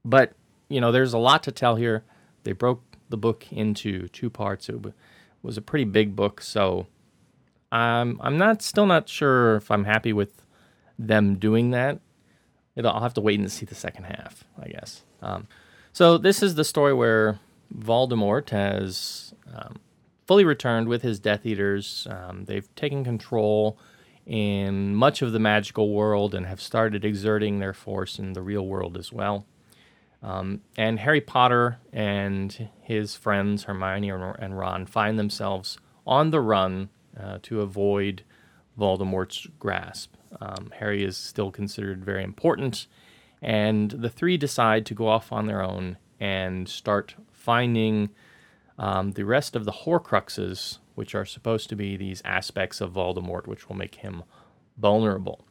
but 0.06 0.34
you 0.70 0.80
know, 0.80 0.92
there's 0.92 1.14
a 1.14 1.18
lot 1.18 1.44
to 1.44 1.52
tell 1.52 1.76
here. 1.76 2.04
They 2.44 2.52
broke 2.52 2.84
the 3.10 3.18
book 3.18 3.52
into 3.52 4.08
two 4.10 4.30
parts. 4.30 4.70
It 4.70 4.94
was 5.42 5.58
a 5.58 5.62
pretty 5.62 5.86
big 5.86 6.16
book, 6.16 6.42
so 6.42 6.88
I'm 7.72 8.20
I'm 8.22 8.38
not 8.38 8.62
still 8.62 8.86
not 8.86 9.10
sure 9.10 9.56
if 9.56 9.72
I'm 9.72 9.86
happy 9.86 10.14
with 10.14 10.46
them 11.00 11.36
doing 11.36 11.72
that. 11.72 12.00
It'll, 12.76 12.92
I'll 12.92 13.02
have 13.02 13.14
to 13.16 13.22
wait 13.22 13.40
and 13.40 13.52
see 13.52 13.66
the 13.66 13.76
second 13.76 14.06
half, 14.06 14.44
I 14.62 14.68
guess. 14.68 15.04
Um, 15.22 15.48
so 15.94 16.18
this 16.18 16.44
is 16.44 16.56
the 16.56 16.64
story 16.64 16.94
where 16.94 17.40
Voldemort 17.76 18.50
has 18.52 19.34
um, 19.54 19.78
fully 20.28 20.44
returned 20.44 20.90
with 20.90 21.02
his 21.02 21.20
Death 21.20 21.46
Eaters. 21.46 22.06
Um, 22.10 22.46
they've 22.46 22.74
taken 22.76 23.04
control 23.04 23.80
in 24.26 24.94
much 24.94 25.22
of 25.22 25.32
the 25.32 25.40
magical 25.40 25.94
world 25.94 26.36
and 26.36 26.46
have 26.46 26.60
started 26.60 27.06
exerting 27.06 27.60
their 27.60 27.74
force 27.74 28.20
in 28.20 28.34
the 28.34 28.42
real 28.42 28.68
world 28.68 28.98
as 28.98 29.12
well. 29.12 29.46
Um, 30.22 30.62
and 30.78 31.00
Harry 31.00 31.22
Potter 31.22 31.78
and 31.94 32.70
his 32.82 33.16
friends, 33.16 33.64
Hermione 33.64 34.10
and 34.10 34.58
Ron, 34.58 34.86
find 34.86 35.18
themselves 35.18 35.78
on 36.06 36.32
the 36.32 36.42
run 36.42 36.90
uh, 37.18 37.40
to 37.44 37.62
avoid 37.62 38.24
Voldemort's 38.78 39.48
grasp. 39.60 40.16
Um, 40.42 40.74
Harry 40.80 41.04
is 41.04 41.16
still 41.16 41.52
considered 41.52 42.04
very 42.04 42.24
important, 42.24 42.88
and 43.42 43.92
the 43.92 44.10
three 44.10 44.36
decide 44.36 44.86
to 44.88 44.94
go 44.94 45.08
off 45.08 45.32
on 45.32 45.46
their 45.46 45.64
own 45.64 45.98
and 46.20 46.68
start 46.68 47.16
finding 47.32 48.10
um, 48.78 49.12
the 49.12 49.26
rest 49.26 49.56
of 49.56 49.66
the 49.66 49.72
Horcruxes, 49.72 50.80
which 50.96 51.16
are 51.16 51.26
supposed 51.26 51.70
to 51.70 51.76
be 51.76 51.98
these 51.98 52.22
aspects 52.26 52.82
of 52.82 52.94
Voldemort, 52.94 53.48
which 53.48 53.68
will 53.68 53.76
make 53.76 53.96
him 53.96 54.24
vulnerable. 54.78 55.46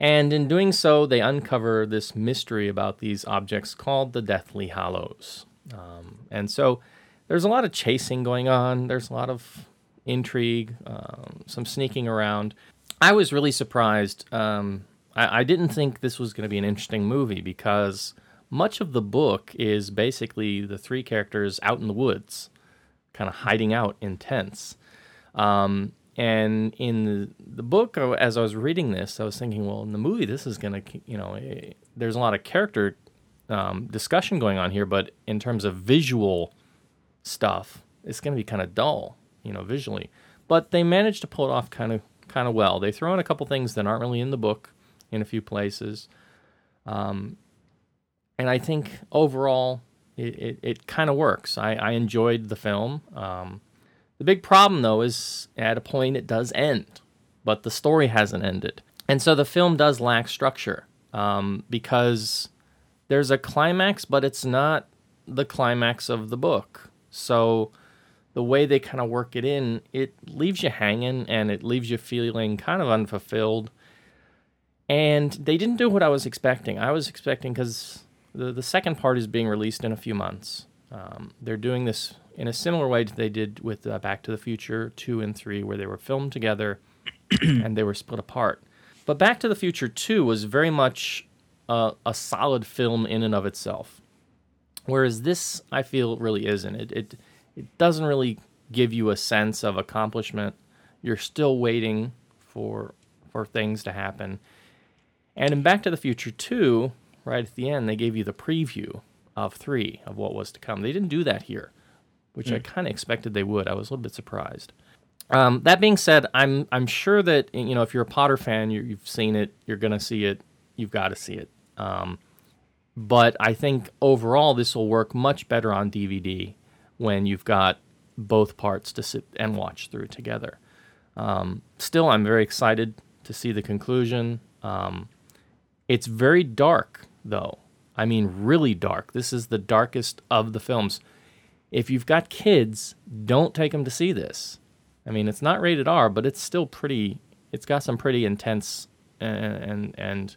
And 0.00 0.32
in 0.32 0.48
doing 0.48 0.72
so, 0.72 1.06
they 1.06 1.20
uncover 1.20 1.86
this 1.86 2.16
mystery 2.16 2.68
about 2.68 2.98
these 2.98 3.24
objects 3.24 3.74
called 3.74 4.12
the 4.12 4.22
Deathly 4.22 4.68
Hallows. 4.68 5.46
Um, 5.72 6.26
and 6.30 6.50
so 6.50 6.80
there's 7.28 7.44
a 7.44 7.48
lot 7.48 7.64
of 7.64 7.70
chasing 7.70 8.24
going 8.24 8.48
on, 8.48 8.88
there's 8.88 9.10
a 9.10 9.12
lot 9.12 9.30
of 9.30 9.66
intrigue, 10.04 10.74
um, 10.86 11.44
some 11.46 11.64
sneaking 11.64 12.08
around. 12.08 12.54
I 13.00 13.12
was 13.12 13.32
really 13.32 13.52
surprised. 13.52 14.24
Um, 14.32 14.86
I, 15.14 15.40
I 15.40 15.44
didn't 15.44 15.68
think 15.68 16.00
this 16.00 16.18
was 16.18 16.32
going 16.32 16.42
to 16.42 16.48
be 16.48 16.58
an 16.58 16.64
interesting 16.64 17.04
movie 17.04 17.40
because 17.40 18.14
much 18.52 18.82
of 18.82 18.92
the 18.92 19.00
book 19.00 19.54
is 19.58 19.90
basically 19.90 20.60
the 20.60 20.76
three 20.76 21.02
characters 21.02 21.58
out 21.62 21.80
in 21.80 21.88
the 21.88 21.94
woods, 21.94 22.50
kind 23.14 23.26
of 23.26 23.34
hiding 23.36 23.72
out 23.72 23.96
in 24.02 24.18
tents. 24.18 24.76
Um, 25.34 25.92
and 26.18 26.74
in 26.74 27.04
the, 27.06 27.30
the 27.38 27.62
book, 27.62 27.96
as 27.96 28.36
I 28.36 28.42
was 28.42 28.54
reading 28.54 28.90
this, 28.90 29.18
I 29.18 29.24
was 29.24 29.38
thinking, 29.38 29.66
well, 29.66 29.82
in 29.82 29.92
the 29.92 29.98
movie, 29.98 30.26
this 30.26 30.46
is 30.46 30.58
going 30.58 30.82
to, 30.82 31.00
you 31.06 31.16
know, 31.16 31.32
eh, 31.32 31.72
there's 31.96 32.14
a 32.14 32.18
lot 32.18 32.34
of 32.34 32.44
character 32.44 32.98
um, 33.48 33.86
discussion 33.86 34.38
going 34.38 34.58
on 34.58 34.70
here, 34.70 34.84
but 34.84 35.12
in 35.26 35.40
terms 35.40 35.64
of 35.64 35.76
visual 35.76 36.52
stuff, 37.22 37.82
it's 38.04 38.20
going 38.20 38.34
to 38.34 38.36
be 38.36 38.44
kind 38.44 38.60
of 38.60 38.74
dull, 38.74 39.16
you 39.42 39.54
know, 39.54 39.62
visually. 39.62 40.10
But 40.46 40.72
they 40.72 40.82
managed 40.82 41.22
to 41.22 41.26
pull 41.26 41.48
it 41.48 41.52
off 41.52 41.70
kind 41.70 41.90
of 41.90 42.02
kind 42.28 42.46
of 42.46 42.52
well. 42.52 42.78
They 42.80 42.92
throw 42.92 43.14
in 43.14 43.18
a 43.18 43.24
couple 43.24 43.46
things 43.46 43.74
that 43.76 43.86
aren't 43.86 44.02
really 44.02 44.20
in 44.20 44.30
the 44.30 44.36
book 44.36 44.74
in 45.10 45.22
a 45.22 45.24
few 45.24 45.40
places, 45.40 46.08
um, 46.84 47.38
and 48.42 48.50
I 48.50 48.58
think 48.58 48.90
overall 49.12 49.82
it, 50.16 50.36
it, 50.36 50.58
it 50.62 50.86
kind 50.88 51.08
of 51.08 51.14
works. 51.14 51.56
I, 51.56 51.74
I 51.74 51.92
enjoyed 51.92 52.48
the 52.48 52.56
film. 52.56 53.02
Um, 53.14 53.60
the 54.18 54.24
big 54.24 54.42
problem, 54.42 54.82
though, 54.82 55.00
is 55.00 55.46
at 55.56 55.78
a 55.78 55.80
point 55.80 56.16
it 56.16 56.26
does 56.26 56.52
end, 56.56 57.00
but 57.44 57.62
the 57.62 57.70
story 57.70 58.08
hasn't 58.08 58.44
ended. 58.44 58.82
And 59.06 59.22
so 59.22 59.36
the 59.36 59.44
film 59.44 59.76
does 59.76 60.00
lack 60.00 60.26
structure 60.26 60.88
um, 61.12 61.62
because 61.70 62.48
there's 63.06 63.30
a 63.30 63.38
climax, 63.38 64.04
but 64.04 64.24
it's 64.24 64.44
not 64.44 64.88
the 65.28 65.44
climax 65.44 66.08
of 66.08 66.28
the 66.28 66.36
book. 66.36 66.90
So 67.10 67.70
the 68.34 68.42
way 68.42 68.66
they 68.66 68.80
kind 68.80 69.00
of 69.00 69.08
work 69.08 69.36
it 69.36 69.44
in, 69.44 69.82
it 69.92 70.14
leaves 70.28 70.64
you 70.64 70.70
hanging 70.70 71.28
and 71.28 71.48
it 71.48 71.62
leaves 71.62 71.90
you 71.90 71.96
feeling 71.96 72.56
kind 72.56 72.82
of 72.82 72.88
unfulfilled. 72.88 73.70
And 74.88 75.30
they 75.34 75.56
didn't 75.56 75.76
do 75.76 75.88
what 75.88 76.02
I 76.02 76.08
was 76.08 76.26
expecting. 76.26 76.80
I 76.80 76.90
was 76.90 77.08
expecting 77.08 77.52
because 77.52 78.02
the, 78.34 78.52
the 78.52 78.62
second 78.62 78.96
part 78.96 79.18
is 79.18 79.26
being 79.26 79.48
released 79.48 79.84
in 79.84 79.92
a 79.92 79.96
few 79.96 80.14
months. 80.14 80.66
Um, 80.90 81.32
they're 81.40 81.56
doing 81.56 81.84
this 81.84 82.14
in 82.36 82.48
a 82.48 82.52
similar 82.52 82.88
way 82.88 83.04
to 83.04 83.14
they 83.14 83.28
did 83.28 83.60
with 83.60 83.86
uh, 83.86 83.98
Back 83.98 84.22
to 84.24 84.30
the 84.30 84.38
Future 84.38 84.90
2 84.96 85.20
and 85.20 85.36
3, 85.36 85.62
where 85.62 85.76
they 85.76 85.86
were 85.86 85.98
filmed 85.98 86.32
together 86.32 86.80
and 87.42 87.76
they 87.76 87.82
were 87.82 87.94
split 87.94 88.18
apart. 88.18 88.62
But 89.04 89.18
Back 89.18 89.40
to 89.40 89.48
the 89.48 89.54
Future 89.54 89.88
2 89.88 90.24
was 90.24 90.44
very 90.44 90.70
much 90.70 91.26
a, 91.68 91.92
a 92.06 92.14
solid 92.14 92.66
film 92.66 93.06
in 93.06 93.22
and 93.22 93.34
of 93.34 93.46
itself. 93.46 94.00
Whereas 94.86 95.22
this, 95.22 95.62
I 95.70 95.82
feel, 95.82 96.16
really 96.16 96.46
isn't. 96.46 96.74
It, 96.74 96.92
it, 96.92 97.14
it 97.56 97.78
doesn't 97.78 98.04
really 98.04 98.38
give 98.70 98.92
you 98.92 99.10
a 99.10 99.16
sense 99.16 99.62
of 99.62 99.76
accomplishment. 99.76 100.54
You're 101.02 101.16
still 101.16 101.58
waiting 101.58 102.12
for, 102.40 102.94
for 103.30 103.44
things 103.44 103.82
to 103.84 103.92
happen. 103.92 104.40
And 105.36 105.52
in 105.52 105.62
Back 105.62 105.82
to 105.84 105.90
the 105.90 105.96
Future 105.96 106.30
2, 106.30 106.92
right 107.24 107.44
at 107.44 107.54
the 107.54 107.70
end, 107.70 107.88
they 107.88 107.96
gave 107.96 108.16
you 108.16 108.24
the 108.24 108.32
preview 108.32 109.00
of 109.36 109.54
3, 109.54 110.02
of 110.06 110.16
what 110.16 110.34
was 110.34 110.52
to 110.52 110.60
come. 110.60 110.82
They 110.82 110.92
didn't 110.92 111.08
do 111.08 111.24
that 111.24 111.44
here 111.44 111.72
which 112.34 112.48
mm. 112.48 112.56
I 112.56 112.58
kind 112.60 112.86
of 112.86 112.90
expected 112.90 113.34
they 113.34 113.42
would. 113.42 113.68
I 113.68 113.74
was 113.74 113.90
a 113.90 113.92
little 113.92 114.02
bit 114.02 114.14
surprised. 114.14 114.72
Um, 115.30 115.62
that 115.64 115.80
being 115.80 115.96
said, 115.96 116.26
I'm 116.34 116.68
I'm 116.72 116.86
sure 116.86 117.22
that 117.22 117.54
you 117.54 117.74
know 117.74 117.82
if 117.82 117.94
you're 117.94 118.02
a 118.02 118.06
Potter 118.06 118.36
fan, 118.36 118.70
you 118.70 118.90
have 118.90 119.08
seen 119.08 119.36
it, 119.36 119.54
you're 119.66 119.76
gonna 119.76 120.00
see 120.00 120.24
it, 120.24 120.42
you've 120.76 120.90
got 120.90 121.08
to 121.08 121.16
see 121.16 121.34
it. 121.34 121.48
Um, 121.76 122.18
but 122.96 123.36
I 123.40 123.54
think 123.54 123.88
overall 124.02 124.54
this 124.54 124.74
will 124.74 124.88
work 124.88 125.14
much 125.14 125.48
better 125.48 125.72
on 125.72 125.90
DVD 125.90 126.54
when 126.98 127.24
you've 127.24 127.44
got 127.44 127.78
both 128.18 128.56
parts 128.56 128.92
to 128.92 129.02
sit 129.02 129.24
and 129.36 129.56
watch 129.56 129.88
through 129.90 130.08
together. 130.08 130.58
Um, 131.16 131.62
still, 131.78 132.10
I'm 132.10 132.24
very 132.24 132.42
excited 132.42 133.00
to 133.24 133.32
see 133.32 133.52
the 133.52 133.62
conclusion. 133.62 134.40
Um, 134.62 135.08
it's 135.88 136.06
very 136.06 136.44
dark, 136.44 137.06
though. 137.24 137.58
I 137.96 138.06
mean, 138.06 138.32
really 138.38 138.74
dark. 138.74 139.12
This 139.12 139.32
is 139.32 139.48
the 139.48 139.58
darkest 139.58 140.22
of 140.30 140.52
the 140.52 140.60
films 140.60 141.00
if 141.72 141.88
you've 141.88 142.06
got 142.06 142.28
kids, 142.28 142.94
don't 143.24 143.54
take 143.54 143.72
them 143.72 143.84
to 143.84 143.90
see 143.90 144.12
this. 144.12 144.60
I 145.06 145.10
mean, 145.10 145.26
it's 145.26 145.42
not 145.42 145.60
rated 145.60 145.88
R, 145.88 146.08
but 146.08 146.26
it's 146.26 146.40
still 146.40 146.66
pretty. 146.66 147.18
It's 147.50 147.66
got 147.66 147.82
some 147.82 147.96
pretty 147.96 148.24
intense 148.24 148.86
and 149.18 149.56
and, 149.56 149.94
and 149.98 150.36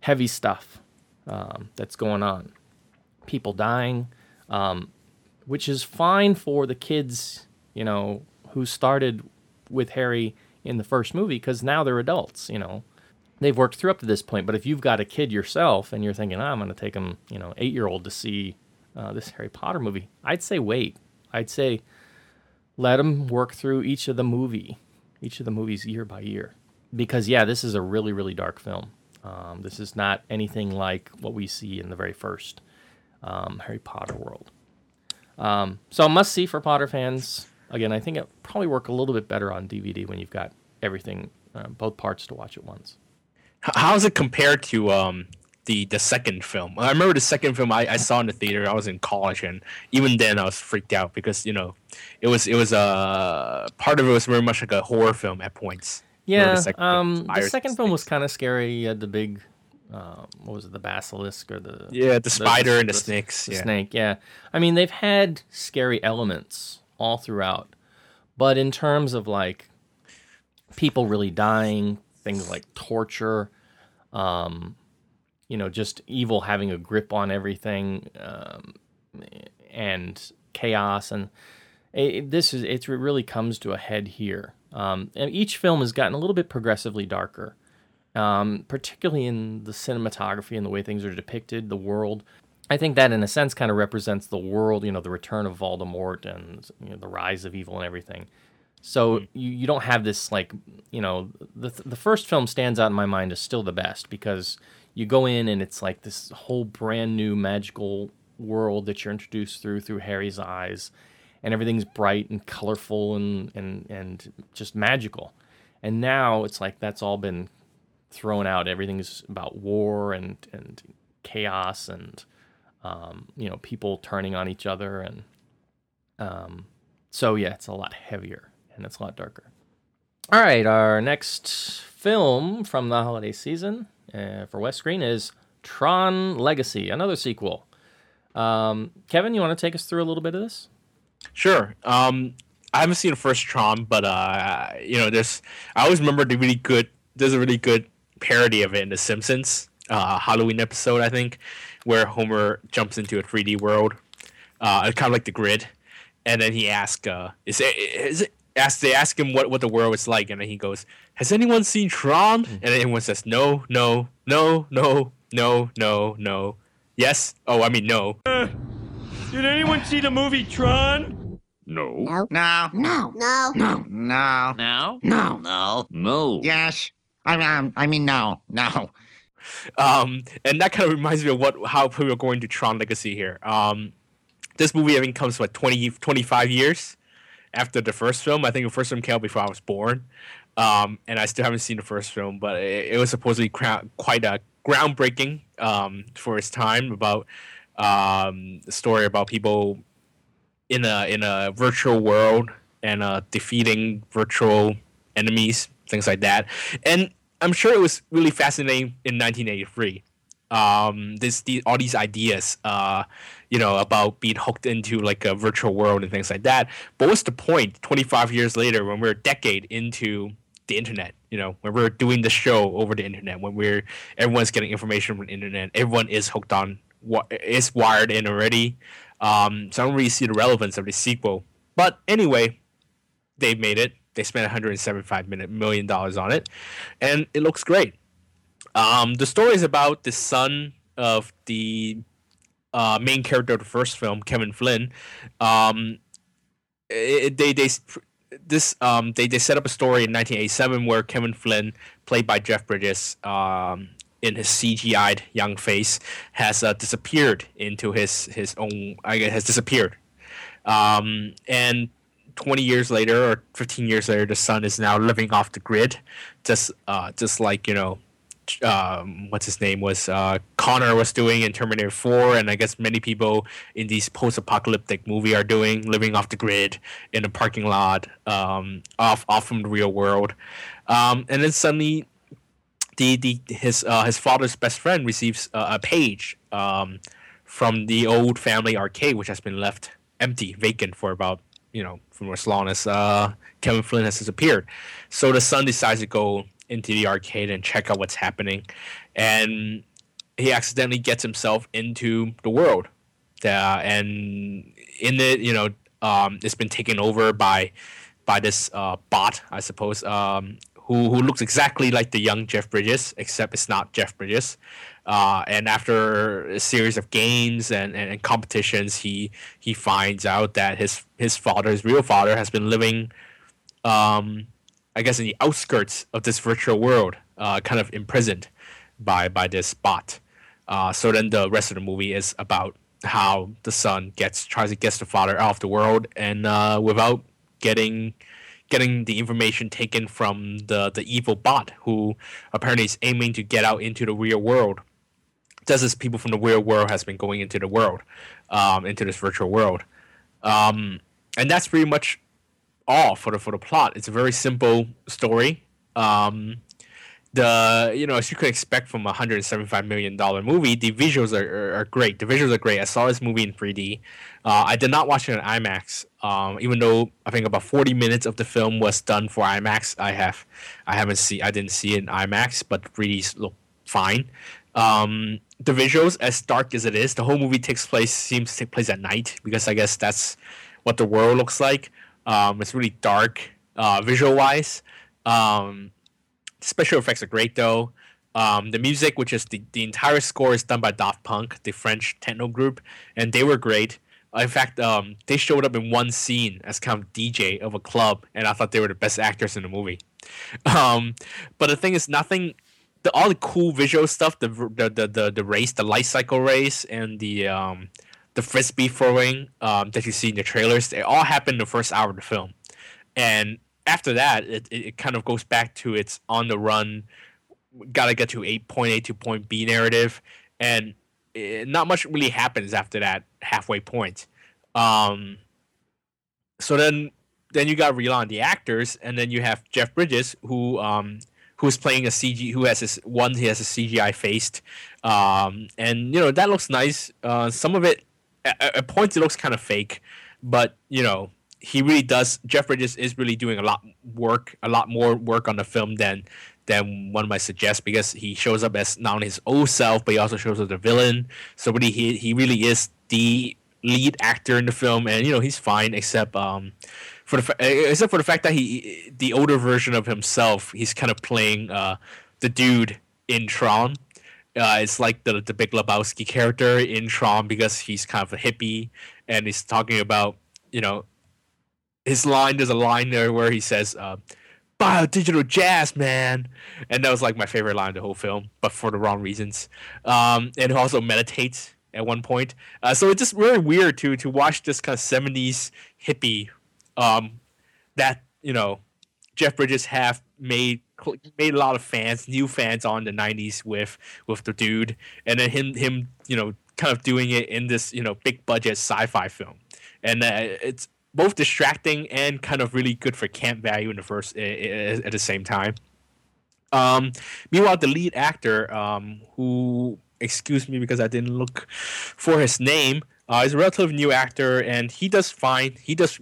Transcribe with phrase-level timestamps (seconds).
[0.00, 0.80] heavy stuff
[1.26, 2.52] um, that's going on.
[3.26, 4.08] People dying,
[4.50, 4.92] um,
[5.46, 9.22] which is fine for the kids, you know, who started
[9.70, 12.50] with Harry in the first movie because now they're adults.
[12.50, 12.84] You know,
[13.40, 14.46] they've worked through up to this point.
[14.46, 16.94] But if you've got a kid yourself and you're thinking, oh, I'm going to take
[16.94, 18.56] them, you know, eight year old to see
[18.96, 20.96] uh, this Harry Potter movie, I'd say wait.
[21.32, 21.80] I'd say
[22.76, 24.78] let them work through each of the movie,
[25.20, 26.54] each of the movies year by year,
[26.94, 28.92] because yeah, this is a really really dark film.
[29.24, 32.60] Um, this is not anything like what we see in the very first
[33.22, 34.50] um, Harry Potter world.
[35.38, 37.46] Um, so must see for Potter fans.
[37.70, 40.52] Again, I think it probably work a little bit better on DVD when you've got
[40.82, 42.98] everything, uh, both parts to watch at once.
[43.74, 45.26] How is it compared to um,
[45.66, 46.78] the the second film.
[46.78, 48.68] I remember the second film I, I saw in the theater.
[48.68, 49.62] I was in college, and
[49.92, 51.74] even then I was freaked out because you know
[52.20, 55.14] it was it was a uh, part of it was very much like a horror
[55.14, 56.02] film at points.
[56.26, 56.54] Yeah.
[56.54, 58.72] the second film, um, the second film was kind of scary.
[58.72, 59.40] You had the big,
[59.92, 63.54] uh, what was it, the basilisk or the Yeah, the spider and the snakes, The
[63.54, 63.62] yeah.
[63.62, 63.92] snake.
[63.92, 64.16] Yeah.
[64.52, 67.76] I mean, they've had scary elements all throughout,
[68.38, 69.68] but in terms of like
[70.76, 73.50] people really dying, things like torture,
[74.12, 74.74] um,
[75.48, 78.74] you know, just evil having a grip on everything, um,
[79.70, 81.28] and chaos and
[81.94, 84.54] it, this is it really comes to a head here.
[84.72, 87.54] Um, and each film has gotten a little bit progressively darker,
[88.14, 92.24] um, particularly in the cinematography and the way things are depicted, the world.
[92.68, 95.46] I think that, in a sense, kind of represents the world, you know, the return
[95.46, 98.26] of Voldemort and you know, the rise of evil and everything.
[98.86, 100.52] So you, you don't have this like
[100.90, 104.10] you know the the first film stands out in my mind as still the best
[104.10, 104.58] because
[104.92, 109.62] you go in and it's like this whole brand new magical world that you're introduced
[109.62, 110.90] through through Harry's eyes
[111.42, 115.32] and everything's bright and colorful and and and just magical.
[115.82, 117.48] And now it's like that's all been
[118.10, 118.68] thrown out.
[118.68, 120.82] Everything's about war and and
[121.22, 122.22] chaos and
[122.82, 125.22] um, you know people turning on each other and
[126.18, 126.66] um,
[127.10, 129.44] so yeah, it's a lot heavier and it's a lot darker.
[130.32, 136.38] All right, our next film from the holiday season uh, for West Screen is Tron
[136.38, 137.66] Legacy, another sequel.
[138.34, 140.68] Um, Kevin, you want to take us through a little bit of this?
[141.32, 141.74] Sure.
[141.84, 142.34] Um,
[142.72, 145.42] I haven't seen the first Tron, but uh, you know, there's.
[145.76, 146.88] I always remember the really good.
[147.14, 147.86] There's a really good
[148.20, 151.38] parody of it in The Simpsons uh, Halloween episode, I think,
[151.84, 153.94] where Homer jumps into a 3D world,
[154.60, 155.68] uh, kind of like the grid,
[156.26, 157.76] and then he asks, uh, "Is it?
[157.76, 160.56] Is it?" Ask, they ask him what, what the world is like, and then he
[160.56, 166.16] goes, "Has anyone seen Tron?" And then everyone says, "No, no, no, no, no, no,
[166.18, 166.56] no."
[166.96, 167.34] Yes.
[167.46, 168.18] Oh, I mean no.
[169.32, 171.40] Did anyone see the movie Tron?
[171.66, 172.26] No.
[172.30, 172.70] No.
[172.72, 172.72] No.
[172.72, 173.12] No.
[173.14, 173.52] No.
[173.54, 173.84] No.
[173.88, 174.52] No.
[174.52, 174.98] No.
[175.02, 175.38] No.
[175.38, 175.86] No.
[175.90, 176.40] No.
[176.42, 176.92] Yes.
[177.26, 178.40] I mean, I mean, no.
[178.48, 178.90] No.
[179.78, 182.78] um, and that kind of reminds me of what how people are going to Tron
[182.78, 183.38] Legacy here.
[183.42, 183.92] Um,
[184.56, 186.96] this movie I think comes what 20, 25 years
[187.54, 188.44] after the first film.
[188.44, 190.04] I think the first film came out before I was born,
[190.56, 193.84] um, and I still haven't seen the first film, but it, it was supposedly cra-
[193.96, 197.26] quite a groundbreaking um, for its time about
[197.76, 199.78] um, the story about people
[200.68, 202.50] in a in a virtual world
[202.82, 204.76] and uh, defeating virtual
[205.16, 206.46] enemies, things like that.
[206.84, 210.02] And I'm sure it was really fascinating in 1983.
[210.50, 213.04] Um, this the, all these ideas, uh,
[213.50, 216.68] you know, about being hooked into like a virtual world and things like that.
[216.98, 217.80] But what's the point?
[217.82, 220.30] 25 years later, when we're a decade into
[220.66, 223.84] the internet, you know, when we're doing the show over the internet, when we're
[224.18, 228.78] everyone's getting information from the internet, everyone is hooked on what is wired in already.
[229.20, 231.44] Um, so I don't really see the relevance of the sequel.
[231.76, 232.60] But anyway,
[233.38, 233.92] they made it.
[234.14, 236.48] They spent 175 minute, million dollars on it,
[237.00, 237.94] and it looks great.
[238.74, 241.98] Um, the story is about the son of the
[242.74, 244.92] uh, main character of the first film, Kevin Flynn.
[245.40, 245.98] Um,
[246.90, 247.68] it, they they
[248.46, 251.72] this um, they they set up a story in 1987 where Kevin Flynn,
[252.04, 253.88] played by Jeff Bridges, um,
[254.20, 256.00] in his CGI'd young face,
[256.32, 258.96] has uh, disappeared into his his own.
[259.04, 259.96] I guess has disappeared,
[260.66, 261.88] um, and
[262.36, 265.98] 20 years later or 15 years later, the son is now living off the grid,
[266.42, 267.98] just uh, just like you know
[268.62, 272.78] um, what's his name was uh, Connor was doing in Terminator 4, and I guess
[272.78, 276.78] many people in these post-apocalyptic movie are doing, living off the grid
[277.12, 280.34] in a parking lot, um, off off from the real world,
[280.88, 282.06] um, and then suddenly.
[282.96, 287.00] The, the his uh, his father's best friend receives uh, a page um,
[287.42, 289.90] from the old family arcade, which has been left
[290.20, 291.40] empty, vacant for about
[291.72, 294.66] you know from as long as uh, Kevin Flynn has disappeared.
[295.10, 298.64] So the son decides to go into the arcade and check out what's happening,
[299.14, 299.82] and
[300.36, 302.88] he accidentally gets himself into the world,
[303.44, 305.68] uh, and in it, you know,
[306.02, 307.72] um, it's been taken over by
[308.26, 312.68] by this uh, bot, I suppose, um, who who looks exactly like the young Jeff
[312.70, 314.58] Bridges, except it's not Jeff Bridges.
[315.06, 320.54] Uh, and after a series of games and, and, and competitions, he he finds out
[320.54, 323.10] that his his father, his real father, has been living,
[323.84, 324.46] um,
[324.96, 328.48] I guess, in the outskirts of this virtual world, uh, kind of imprisoned
[328.98, 330.20] by by this bot.
[330.68, 334.70] Uh, so then the rest of the movie is about how the son gets tries
[334.70, 337.22] to get the father out of the world and uh, without
[337.60, 338.14] getting
[338.70, 342.14] getting the information taken from the the evil bot who
[342.52, 344.80] apparently is aiming to get out into the real world
[345.66, 348.00] just as people from the real world has been going into the world
[348.50, 349.82] um, into this virtual world
[350.42, 351.00] um,
[351.36, 352.20] and that's pretty much
[352.86, 355.62] all for the for the plot it's a very simple story
[355.96, 356.56] Um,
[357.34, 360.40] the you know as you could expect from a hundred and seventy five million dollar
[360.40, 362.20] movie, the visuals are, are, are, great.
[362.20, 362.80] The visuals are great.
[362.80, 364.00] I saw this movie in three D.
[364.44, 367.92] Uh, I did not watch it in IMAX, um, even though I think about forty
[367.92, 369.96] minutes of the film was done for IMAX.
[369.98, 370.46] I have,
[370.86, 373.54] I haven't see, I didn't see it in IMAX, but 3D look
[373.84, 374.30] fine.
[374.76, 378.58] Um, the visuals, as dark as it is, the whole movie takes place seems to
[378.58, 380.36] take place at night because I guess that's
[380.84, 381.90] what the world looks like.
[382.26, 383.40] Um, it's really dark,
[383.76, 384.82] uh, visual wise.
[385.26, 385.90] Um,
[386.60, 387.92] special effects are great though.
[388.34, 391.70] Um, the music, which is the, the entire score, is done by Daft Punk, the
[391.70, 392.80] French techno group,
[393.16, 393.98] and they were great.
[394.36, 397.78] In fact, um, they showed up in one scene as kind of DJ of a
[397.78, 399.98] club, and I thought they were the best actors in the movie.
[400.64, 401.14] Um,
[401.58, 402.54] but the thing is, nothing.
[403.02, 406.40] The, all the cool visual stuff, the the, the the the race, the light cycle
[406.40, 407.90] race, and the um,
[408.34, 411.66] the frisbee throwing um, that you see in the trailers, they all happen in the
[411.66, 412.54] first hour of the film,
[413.16, 417.04] and after that, it, it kind of goes back to its on the run,
[417.92, 420.22] gotta get to eight point A to point B narrative,
[420.58, 420.94] and
[421.34, 424.26] it, not much really happens after that halfway point.
[424.74, 425.38] Um,
[426.60, 427.10] so then
[427.52, 430.78] then you got to rely on the actors, and then you have Jeff Bridges who
[430.78, 431.20] um,
[431.56, 434.62] who's playing a CG who has his one he has a CGI faced,
[435.02, 437.12] um, and you know that looks nice.
[437.22, 438.04] Uh, some of it
[438.44, 440.00] at, at points it looks kind of fake,
[440.42, 441.30] but you know
[441.64, 442.40] he really does.
[442.44, 443.82] Jeff Bridges is really doing a lot
[444.14, 446.24] work, a lot more work on the film than
[446.66, 450.12] than one might suggest because he shows up as not only his old self, but
[450.12, 451.28] he also shows up as the villain.
[451.56, 455.40] So really, he he really is the lead actor in the film, and you know
[455.40, 456.72] he's fine except um
[457.24, 457.54] for the
[457.90, 461.70] except for the fact that he the older version of himself, he's kind of playing
[461.70, 461.96] uh
[462.40, 463.96] the dude in Tron.
[464.56, 468.36] Uh, it's like the the Big Lebowski character in Tron because he's kind of a
[468.36, 468.90] hippie
[469.26, 470.36] and he's talking about
[470.70, 471.04] you know
[472.04, 474.16] his line there's a line there where he says uh,
[474.78, 476.48] bio digital jazz man.
[476.90, 479.20] And that was like my favorite line of the whole film but for the wrong
[479.20, 479.68] reasons.
[480.04, 482.54] Um, and he also meditates at one point.
[482.82, 485.70] Uh, so it's just really weird to to watch this kind of 70s
[486.02, 486.48] hippie
[486.96, 487.40] um,
[487.96, 488.80] that you know
[489.36, 490.80] jeff bridges have made
[491.38, 494.96] made a lot of fans new fans on the 90s with with the dude
[495.26, 498.44] and then him him you know kind of doing it in this you know big
[498.46, 499.54] budget sci-fi film
[500.02, 504.02] and uh, it's both distracting and kind of really good for camp value in the
[504.02, 505.74] first at the same time.
[506.72, 507.12] Um,
[507.52, 513.02] meanwhile, the lead actor, um, who excuse me because I didn't look for his name,
[513.28, 515.76] uh, is a relatively new actor, and he does fine.
[515.80, 516.20] He does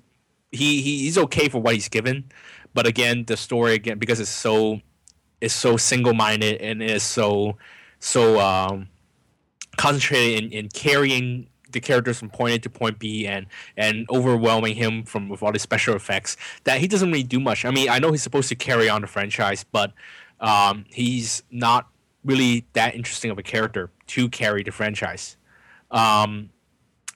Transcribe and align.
he, 0.50 0.82
he 0.82 0.98
he's 0.98 1.16
okay 1.16 1.48
for 1.48 1.62
what 1.62 1.74
he's 1.74 1.88
given, 1.88 2.30
but 2.74 2.86
again, 2.86 3.24
the 3.26 3.36
story 3.36 3.74
again 3.74 3.98
because 3.98 4.20
it's 4.20 4.30
so 4.30 4.80
it's 5.40 5.54
so 5.54 5.76
single 5.76 6.14
minded 6.14 6.60
and 6.60 6.82
is 6.82 7.02
so 7.02 7.56
so 7.98 8.40
um, 8.40 8.88
concentrated 9.76 10.44
in, 10.44 10.52
in 10.52 10.68
carrying 10.68 11.48
the 11.70 11.80
characters 11.80 12.18
from 12.18 12.28
point 12.28 12.54
A 12.54 12.58
to 12.60 12.70
point 12.70 12.98
B 12.98 13.26
and 13.26 13.46
and 13.76 14.06
overwhelming 14.10 14.76
him 14.76 15.04
from 15.04 15.28
with 15.28 15.42
all 15.42 15.52
the 15.52 15.58
special 15.58 15.94
effects 15.94 16.36
that 16.64 16.80
he 16.80 16.86
doesn't 16.86 17.10
really 17.10 17.22
do 17.22 17.40
much. 17.40 17.64
I 17.64 17.70
mean, 17.70 17.88
I 17.88 17.98
know 17.98 18.12
he's 18.12 18.22
supposed 18.22 18.48
to 18.50 18.54
carry 18.54 18.88
on 18.88 19.00
the 19.00 19.06
franchise, 19.06 19.64
but 19.64 19.92
um, 20.40 20.84
he's 20.90 21.42
not 21.50 21.88
really 22.24 22.66
that 22.74 22.94
interesting 22.94 23.30
of 23.30 23.38
a 23.38 23.42
character 23.42 23.90
to 24.08 24.28
carry 24.28 24.62
the 24.62 24.70
franchise. 24.70 25.36
Um, 25.90 26.50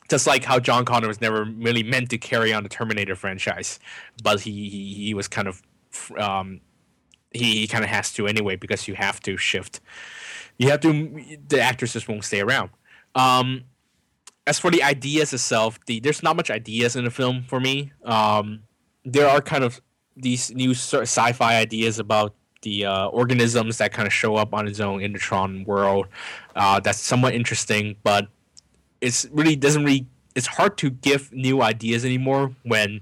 just 0.09 0.27
like 0.27 0.45
how 0.45 0.59
John 0.59 0.85
Connor 0.85 1.09
was 1.09 1.21
never 1.21 1.45
really 1.45 1.83
meant 1.83 2.11
to 2.11 2.19
carry 2.19 2.53
on 2.53 2.63
the 2.63 2.69
Terminator 2.69 3.17
franchise, 3.17 3.79
but 4.23 4.41
he 4.41 4.69
he, 4.69 4.95
he 4.95 5.15
was 5.15 5.29
kind 5.29 5.49
of 5.49 5.63
um, 6.19 6.61
he, 7.33 7.61
he 7.61 7.67
kind 7.67 7.85
of 7.85 7.91
has 7.91 8.13
to 8.15 8.27
anyway 8.27 8.57
because 8.57 8.89
you 8.89 8.95
have 8.95 9.21
to 9.21 9.37
shift. 9.37 9.81
You 10.59 10.71
have 10.71 10.81
to. 10.81 11.39
The 11.49 11.61
actresses 11.61 12.09
won't 12.09 12.25
stay 12.25 12.41
around. 12.41 12.71
Um, 13.15 13.65
as 14.47 14.59
for 14.59 14.71
the 14.71 14.83
ideas 14.83 15.33
itself, 15.33 15.79
the 15.87 16.01
there's 16.01 16.23
not 16.23 16.37
much 16.37 16.51
ideas 16.51 16.97
in 16.97 17.05
the 17.05 17.11
film 17.11 17.45
for 17.49 17.61
me. 17.61 17.93
Um, 18.05 18.61
there 19.05 19.29
are 19.29 19.41
kind 19.41 19.65
of 19.65 19.81
these 20.17 20.55
new 20.55 20.71
sci-fi 20.73 21.57
ideas 21.57 21.99
about 21.99 22.35
the 22.63 22.87
uh, 22.87 23.07
organisms 23.09 23.79
that 23.79 23.93
kind 23.93 24.07
of 24.07 24.13
show 24.13 24.37
up 24.37 24.55
on 24.55 24.67
its 24.67 24.81
own 24.81 25.03
in 25.03 25.13
the 25.13 25.19
Tron 25.19 25.65
world. 25.65 26.09
Uh, 26.55 26.81
that's 26.81 26.99
somewhat 26.99 27.35
interesting, 27.35 27.97
but 28.03 28.29
it's 29.07 29.27
really 29.33 29.57
doesn't 29.57 29.85
really. 29.85 30.07
It's 30.35 30.47
hard 30.47 30.77
to 30.79 30.91
give 30.91 31.33
new 31.33 31.63
ideas 31.63 32.05
anymore 32.05 32.53
when 32.63 33.01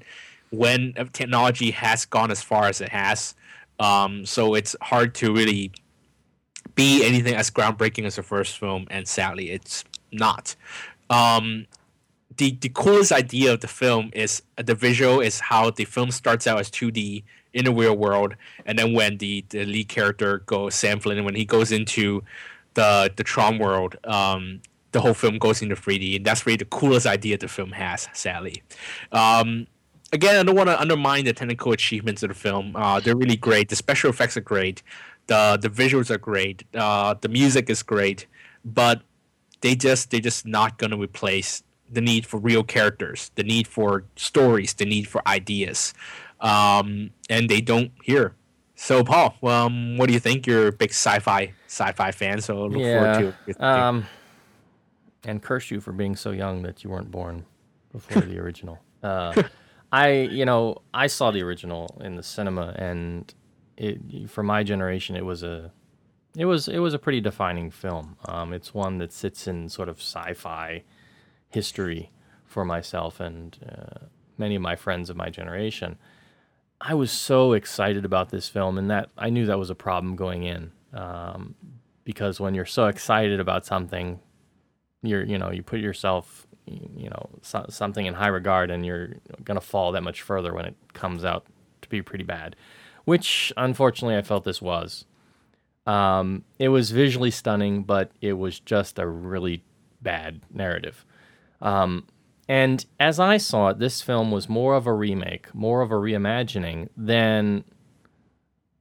when 0.51 0.95
technology 1.13 1.73
has 1.73 2.05
gone 2.05 2.31
as 2.31 2.43
far 2.43 2.67
as 2.67 2.81
it 2.81 2.91
has. 2.91 3.35
Um, 3.81 4.25
so 4.25 4.55
it's 4.55 4.77
hard 4.81 5.15
to 5.17 5.35
really 5.35 5.73
be 6.77 7.05
anything 7.05 7.35
as 7.35 7.51
groundbreaking 7.51 8.05
as 8.05 8.17
the 8.17 8.23
first 8.23 8.59
film, 8.59 8.87
and 8.91 9.09
sadly, 9.09 9.51
it's 9.51 9.85
not 10.13 10.55
um, 11.11 11.67
the 12.37 12.57
the 12.61 12.69
coolest 12.69 13.13
idea 13.13 13.53
of 13.53 13.61
the 13.61 13.69
film 13.69 14.11
is 14.13 14.43
the 14.57 14.75
visual 14.75 15.21
is 15.21 15.41
how 15.41 15.71
the 15.71 15.85
film 15.85 16.11
starts 16.11 16.47
out 16.47 16.61
as 16.61 16.71
2D 16.71 17.23
in 17.53 17.65
the 17.65 17.73
real 17.73 17.97
world, 17.97 18.35
and 18.67 18.79
then 18.79 18.93
when 18.93 19.19
the, 19.19 19.45
the 19.51 19.65
lead 19.65 19.89
character 19.89 20.41
goes 20.41 20.75
Sam 20.75 20.99
Flynn, 20.99 21.25
when 21.25 21.35
he 21.35 21.45
goes 21.45 21.73
into 21.73 22.23
the 22.75 23.13
the 23.15 23.25
Tron 23.25 23.59
world, 23.59 23.97
um, 24.05 24.61
the 24.95 25.01
whole 25.01 25.13
film 25.13 25.39
goes 25.39 25.61
into 25.61 25.75
3D, 25.75 26.17
and 26.17 26.25
that's 26.25 26.47
really 26.47 26.57
the 26.57 26.65
coolest 26.67 27.05
idea 27.05 27.37
the 27.37 27.49
film 27.49 27.73
has. 27.73 28.09
Sadly, 28.13 28.63
um, 29.11 29.67
again, 30.13 30.37
I 30.37 30.43
don't 30.45 30.55
want 30.55 30.69
to 30.69 30.81
undermine 30.81 31.25
the 31.25 31.33
technical 31.33 31.73
achievements 31.73 32.23
of 32.23 32.29
the 32.29 32.35
film. 32.35 32.77
Uh, 32.77 33.01
they're 33.01 33.17
really 33.17 33.37
great. 33.37 33.69
The 33.69 33.77
special 33.77 34.09
effects 34.09 34.37
are 34.37 34.41
great. 34.41 34.83
The 35.27 35.59
the 35.61 35.69
visuals 35.69 36.11
are 36.11 36.19
great. 36.19 36.63
Uh, 36.73 37.15
the 37.21 37.29
music 37.29 37.69
is 37.69 37.83
great, 37.83 38.27
but 38.65 39.03
they 39.63 39.75
just 39.75 40.11
they're 40.11 40.21
just 40.21 40.47
not 40.47 40.79
going 40.79 40.93
to 40.93 40.97
replace 40.97 41.65
the 41.91 42.01
need 42.01 42.25
for 42.25 42.39
real 42.39 42.63
characters, 42.63 43.33
the 43.35 43.43
need 43.43 43.67
for 43.67 44.05
stories, 44.15 44.75
the 44.75 44.85
need 44.85 45.09
for 45.09 45.27
ideas, 45.27 45.93
um, 46.41 47.11
and 47.29 47.49
they 47.51 47.61
don't 47.61 47.91
here. 48.03 48.35
So, 48.77 49.03
Paul, 49.03 49.35
um, 49.43 49.97
what 49.97 50.07
do 50.07 50.13
you 50.13 50.21
think? 50.21 50.47
You're 50.47 50.69
a 50.69 50.73
big 50.73 50.91
sci-fi 50.91 51.53
sci-fi 51.67 52.13
fan, 52.13 52.41
so 52.41 52.67
look 52.67 52.81
yeah, 52.81 52.99
forward 52.99 53.35
to 53.47 53.51
it. 53.51 53.61
Um, 53.61 54.07
and 55.27 55.43
curse 55.43 55.71
you 55.71 55.81
for 55.81 55.93
being 55.93 56.17
so 56.17 56.31
young 56.31 56.63
that 56.63 56.85
you 56.85 56.91
weren't 56.91 57.11
born 57.11 57.45
before 57.93 58.23
the 58.31 58.39
original. 58.39 58.79
Uh, 59.03 59.43
I, 59.93 60.11
you 60.11 60.45
know, 60.45 60.83
I 60.93 61.07
saw 61.07 61.31
the 61.31 61.43
original 61.43 62.01
in 62.03 62.17
the 62.17 62.23
cinema, 62.23 62.75
and 62.77 63.33
it, 63.77 64.29
for 64.29 64.43
my 64.43 64.63
generation, 64.63 65.17
it 65.17 65.25
was 65.25 65.43
a 65.43 65.73
it 66.37 66.47
was 66.47 66.69
it 66.69 66.79
was 66.79 66.95
a 66.95 66.99
pretty 66.99 67.21
defining 67.21 67.71
film. 67.71 68.17
Um, 68.25 68.53
it's 68.53 68.75
one 68.75 68.99
that 68.99 69.13
sits 69.13 69.47
in 69.47 69.69
sort 69.69 69.89
of 69.89 69.99
sci-fi 69.99 70.83
history 71.49 72.11
for 72.45 72.65
myself 72.65 73.21
and 73.21 73.57
uh, 73.69 74.07
many 74.37 74.57
of 74.57 74.63
my 74.63 74.77
friends 74.77 75.11
of 75.11 75.17
my 75.17 75.31
generation. 75.31 75.97
I 76.81 76.95
was 76.95 77.11
so 77.13 77.53
excited 77.53 78.05
about 78.05 78.31
this 78.31 78.49
film, 78.49 78.79
and 78.79 78.91
that 78.91 79.11
I 79.17 79.31
knew 79.31 79.47
that 79.47 79.59
was 79.59 79.71
a 79.71 79.75
problem 79.75 80.17
going 80.17 80.43
in, 80.43 80.73
um, 80.93 81.55
because 82.03 82.41
when 82.41 82.55
you're 82.55 82.67
so 82.67 82.87
excited 82.87 83.41
about 83.41 83.65
something, 83.65 84.21
you're 85.05 85.25
you 85.25 85.39
know 85.39 85.51
you 85.51 85.63
put 85.63 85.81
yourself 85.81 86.47
you 86.67 87.09
know 87.11 87.29
so, 87.43 87.67
something 87.69 88.07
in 88.07 88.15
high 88.15 88.29
regard, 88.29 88.71
and 88.71 88.85
you're 88.85 89.17
gonna 89.43 89.61
fall 89.61 89.93
that 89.93 90.03
much 90.03 90.23
further 90.23 90.53
when 90.55 90.65
it 90.65 90.75
comes 90.93 91.25
out 91.25 91.47
to 91.83 91.89
be 91.89 92.03
pretty 92.03 92.25
bad, 92.25 92.57
which 93.05 93.53
unfortunately 93.57 94.17
I 94.17 94.23
felt 94.23 94.45
this 94.45 94.63
was. 94.63 95.05
Um, 95.87 96.45
it 96.59 96.69
was 96.69 96.91
visually 96.93 97.31
stunning, 97.31 97.83
but 97.83 98.11
it 98.23 98.35
was 98.35 98.59
just 98.59 98.99
a 98.99 99.07
really 99.07 99.63
bad 100.01 100.41
narrative. 100.51 101.05
Um, 101.61 102.07
and 102.49 102.85
as 103.01 103.21
I 103.21 103.37
saw 103.37 103.69
it, 103.69 103.79
this 103.79 104.03
film 104.03 104.31
was 104.31 104.49
more 104.49 104.75
of 104.75 104.87
a 104.87 104.93
remake, 104.93 105.55
more 105.55 105.83
of 105.83 105.91
a 105.91 105.95
reimagining 105.95 106.89
than 106.97 107.65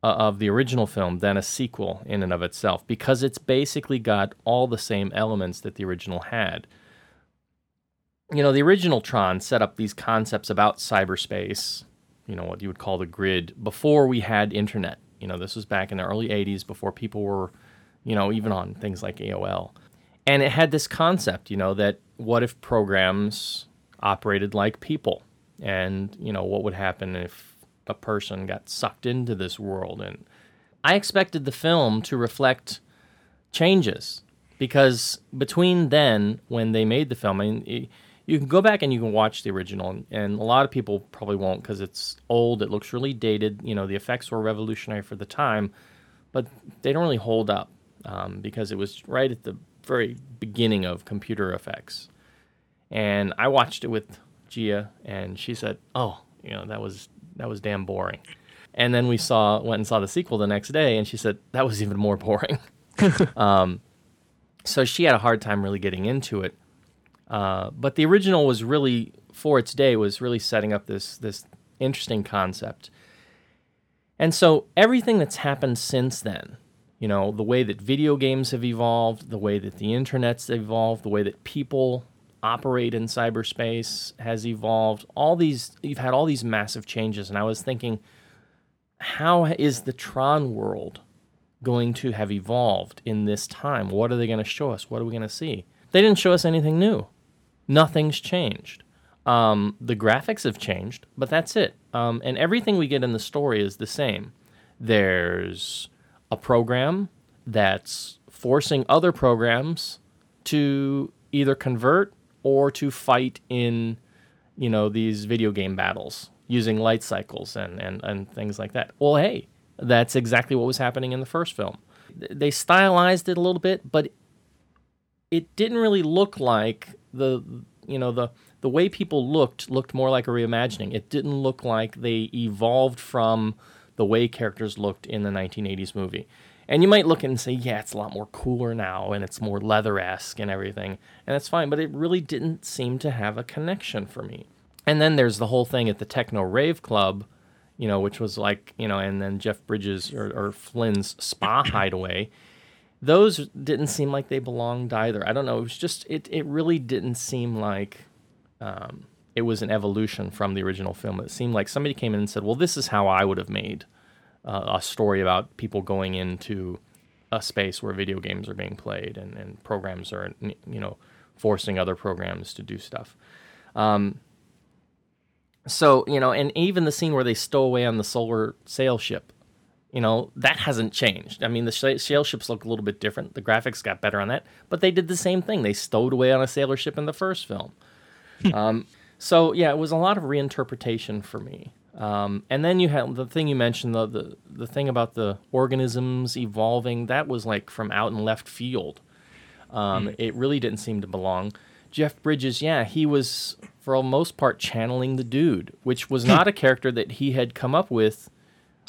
Uh, 0.03 0.15
of 0.17 0.37
the 0.37 0.49
original 0.49 0.85
film 0.85 1.19
than 1.19 1.37
a 1.37 1.41
sequel 1.41 2.01
in 2.05 2.21
and 2.23 2.33
of 2.33 2.41
itself, 2.41 2.85
because 2.87 3.23
it's 3.23 3.37
basically 3.37 3.97
got 3.97 4.35
all 4.43 4.67
the 4.67 4.77
same 4.77 5.09
elements 5.15 5.61
that 5.61 5.75
the 5.75 5.85
original 5.85 6.19
had. 6.19 6.67
You 8.29 8.43
know, 8.43 8.51
the 8.51 8.63
original 8.63 8.99
Tron 8.99 9.39
set 9.39 9.61
up 9.61 9.77
these 9.77 9.93
concepts 9.93 10.49
about 10.49 10.79
cyberspace, 10.79 11.85
you 12.27 12.35
know, 12.35 12.43
what 12.43 12.61
you 12.61 12.67
would 12.67 12.79
call 12.79 12.97
the 12.97 13.05
grid, 13.05 13.55
before 13.63 14.05
we 14.05 14.19
had 14.19 14.51
internet. 14.51 14.97
You 15.21 15.27
know, 15.27 15.37
this 15.37 15.55
was 15.55 15.63
back 15.63 15.89
in 15.89 15.99
the 15.99 16.03
early 16.03 16.27
80s 16.27 16.67
before 16.67 16.91
people 16.91 17.21
were, 17.21 17.53
you 18.03 18.13
know, 18.13 18.33
even 18.33 18.51
on 18.51 18.73
things 18.73 19.01
like 19.01 19.19
AOL. 19.19 19.71
And 20.27 20.43
it 20.43 20.51
had 20.51 20.71
this 20.71 20.85
concept, 20.85 21.49
you 21.49 21.55
know, 21.55 21.73
that 21.75 22.01
what 22.17 22.43
if 22.43 22.59
programs 22.59 23.67
operated 24.01 24.53
like 24.53 24.81
people? 24.81 25.23
And, 25.61 26.13
you 26.19 26.33
know, 26.33 26.43
what 26.43 26.63
would 26.63 26.73
happen 26.73 27.15
if 27.15 27.52
a 27.87 27.93
person 27.93 28.45
got 28.45 28.69
sucked 28.69 29.05
into 29.05 29.35
this 29.35 29.59
world? 29.59 30.01
And 30.01 30.25
I 30.83 30.95
expected 30.95 31.45
the 31.45 31.51
film 31.51 32.01
to 32.03 32.17
reflect 32.17 32.79
changes 33.51 34.21
because 34.57 35.19
between 35.37 35.89
then, 35.89 36.39
when 36.47 36.71
they 36.71 36.85
made 36.85 37.09
the 37.09 37.15
film, 37.15 37.41
I 37.41 37.45
mean, 37.45 37.89
you 38.25 38.37
can 38.37 38.47
go 38.47 38.61
back 38.61 38.81
and 38.81 38.93
you 38.93 38.99
can 38.99 39.11
watch 39.11 39.43
the 39.43 39.51
original, 39.51 40.03
and 40.09 40.39
a 40.39 40.43
lot 40.43 40.63
of 40.63 40.71
people 40.71 41.01
probably 41.11 41.35
won't 41.35 41.61
because 41.61 41.81
it's 41.81 42.15
old. 42.29 42.61
It 42.61 42.69
looks 42.69 42.93
really 42.93 43.13
dated. 43.13 43.61
You 43.63 43.75
know, 43.75 43.87
the 43.87 43.95
effects 43.95 44.31
were 44.31 44.41
revolutionary 44.41 45.01
for 45.01 45.15
the 45.15 45.25
time, 45.25 45.73
but 46.31 46.47
they 46.81 46.93
don't 46.93 47.03
really 47.03 47.17
hold 47.17 47.49
up 47.49 47.69
um, 48.05 48.39
because 48.39 48.71
it 48.71 48.77
was 48.77 49.05
right 49.07 49.29
at 49.29 49.43
the 49.43 49.57
very 49.85 50.17
beginning 50.39 50.85
of 50.85 51.03
computer 51.03 51.51
effects. 51.53 52.09
And 52.89 53.33
I 53.37 53.49
watched 53.49 53.83
it 53.83 53.87
with 53.87 54.19
Gia, 54.47 54.91
and 55.03 55.37
she 55.37 55.53
said, 55.53 55.77
"Oh, 55.93 56.21
you 56.41 56.51
know, 56.51 56.65
that 56.65 56.79
was 56.79 57.09
that 57.37 57.49
was 57.49 57.61
damn 57.61 57.85
boring." 57.85 58.19
And 58.73 58.93
then 58.93 59.07
we 59.07 59.17
saw 59.17 59.61
went 59.61 59.79
and 59.79 59.87
saw 59.87 59.99
the 59.99 60.07
sequel 60.07 60.37
the 60.37 60.47
next 60.47 60.69
day, 60.69 60.97
and 60.97 61.07
she 61.07 61.17
said 61.17 61.37
that 61.51 61.65
was 61.65 61.81
even 61.81 61.97
more 61.97 62.17
boring. 62.17 62.59
um, 63.35 63.81
so 64.65 64.85
she 64.85 65.03
had 65.03 65.15
a 65.15 65.19
hard 65.19 65.41
time 65.41 65.63
really 65.63 65.79
getting 65.79 66.05
into 66.05 66.41
it. 66.41 66.55
Uh, 67.27 67.71
but 67.71 67.95
the 67.95 68.05
original 68.05 68.45
was 68.45 68.63
really, 68.63 69.13
for 69.31 69.57
its 69.59 69.73
day, 69.73 69.95
was 69.95 70.21
really 70.21 70.39
setting 70.39 70.73
up 70.73 70.85
this 70.85 71.17
this 71.17 71.45
interesting 71.79 72.23
concept. 72.23 72.89
And 74.19 74.33
so 74.33 74.65
everything 74.77 75.17
that's 75.17 75.37
happened 75.37 75.77
since 75.77 76.21
then, 76.21 76.57
you 76.99 77.07
know, 77.07 77.31
the 77.31 77.43
way 77.43 77.63
that 77.63 77.81
video 77.81 78.15
games 78.15 78.51
have 78.51 78.63
evolved, 78.63 79.29
the 79.29 79.37
way 79.37 79.59
that 79.59 79.77
the 79.77 79.93
internet's 79.93 80.49
evolved, 80.49 81.03
the 81.03 81.09
way 81.09 81.23
that 81.23 81.43
people 81.43 82.05
operate 82.43 82.93
in 82.93 83.05
cyberspace 83.05 84.19
has 84.19 84.45
evolved. 84.45 85.05
All 85.15 85.35
these, 85.35 85.71
you've 85.81 85.97
had 85.97 86.13
all 86.13 86.25
these 86.25 86.43
massive 86.43 86.85
changes, 86.85 87.29
and 87.29 87.37
I 87.37 87.43
was 87.43 87.61
thinking, 87.61 87.99
how 88.99 89.45
is 89.45 89.81
the 89.81 89.93
Tron 89.93 90.53
world 90.53 90.99
going 91.63 91.93
to 91.93 92.11
have 92.11 92.31
evolved 92.31 93.01
in 93.05 93.25
this 93.25 93.47
time? 93.47 93.89
What 93.89 94.11
are 94.11 94.17
they 94.17 94.27
going 94.27 94.39
to 94.39 94.45
show 94.45 94.71
us? 94.71 94.89
What 94.89 95.01
are 95.01 95.05
we 95.05 95.11
going 95.11 95.21
to 95.21 95.29
see? 95.29 95.65
They 95.91 96.01
didn't 96.01 96.19
show 96.19 96.33
us 96.33 96.45
anything 96.45 96.77
new. 96.77 97.07
Nothing's 97.67 98.19
changed. 98.19 98.83
Um, 99.25 99.77
the 99.79 99.95
graphics 99.95 100.43
have 100.43 100.57
changed, 100.57 101.05
but 101.17 101.29
that's 101.29 101.55
it. 101.55 101.75
Um, 101.93 102.21
and 102.25 102.37
everything 102.37 102.77
we 102.77 102.87
get 102.87 103.03
in 103.03 103.13
the 103.13 103.19
story 103.19 103.63
is 103.63 103.77
the 103.77 103.87
same. 103.87 104.33
There's 104.79 105.87
a 106.29 106.35
program 106.35 107.07
that's 107.47 108.19
forcing 108.29 108.85
other 108.89 109.13
programs 109.13 109.99
to 110.45 111.13
either 111.31 111.55
convert 111.55 112.13
or 112.43 112.69
to 112.71 112.91
fight 112.91 113.39
in, 113.49 113.97
you 114.57 114.69
know, 114.69 114.89
these 114.89 115.25
video 115.25 115.51
game 115.51 115.75
battles 115.75 116.29
using 116.47 116.77
light 116.77 117.01
cycles 117.01 117.55
and, 117.55 117.79
and, 117.79 118.03
and 118.03 118.31
things 118.31 118.59
like 118.59 118.73
that. 118.73 118.91
Well, 118.99 119.15
hey, 119.15 119.47
that's 119.77 120.15
exactly 120.15 120.55
what 120.55 120.67
was 120.67 120.77
happening 120.77 121.11
in 121.11 121.19
the 121.19 121.25
first 121.25 121.53
film. 121.53 121.77
They 122.15 122.51
stylized 122.51 123.27
it 123.27 123.37
a 123.37 123.41
little 123.41 123.59
bit, 123.59 123.91
but 123.91 124.11
it 125.31 125.55
didn't 125.55 125.79
really 125.79 126.03
look 126.03 126.39
like 126.39 126.89
the 127.11 127.41
you 127.87 127.97
know 127.97 128.11
the 128.11 128.29
the 128.61 128.69
way 128.69 128.87
people 128.87 129.27
looked 129.27 129.69
looked 129.69 129.93
more 129.93 130.09
like 130.11 130.27
a 130.27 130.31
reimagining. 130.31 130.93
It 130.93 131.09
didn't 131.09 131.33
look 131.33 131.63
like 131.63 132.01
they 132.01 132.29
evolved 132.33 132.99
from 132.99 133.55
the 133.95 134.05
way 134.05 134.27
characters 134.27 134.77
looked 134.77 135.05
in 135.05 135.23
the 135.23 135.29
1980s 135.29 135.95
movie. 135.95 136.27
And 136.67 136.81
you 136.81 136.87
might 136.87 137.05
look 137.05 137.23
and 137.23 137.39
say, 137.39 137.51
yeah, 137.51 137.79
it's 137.79 137.93
a 137.93 137.97
lot 137.97 138.13
more 138.13 138.27
cooler 138.27 138.73
now 138.73 139.11
and 139.11 139.23
it's 139.23 139.41
more 139.41 139.59
leather 139.59 139.99
esque 139.99 140.39
and 140.39 140.49
everything. 140.49 140.97
And 141.27 141.33
that's 141.33 141.49
fine, 141.49 141.69
but 141.69 141.79
it 141.79 141.91
really 141.91 142.21
didn't 142.21 142.65
seem 142.65 142.99
to 142.99 143.11
have 143.11 143.37
a 143.37 143.43
connection 143.43 144.05
for 144.05 144.23
me. 144.23 144.45
And 144.85 145.01
then 145.01 145.15
there's 145.15 145.37
the 145.37 145.47
whole 145.47 145.65
thing 145.65 145.89
at 145.89 145.99
the 145.99 146.05
Techno 146.05 146.41
Rave 146.41 146.81
Club, 146.81 147.25
you 147.77 147.87
know, 147.87 147.99
which 147.99 148.19
was 148.19 148.37
like, 148.37 148.73
you 148.77 148.87
know, 148.87 148.99
and 148.99 149.21
then 149.21 149.39
Jeff 149.39 149.65
Bridges 149.65 150.13
or, 150.13 150.31
or 150.31 150.51
Flynn's 150.51 151.15
spa 151.19 151.63
hideaway. 151.65 152.29
Those 153.01 153.49
didn't 153.49 153.87
seem 153.87 154.11
like 154.11 154.29
they 154.29 154.39
belonged 154.39 154.93
either. 154.93 155.27
I 155.27 155.33
don't 155.33 155.45
know. 155.45 155.57
It 155.57 155.63
was 155.63 155.77
just, 155.77 156.05
it, 156.09 156.29
it 156.31 156.45
really 156.45 156.79
didn't 156.79 157.15
seem 157.15 157.57
like 157.57 157.97
um, 158.61 159.05
it 159.35 159.41
was 159.41 159.61
an 159.61 159.69
evolution 159.69 160.31
from 160.31 160.53
the 160.53 160.63
original 160.63 160.93
film. 160.93 161.19
It 161.19 161.31
seemed 161.31 161.53
like 161.53 161.67
somebody 161.67 161.93
came 161.93 162.13
in 162.13 162.21
and 162.21 162.29
said, 162.29 162.43
well, 162.43 162.55
this 162.55 162.77
is 162.77 162.87
how 162.87 163.07
I 163.07 163.25
would 163.25 163.37
have 163.37 163.49
made 163.49 163.85
uh, 164.45 164.73
a 164.75 164.81
story 164.81 165.21
about 165.21 165.55
people 165.57 165.81
going 165.81 166.15
into 166.15 166.79
a 167.31 167.41
space 167.41 167.81
where 167.81 167.93
video 167.93 168.19
games 168.19 168.47
are 168.47 168.53
being 168.53 168.75
played 168.75 169.17
and, 169.17 169.35
and 169.35 169.63
programs 169.63 170.13
are, 170.13 170.33
you 170.41 170.79
know, 170.79 170.97
forcing 171.35 171.79
other 171.79 171.95
programs 171.95 172.53
to 172.53 172.61
do 172.61 172.77
stuff. 172.77 173.15
Um, 173.75 174.19
so, 175.65 176.03
you 176.07 176.19
know, 176.19 176.31
and 176.31 176.51
even 176.55 176.85
the 176.85 176.91
scene 176.91 177.13
where 177.13 177.23
they 177.23 177.33
stow 177.33 177.63
away 177.63 177.85
on 177.85 177.97
the 177.97 178.03
solar 178.03 178.55
sail 178.65 178.97
ship, 178.97 179.31
you 179.91 180.01
know, 180.01 180.31
that 180.35 180.57
hasn't 180.57 180.91
changed. 180.91 181.43
I 181.43 181.47
mean, 181.47 181.65
the 181.65 181.71
sail 181.71 182.23
ships 182.23 182.49
look 182.49 182.65
a 182.65 182.67
little 182.67 182.83
bit 182.83 182.99
different. 182.99 183.35
The 183.35 183.41
graphics 183.41 183.83
got 183.83 184.01
better 184.01 184.19
on 184.19 184.27
that, 184.27 184.45
but 184.69 184.81
they 184.81 184.91
did 184.91 185.07
the 185.07 185.15
same 185.15 185.41
thing. 185.41 185.61
They 185.61 185.73
stowed 185.73 186.13
away 186.13 186.31
on 186.31 186.41
a 186.41 186.47
sailor 186.47 186.77
ship 186.77 186.97
in 186.97 187.05
the 187.05 187.13
first 187.13 187.45
film. 187.45 187.71
um, 188.53 188.87
so, 189.17 189.53
yeah, 189.53 189.69
it 189.69 189.77
was 189.77 189.91
a 189.91 189.95
lot 189.95 190.17
of 190.17 190.23
reinterpretation 190.23 191.23
for 191.23 191.39
me. 191.39 191.73
Um, 191.95 192.43
and 192.49 192.65
then 192.65 192.79
you 192.79 192.89
had 192.89 193.15
the 193.15 193.25
thing 193.25 193.47
you 193.47 193.55
mentioned, 193.55 193.93
the, 193.93 194.07
the 194.07 194.37
the 194.49 194.67
thing 194.67 194.89
about 194.89 195.13
the 195.13 195.37
organisms 195.51 196.35
evolving. 196.35 197.05
That 197.05 197.27
was 197.27 197.45
like 197.45 197.69
from 197.69 197.91
out 197.91 198.11
in 198.11 198.19
left 198.19 198.47
field. 198.47 198.99
Um, 199.69 200.07
mm. 200.07 200.15
It 200.17 200.33
really 200.35 200.59
didn't 200.59 200.79
seem 200.79 201.01
to 201.01 201.07
belong. 201.07 201.53
Jeff 201.91 202.19
Bridges, 202.23 202.61
yeah, 202.61 202.83
he 202.83 203.05
was 203.05 203.57
for 203.79 203.95
the 203.97 204.03
most 204.03 204.37
part 204.37 204.57
channeling 204.57 205.17
the 205.17 205.23
dude, 205.23 205.75
which 205.83 206.09
was 206.09 206.25
not 206.25 206.47
a 206.47 206.51
character 206.51 206.91
that 206.91 207.13
he 207.13 207.33
had 207.33 207.53
come 207.53 207.75
up 207.75 207.91
with 207.91 208.29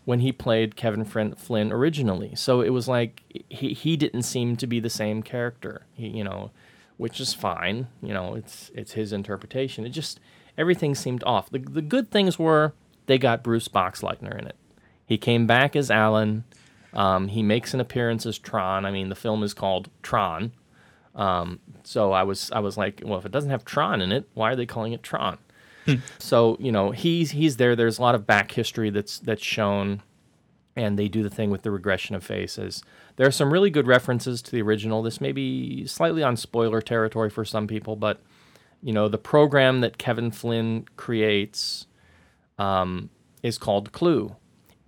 when 0.06 0.20
he 0.20 0.32
played 0.32 0.76
Kevin 0.76 1.04
Flynn 1.04 1.72
originally. 1.72 2.34
So 2.34 2.62
it 2.62 2.70
was 2.70 2.88
like 2.88 3.22
he 3.50 3.74
he 3.74 3.96
didn't 3.96 4.22
seem 4.22 4.56
to 4.56 4.66
be 4.66 4.80
the 4.80 4.90
same 4.90 5.22
character. 5.22 5.84
He, 5.92 6.08
you 6.08 6.24
know, 6.24 6.52
which 6.96 7.20
is 7.20 7.34
fine. 7.34 7.88
You 8.02 8.14
know, 8.14 8.34
it's 8.34 8.70
it's 8.74 8.92
his 8.92 9.12
interpretation. 9.12 9.84
It 9.84 9.90
just 9.90 10.20
everything 10.56 10.94
seemed 10.94 11.22
off. 11.24 11.50
The 11.50 11.58
the 11.58 11.82
good 11.82 12.10
things 12.10 12.38
were 12.38 12.72
they 13.06 13.18
got 13.18 13.42
Bruce 13.42 13.68
Boxleitner 13.68 14.38
in 14.38 14.46
it. 14.46 14.56
He 15.06 15.18
came 15.18 15.46
back 15.46 15.76
as 15.76 15.90
Alan. 15.90 16.44
Um, 16.92 17.28
he 17.28 17.42
makes 17.42 17.74
an 17.74 17.80
appearance 17.80 18.24
as 18.24 18.38
Tron. 18.38 18.84
I 18.84 18.90
mean, 18.90 19.08
the 19.08 19.14
film 19.14 19.42
is 19.42 19.52
called 19.52 19.90
Tron. 20.02 20.52
Um, 21.14 21.60
so 21.84 22.12
I 22.12 22.22
was 22.22 22.50
I 22.52 22.60
was 22.60 22.76
like, 22.76 23.02
well, 23.04 23.18
if 23.18 23.26
it 23.26 23.32
doesn't 23.32 23.50
have 23.50 23.64
Tron 23.64 24.00
in 24.00 24.12
it, 24.12 24.28
why 24.34 24.50
are 24.50 24.56
they 24.56 24.66
calling 24.66 24.92
it 24.92 25.02
Tron? 25.02 25.38
Hmm. 25.86 25.94
So 26.18 26.56
you 26.58 26.72
know 26.72 26.90
he's 26.90 27.32
he's 27.32 27.56
there. 27.56 27.76
There's 27.76 27.98
a 27.98 28.02
lot 28.02 28.14
of 28.14 28.26
back 28.26 28.52
history 28.52 28.90
that's 28.90 29.18
that's 29.18 29.42
shown, 29.42 30.02
and 30.74 30.98
they 30.98 31.08
do 31.08 31.22
the 31.22 31.30
thing 31.30 31.50
with 31.50 31.62
the 31.62 31.70
regression 31.70 32.16
of 32.16 32.24
faces. 32.24 32.82
There 33.16 33.26
are 33.26 33.32
some 33.32 33.52
really 33.52 33.70
good 33.70 33.86
references 33.86 34.42
to 34.42 34.50
the 34.50 34.62
original. 34.62 35.02
This 35.02 35.20
may 35.20 35.32
be 35.32 35.86
slightly 35.86 36.22
on 36.22 36.36
spoiler 36.36 36.80
territory 36.80 37.30
for 37.30 37.44
some 37.44 37.66
people, 37.66 37.96
but 37.96 38.20
you 38.82 38.92
know 38.92 39.08
the 39.08 39.18
program 39.18 39.82
that 39.82 39.98
Kevin 39.98 40.30
Flynn 40.30 40.86
creates 40.96 41.86
um, 42.58 43.10
is 43.42 43.58
called 43.58 43.92
CLU. 43.92 44.36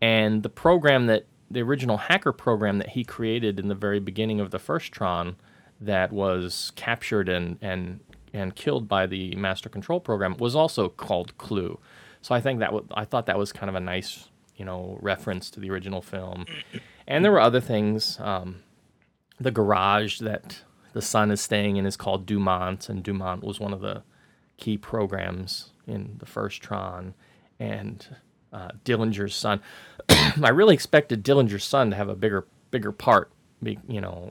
And 0.00 0.42
the 0.42 0.48
program 0.48 1.06
that 1.06 1.26
the 1.50 1.62
original 1.62 1.96
hacker 1.96 2.32
program 2.32 2.78
that 2.78 2.90
he 2.90 3.04
created 3.04 3.58
in 3.60 3.68
the 3.68 3.74
very 3.74 4.00
beginning 4.00 4.40
of 4.40 4.50
the 4.50 4.58
first 4.58 4.92
Tron 4.92 5.36
that 5.80 6.12
was 6.12 6.72
captured 6.74 7.28
and, 7.28 7.58
and, 7.60 8.00
and 8.32 8.56
killed 8.56 8.88
by 8.88 9.06
the 9.06 9.34
master 9.36 9.68
control 9.68 10.00
program 10.00 10.36
was 10.38 10.56
also 10.56 10.88
called 10.88 11.36
CLU. 11.38 11.78
So 12.20 12.34
I 12.34 12.40
think 12.40 12.58
that 12.60 12.70
w- 12.70 12.86
I 12.94 13.04
thought 13.04 13.26
that 13.26 13.38
was 13.38 13.52
kind 13.52 13.68
of 13.68 13.76
a 13.76 13.80
nice, 13.80 14.28
you 14.56 14.64
know, 14.64 14.98
reference 15.00 15.50
to 15.50 15.60
the 15.60 15.70
original 15.70 16.02
film. 16.02 16.46
And 17.06 17.24
there 17.24 17.30
were 17.30 17.40
other 17.40 17.60
things. 17.60 18.18
Um, 18.20 18.62
the 19.38 19.50
garage 19.50 20.18
that 20.20 20.62
the 20.92 21.02
son 21.02 21.30
is 21.30 21.40
staying 21.40 21.76
in 21.76 21.86
is 21.86 21.96
called 21.96 22.26
Dumont, 22.26 22.88
and 22.88 23.02
Dumont 23.02 23.44
was 23.44 23.60
one 23.60 23.72
of 23.72 23.80
the 23.80 24.02
key 24.56 24.78
programs 24.78 25.70
in 25.86 26.16
the 26.18 26.26
first 26.26 26.62
Tron. 26.62 27.14
And 27.58 28.06
uh, 28.52 28.70
Dillinger's 28.84 29.34
son, 29.34 29.60
I 30.08 30.50
really 30.50 30.74
expected 30.74 31.22
Dillinger's 31.22 31.64
son 31.64 31.90
to 31.90 31.96
have 31.96 32.08
a 32.08 32.14
bigger 32.14 32.46
bigger 32.70 32.92
part. 32.92 33.30
Be, 33.62 33.78
you 33.88 34.02
know, 34.02 34.30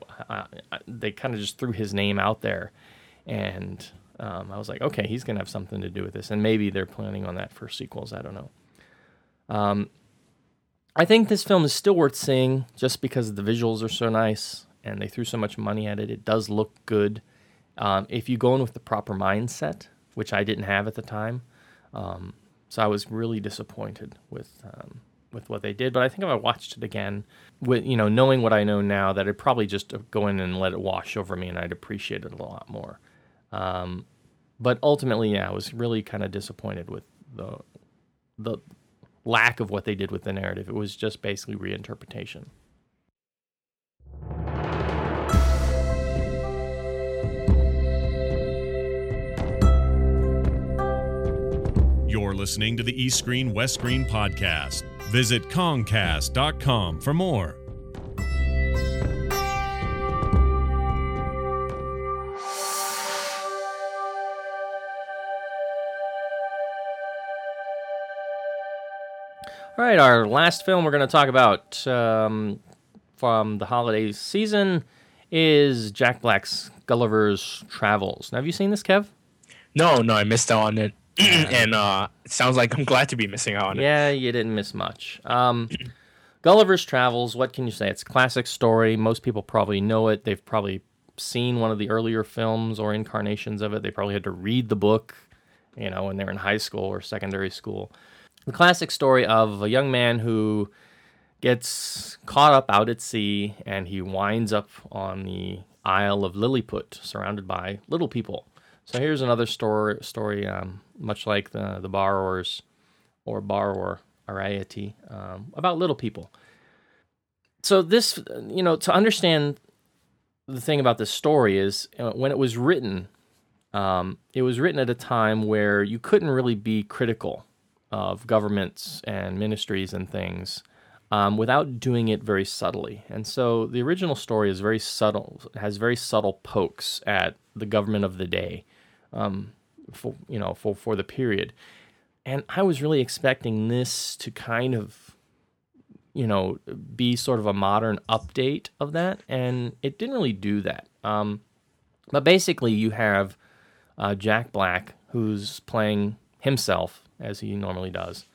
they 0.86 1.10
kind 1.10 1.34
of 1.34 1.40
just 1.40 1.58
threw 1.58 1.72
his 1.72 1.92
name 1.92 2.18
out 2.18 2.42
there, 2.42 2.70
and 3.26 3.84
um, 4.20 4.52
I 4.52 4.58
was 4.58 4.68
like, 4.68 4.80
okay, 4.80 5.06
he's 5.06 5.24
gonna 5.24 5.40
have 5.40 5.48
something 5.48 5.80
to 5.80 5.90
do 5.90 6.04
with 6.04 6.14
this, 6.14 6.30
and 6.30 6.42
maybe 6.42 6.70
they're 6.70 6.86
planning 6.86 7.26
on 7.26 7.34
that 7.34 7.52
for 7.52 7.68
sequels. 7.68 8.12
I 8.12 8.22
don't 8.22 8.34
know. 8.34 8.50
Um, 9.48 9.90
I 10.94 11.04
think 11.04 11.28
this 11.28 11.44
film 11.44 11.64
is 11.64 11.74
still 11.74 11.94
worth 11.94 12.16
seeing 12.16 12.64
just 12.74 13.02
because 13.02 13.34
the 13.34 13.42
visuals 13.42 13.82
are 13.82 13.88
so 13.88 14.08
nice 14.08 14.66
and 14.82 15.00
they 15.00 15.08
threw 15.08 15.24
so 15.24 15.36
much 15.36 15.58
money 15.58 15.86
at 15.86 16.00
it. 16.00 16.10
It 16.10 16.24
does 16.24 16.48
look 16.48 16.74
good. 16.86 17.20
Um, 17.76 18.06
if 18.08 18.28
you 18.30 18.38
go 18.38 18.54
in 18.54 18.62
with 18.62 18.72
the 18.72 18.80
proper 18.80 19.12
mindset, 19.12 19.88
which 20.14 20.32
I 20.32 20.42
didn't 20.42 20.64
have 20.64 20.86
at 20.86 20.94
the 20.94 21.02
time, 21.02 21.42
um, 21.92 22.32
so 22.68 22.82
I 22.82 22.86
was 22.86 23.10
really 23.10 23.40
disappointed 23.40 24.18
with 24.30 24.62
um, 24.64 25.00
with 25.32 25.48
what 25.48 25.62
they 25.62 25.72
did. 25.72 25.92
But 25.92 26.02
I 26.02 26.08
think 26.08 26.22
if 26.22 26.28
I 26.28 26.34
watched 26.34 26.76
it 26.76 26.84
again, 26.84 27.24
with 27.60 27.84
you 27.84 27.96
know 27.96 28.08
knowing 28.08 28.42
what 28.42 28.52
I 28.52 28.64
know 28.64 28.80
now, 28.80 29.12
that 29.12 29.28
I'd 29.28 29.38
probably 29.38 29.66
just 29.66 29.94
go 30.10 30.26
in 30.26 30.40
and 30.40 30.58
let 30.58 30.72
it 30.72 30.80
wash 30.80 31.16
over 31.16 31.36
me, 31.36 31.48
and 31.48 31.58
I'd 31.58 31.72
appreciate 31.72 32.24
it 32.24 32.32
a 32.32 32.42
lot 32.42 32.68
more. 32.68 32.98
Um, 33.52 34.06
but 34.58 34.78
ultimately, 34.82 35.32
yeah, 35.32 35.48
I 35.48 35.52
was 35.52 35.72
really 35.72 36.02
kind 36.02 36.24
of 36.24 36.30
disappointed 36.30 36.90
with 36.90 37.04
the 37.34 37.58
the 38.38 38.58
lack 39.24 39.60
of 39.60 39.70
what 39.70 39.84
they 39.84 39.94
did 39.94 40.10
with 40.10 40.22
the 40.22 40.32
narrative. 40.32 40.68
It 40.68 40.74
was 40.74 40.96
just 40.96 41.22
basically 41.22 41.56
reinterpretation. 41.56 42.46
Listening 52.36 52.76
to 52.76 52.82
the 52.82 53.02
East 53.02 53.18
Screen 53.18 53.52
West 53.52 53.74
Screen 53.74 54.04
podcast. 54.04 54.82
Visit 55.10 55.48
Comcast.com 55.48 57.00
for 57.00 57.14
more. 57.14 57.56
All 69.78 69.84
right, 69.84 69.98
our 69.98 70.26
last 70.26 70.64
film 70.64 70.84
we're 70.84 70.90
going 70.90 71.06
to 71.06 71.06
talk 71.06 71.28
about 71.28 71.86
um, 71.86 72.60
from 73.16 73.58
the 73.58 73.66
holiday 73.66 74.10
season 74.10 74.84
is 75.30 75.90
Jack 75.92 76.22
Black's 76.22 76.70
Gulliver's 76.86 77.62
Travels. 77.68 78.30
Now, 78.32 78.38
have 78.38 78.46
you 78.46 78.52
seen 78.52 78.70
this, 78.70 78.82
Kev? 78.82 79.06
No, 79.74 80.00
no, 80.00 80.14
I 80.14 80.24
missed 80.24 80.50
out 80.50 80.62
on 80.62 80.78
it, 80.78 80.94
and 81.18 81.74
uh, 81.74 82.08
it 82.24 82.32
sounds 82.32 82.56
like 82.56 82.76
I'm 82.76 82.84
glad 82.84 83.08
to 83.10 83.16
be 83.16 83.26
missing 83.26 83.54
out 83.54 83.64
on 83.64 83.78
it. 83.78 83.82
Yeah, 83.82 84.10
you 84.10 84.32
didn't 84.32 84.54
miss 84.54 84.74
much. 84.74 85.20
Um, 85.24 85.68
Gulliver's 86.42 86.84
Travels, 86.84 87.34
what 87.34 87.52
can 87.52 87.64
you 87.64 87.72
say? 87.72 87.88
It's 87.88 88.02
a 88.02 88.06
classic 88.06 88.46
story. 88.46 88.96
Most 88.96 89.22
people 89.22 89.42
probably 89.42 89.80
know 89.80 90.08
it. 90.08 90.24
They've 90.24 90.44
probably 90.44 90.82
seen 91.16 91.60
one 91.60 91.70
of 91.70 91.78
the 91.78 91.90
earlier 91.90 92.22
films 92.22 92.78
or 92.78 92.92
incarnations 92.92 93.62
of 93.62 93.72
it. 93.72 93.82
They 93.82 93.90
probably 93.90 94.14
had 94.14 94.24
to 94.24 94.30
read 94.30 94.68
the 94.68 94.76
book, 94.76 95.14
you 95.76 95.90
know, 95.90 96.04
when 96.04 96.16
they're 96.16 96.30
in 96.30 96.36
high 96.36 96.58
school 96.58 96.84
or 96.84 97.00
secondary 97.00 97.50
school. 97.50 97.90
The 98.44 98.52
classic 98.52 98.90
story 98.90 99.26
of 99.26 99.62
a 99.62 99.68
young 99.68 99.90
man 99.90 100.20
who 100.20 100.70
gets 101.40 102.18
caught 102.26 102.52
up 102.52 102.66
out 102.68 102.88
at 102.88 103.00
sea 103.00 103.54
and 103.64 103.88
he 103.88 104.00
winds 104.00 104.52
up 104.52 104.68
on 104.92 105.24
the 105.24 105.60
Isle 105.84 106.24
of 106.24 106.34
Lilliput, 106.34 106.98
surrounded 107.02 107.46
by 107.46 107.78
little 107.88 108.08
people. 108.08 108.46
So 108.86 109.00
here's 109.00 109.20
another 109.20 109.46
story, 109.46 109.98
story 110.02 110.46
um, 110.46 110.80
much 110.98 111.26
like 111.26 111.50
the 111.50 111.78
the 111.80 111.88
borrowers 111.88 112.62
or 113.24 113.40
borrower 113.40 114.00
Arrietty, 114.28 114.94
um, 115.08 115.52
about 115.54 115.78
little 115.78 115.96
people. 115.96 116.32
So 117.62 117.82
this, 117.82 118.20
you 118.48 118.62
know, 118.62 118.76
to 118.76 118.92
understand 118.92 119.60
the 120.46 120.60
thing 120.60 120.78
about 120.78 120.98
this 120.98 121.10
story 121.10 121.58
is 121.58 121.88
uh, 121.98 122.12
when 122.12 122.30
it 122.30 122.38
was 122.38 122.56
written, 122.56 123.08
um, 123.72 124.18
it 124.32 124.42
was 124.42 124.60
written 124.60 124.78
at 124.78 124.88
a 124.88 124.94
time 124.94 125.42
where 125.42 125.82
you 125.82 125.98
couldn't 125.98 126.30
really 126.30 126.54
be 126.54 126.84
critical 126.84 127.44
of 127.90 128.26
governments 128.26 129.00
and 129.04 129.38
ministries 129.38 129.92
and 129.92 130.08
things 130.08 130.62
um, 131.10 131.36
without 131.36 131.80
doing 131.80 132.08
it 132.08 132.22
very 132.22 132.44
subtly. 132.44 133.02
And 133.08 133.26
so 133.26 133.66
the 133.66 133.82
original 133.82 134.14
story 134.14 134.50
is 134.50 134.60
very 134.60 134.78
subtle, 134.78 135.40
has 135.56 135.76
very 135.76 135.96
subtle 135.96 136.34
pokes 136.44 137.00
at 137.06 137.36
the 137.54 137.66
government 137.66 138.04
of 138.04 138.18
the 138.18 138.26
day, 138.26 138.64
um, 139.16 139.52
for 139.92 140.14
you 140.28 140.38
know, 140.38 140.54
for 140.54 140.74
for 140.74 140.94
the 140.94 141.04
period. 141.04 141.52
And 142.24 142.42
I 142.48 142.62
was 142.62 142.82
really 142.82 143.00
expecting 143.00 143.68
this 143.68 144.16
to 144.16 144.30
kind 144.32 144.74
of, 144.74 145.16
you 146.12 146.26
know, 146.26 146.58
be 146.96 147.14
sort 147.14 147.38
of 147.38 147.46
a 147.46 147.52
modern 147.52 148.00
update 148.08 148.68
of 148.80 148.92
that, 148.92 149.20
and 149.28 149.76
it 149.82 149.98
didn't 149.98 150.14
really 150.14 150.32
do 150.32 150.60
that. 150.62 150.88
Um, 151.02 151.40
but 152.10 152.24
basically, 152.24 152.72
you 152.72 152.90
have 152.90 153.36
uh, 153.98 154.14
Jack 154.14 154.52
Black 154.52 154.94
who's 155.10 155.60
playing 155.60 156.16
himself 156.40 157.02
as 157.18 157.40
he 157.40 157.54
normally 157.54 157.90
does. 157.90 158.26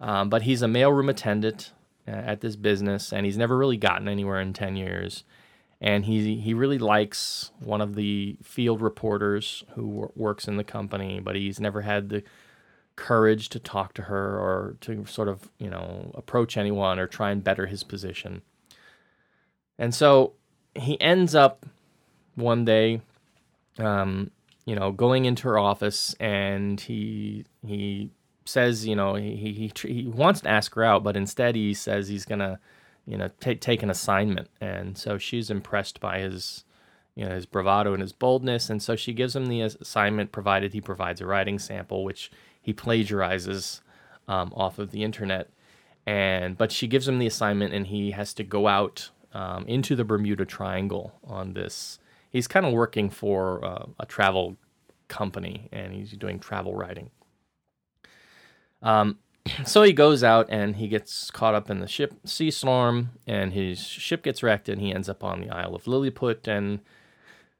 Um, 0.00 0.28
but 0.28 0.42
he's 0.42 0.62
a 0.62 0.66
mailroom 0.66 1.08
attendant 1.08 1.72
uh, 2.06 2.10
at 2.10 2.40
this 2.40 2.56
business, 2.56 3.12
and 3.12 3.24
he's 3.24 3.38
never 3.38 3.56
really 3.56 3.76
gotten 3.76 4.08
anywhere 4.08 4.40
in 4.40 4.52
10 4.52 4.76
years. 4.76 5.24
And 5.80 6.06
he, 6.06 6.36
he 6.36 6.54
really 6.54 6.78
likes 6.78 7.50
one 7.60 7.80
of 7.80 7.94
the 7.94 8.36
field 8.42 8.80
reporters 8.80 9.64
who 9.74 9.86
wor- 9.86 10.12
works 10.16 10.48
in 10.48 10.56
the 10.56 10.64
company, 10.64 11.20
but 11.20 11.36
he's 11.36 11.60
never 11.60 11.82
had 11.82 12.08
the 12.08 12.22
courage 12.96 13.50
to 13.50 13.58
talk 13.58 13.92
to 13.94 14.02
her 14.02 14.38
or 14.38 14.76
to 14.80 15.04
sort 15.04 15.28
of, 15.28 15.50
you 15.58 15.68
know, 15.68 16.10
approach 16.14 16.56
anyone 16.56 16.98
or 16.98 17.06
try 17.06 17.30
and 17.30 17.44
better 17.44 17.66
his 17.66 17.84
position. 17.84 18.40
And 19.78 19.94
so 19.94 20.32
he 20.74 20.98
ends 21.00 21.34
up 21.34 21.66
one 22.34 22.64
day 22.64 23.02
um, 23.78 24.30
you 24.64 24.74
know, 24.74 24.90
going 24.92 25.24
into 25.24 25.44
her 25.44 25.58
office, 25.58 26.14
and 26.18 26.80
he 26.80 27.44
he 27.64 28.10
says, 28.44 28.86
you 28.86 28.96
know, 28.96 29.14
he 29.14 29.36
he 29.36 29.72
he 29.88 30.06
wants 30.06 30.40
to 30.40 30.48
ask 30.48 30.74
her 30.74 30.84
out, 30.84 31.02
but 31.04 31.16
instead 31.16 31.54
he 31.54 31.74
says 31.74 32.08
he's 32.08 32.24
gonna, 32.24 32.58
you 33.06 33.16
know, 33.16 33.30
take 33.40 33.60
take 33.60 33.82
an 33.82 33.90
assignment, 33.90 34.48
and 34.60 34.96
so 34.96 35.18
she's 35.18 35.50
impressed 35.50 36.00
by 36.00 36.20
his, 36.20 36.64
you 37.14 37.24
know, 37.24 37.34
his 37.34 37.46
bravado 37.46 37.92
and 37.92 38.02
his 38.02 38.12
boldness, 38.12 38.70
and 38.70 38.82
so 38.82 38.96
she 38.96 39.12
gives 39.12 39.36
him 39.36 39.46
the 39.46 39.62
assignment, 39.62 40.32
provided 40.32 40.72
he 40.72 40.80
provides 40.80 41.20
a 41.20 41.26
writing 41.26 41.58
sample, 41.58 42.04
which 42.04 42.30
he 42.60 42.72
plagiarizes 42.72 43.80
um, 44.28 44.52
off 44.56 44.78
of 44.78 44.90
the 44.90 45.04
internet, 45.04 45.50
and 46.04 46.58
but 46.58 46.72
she 46.72 46.86
gives 46.86 47.06
him 47.06 47.18
the 47.18 47.26
assignment, 47.26 47.72
and 47.72 47.86
he 47.88 48.10
has 48.12 48.34
to 48.34 48.44
go 48.44 48.66
out 48.66 49.10
um, 49.32 49.64
into 49.66 49.94
the 49.94 50.04
Bermuda 50.04 50.44
Triangle 50.44 51.14
on 51.24 51.52
this. 51.52 51.98
He's 52.30 52.48
kind 52.48 52.66
of 52.66 52.72
working 52.72 53.08
for 53.08 53.64
uh, 53.64 53.86
a 54.00 54.06
travel 54.06 54.56
company 55.08 55.68
and 55.72 55.92
he's 55.92 56.12
doing 56.12 56.38
travel 56.38 56.74
writing. 56.74 57.10
Um, 58.82 59.18
so 59.66 59.82
he 59.82 59.92
goes 59.92 60.22
out 60.22 60.46
and 60.48 60.76
he 60.76 60.88
gets 60.88 61.30
caught 61.30 61.54
up 61.54 61.70
in 61.70 61.80
the 61.80 61.88
ship 61.88 62.14
sea 62.24 62.50
storm 62.50 63.10
and 63.26 63.52
his 63.52 63.80
ship 63.80 64.22
gets 64.22 64.42
wrecked 64.42 64.68
and 64.68 64.80
he 64.80 64.92
ends 64.92 65.08
up 65.08 65.22
on 65.24 65.40
the 65.40 65.50
Isle 65.50 65.74
of 65.74 65.86
Lilliput. 65.86 66.46
And 66.48 66.80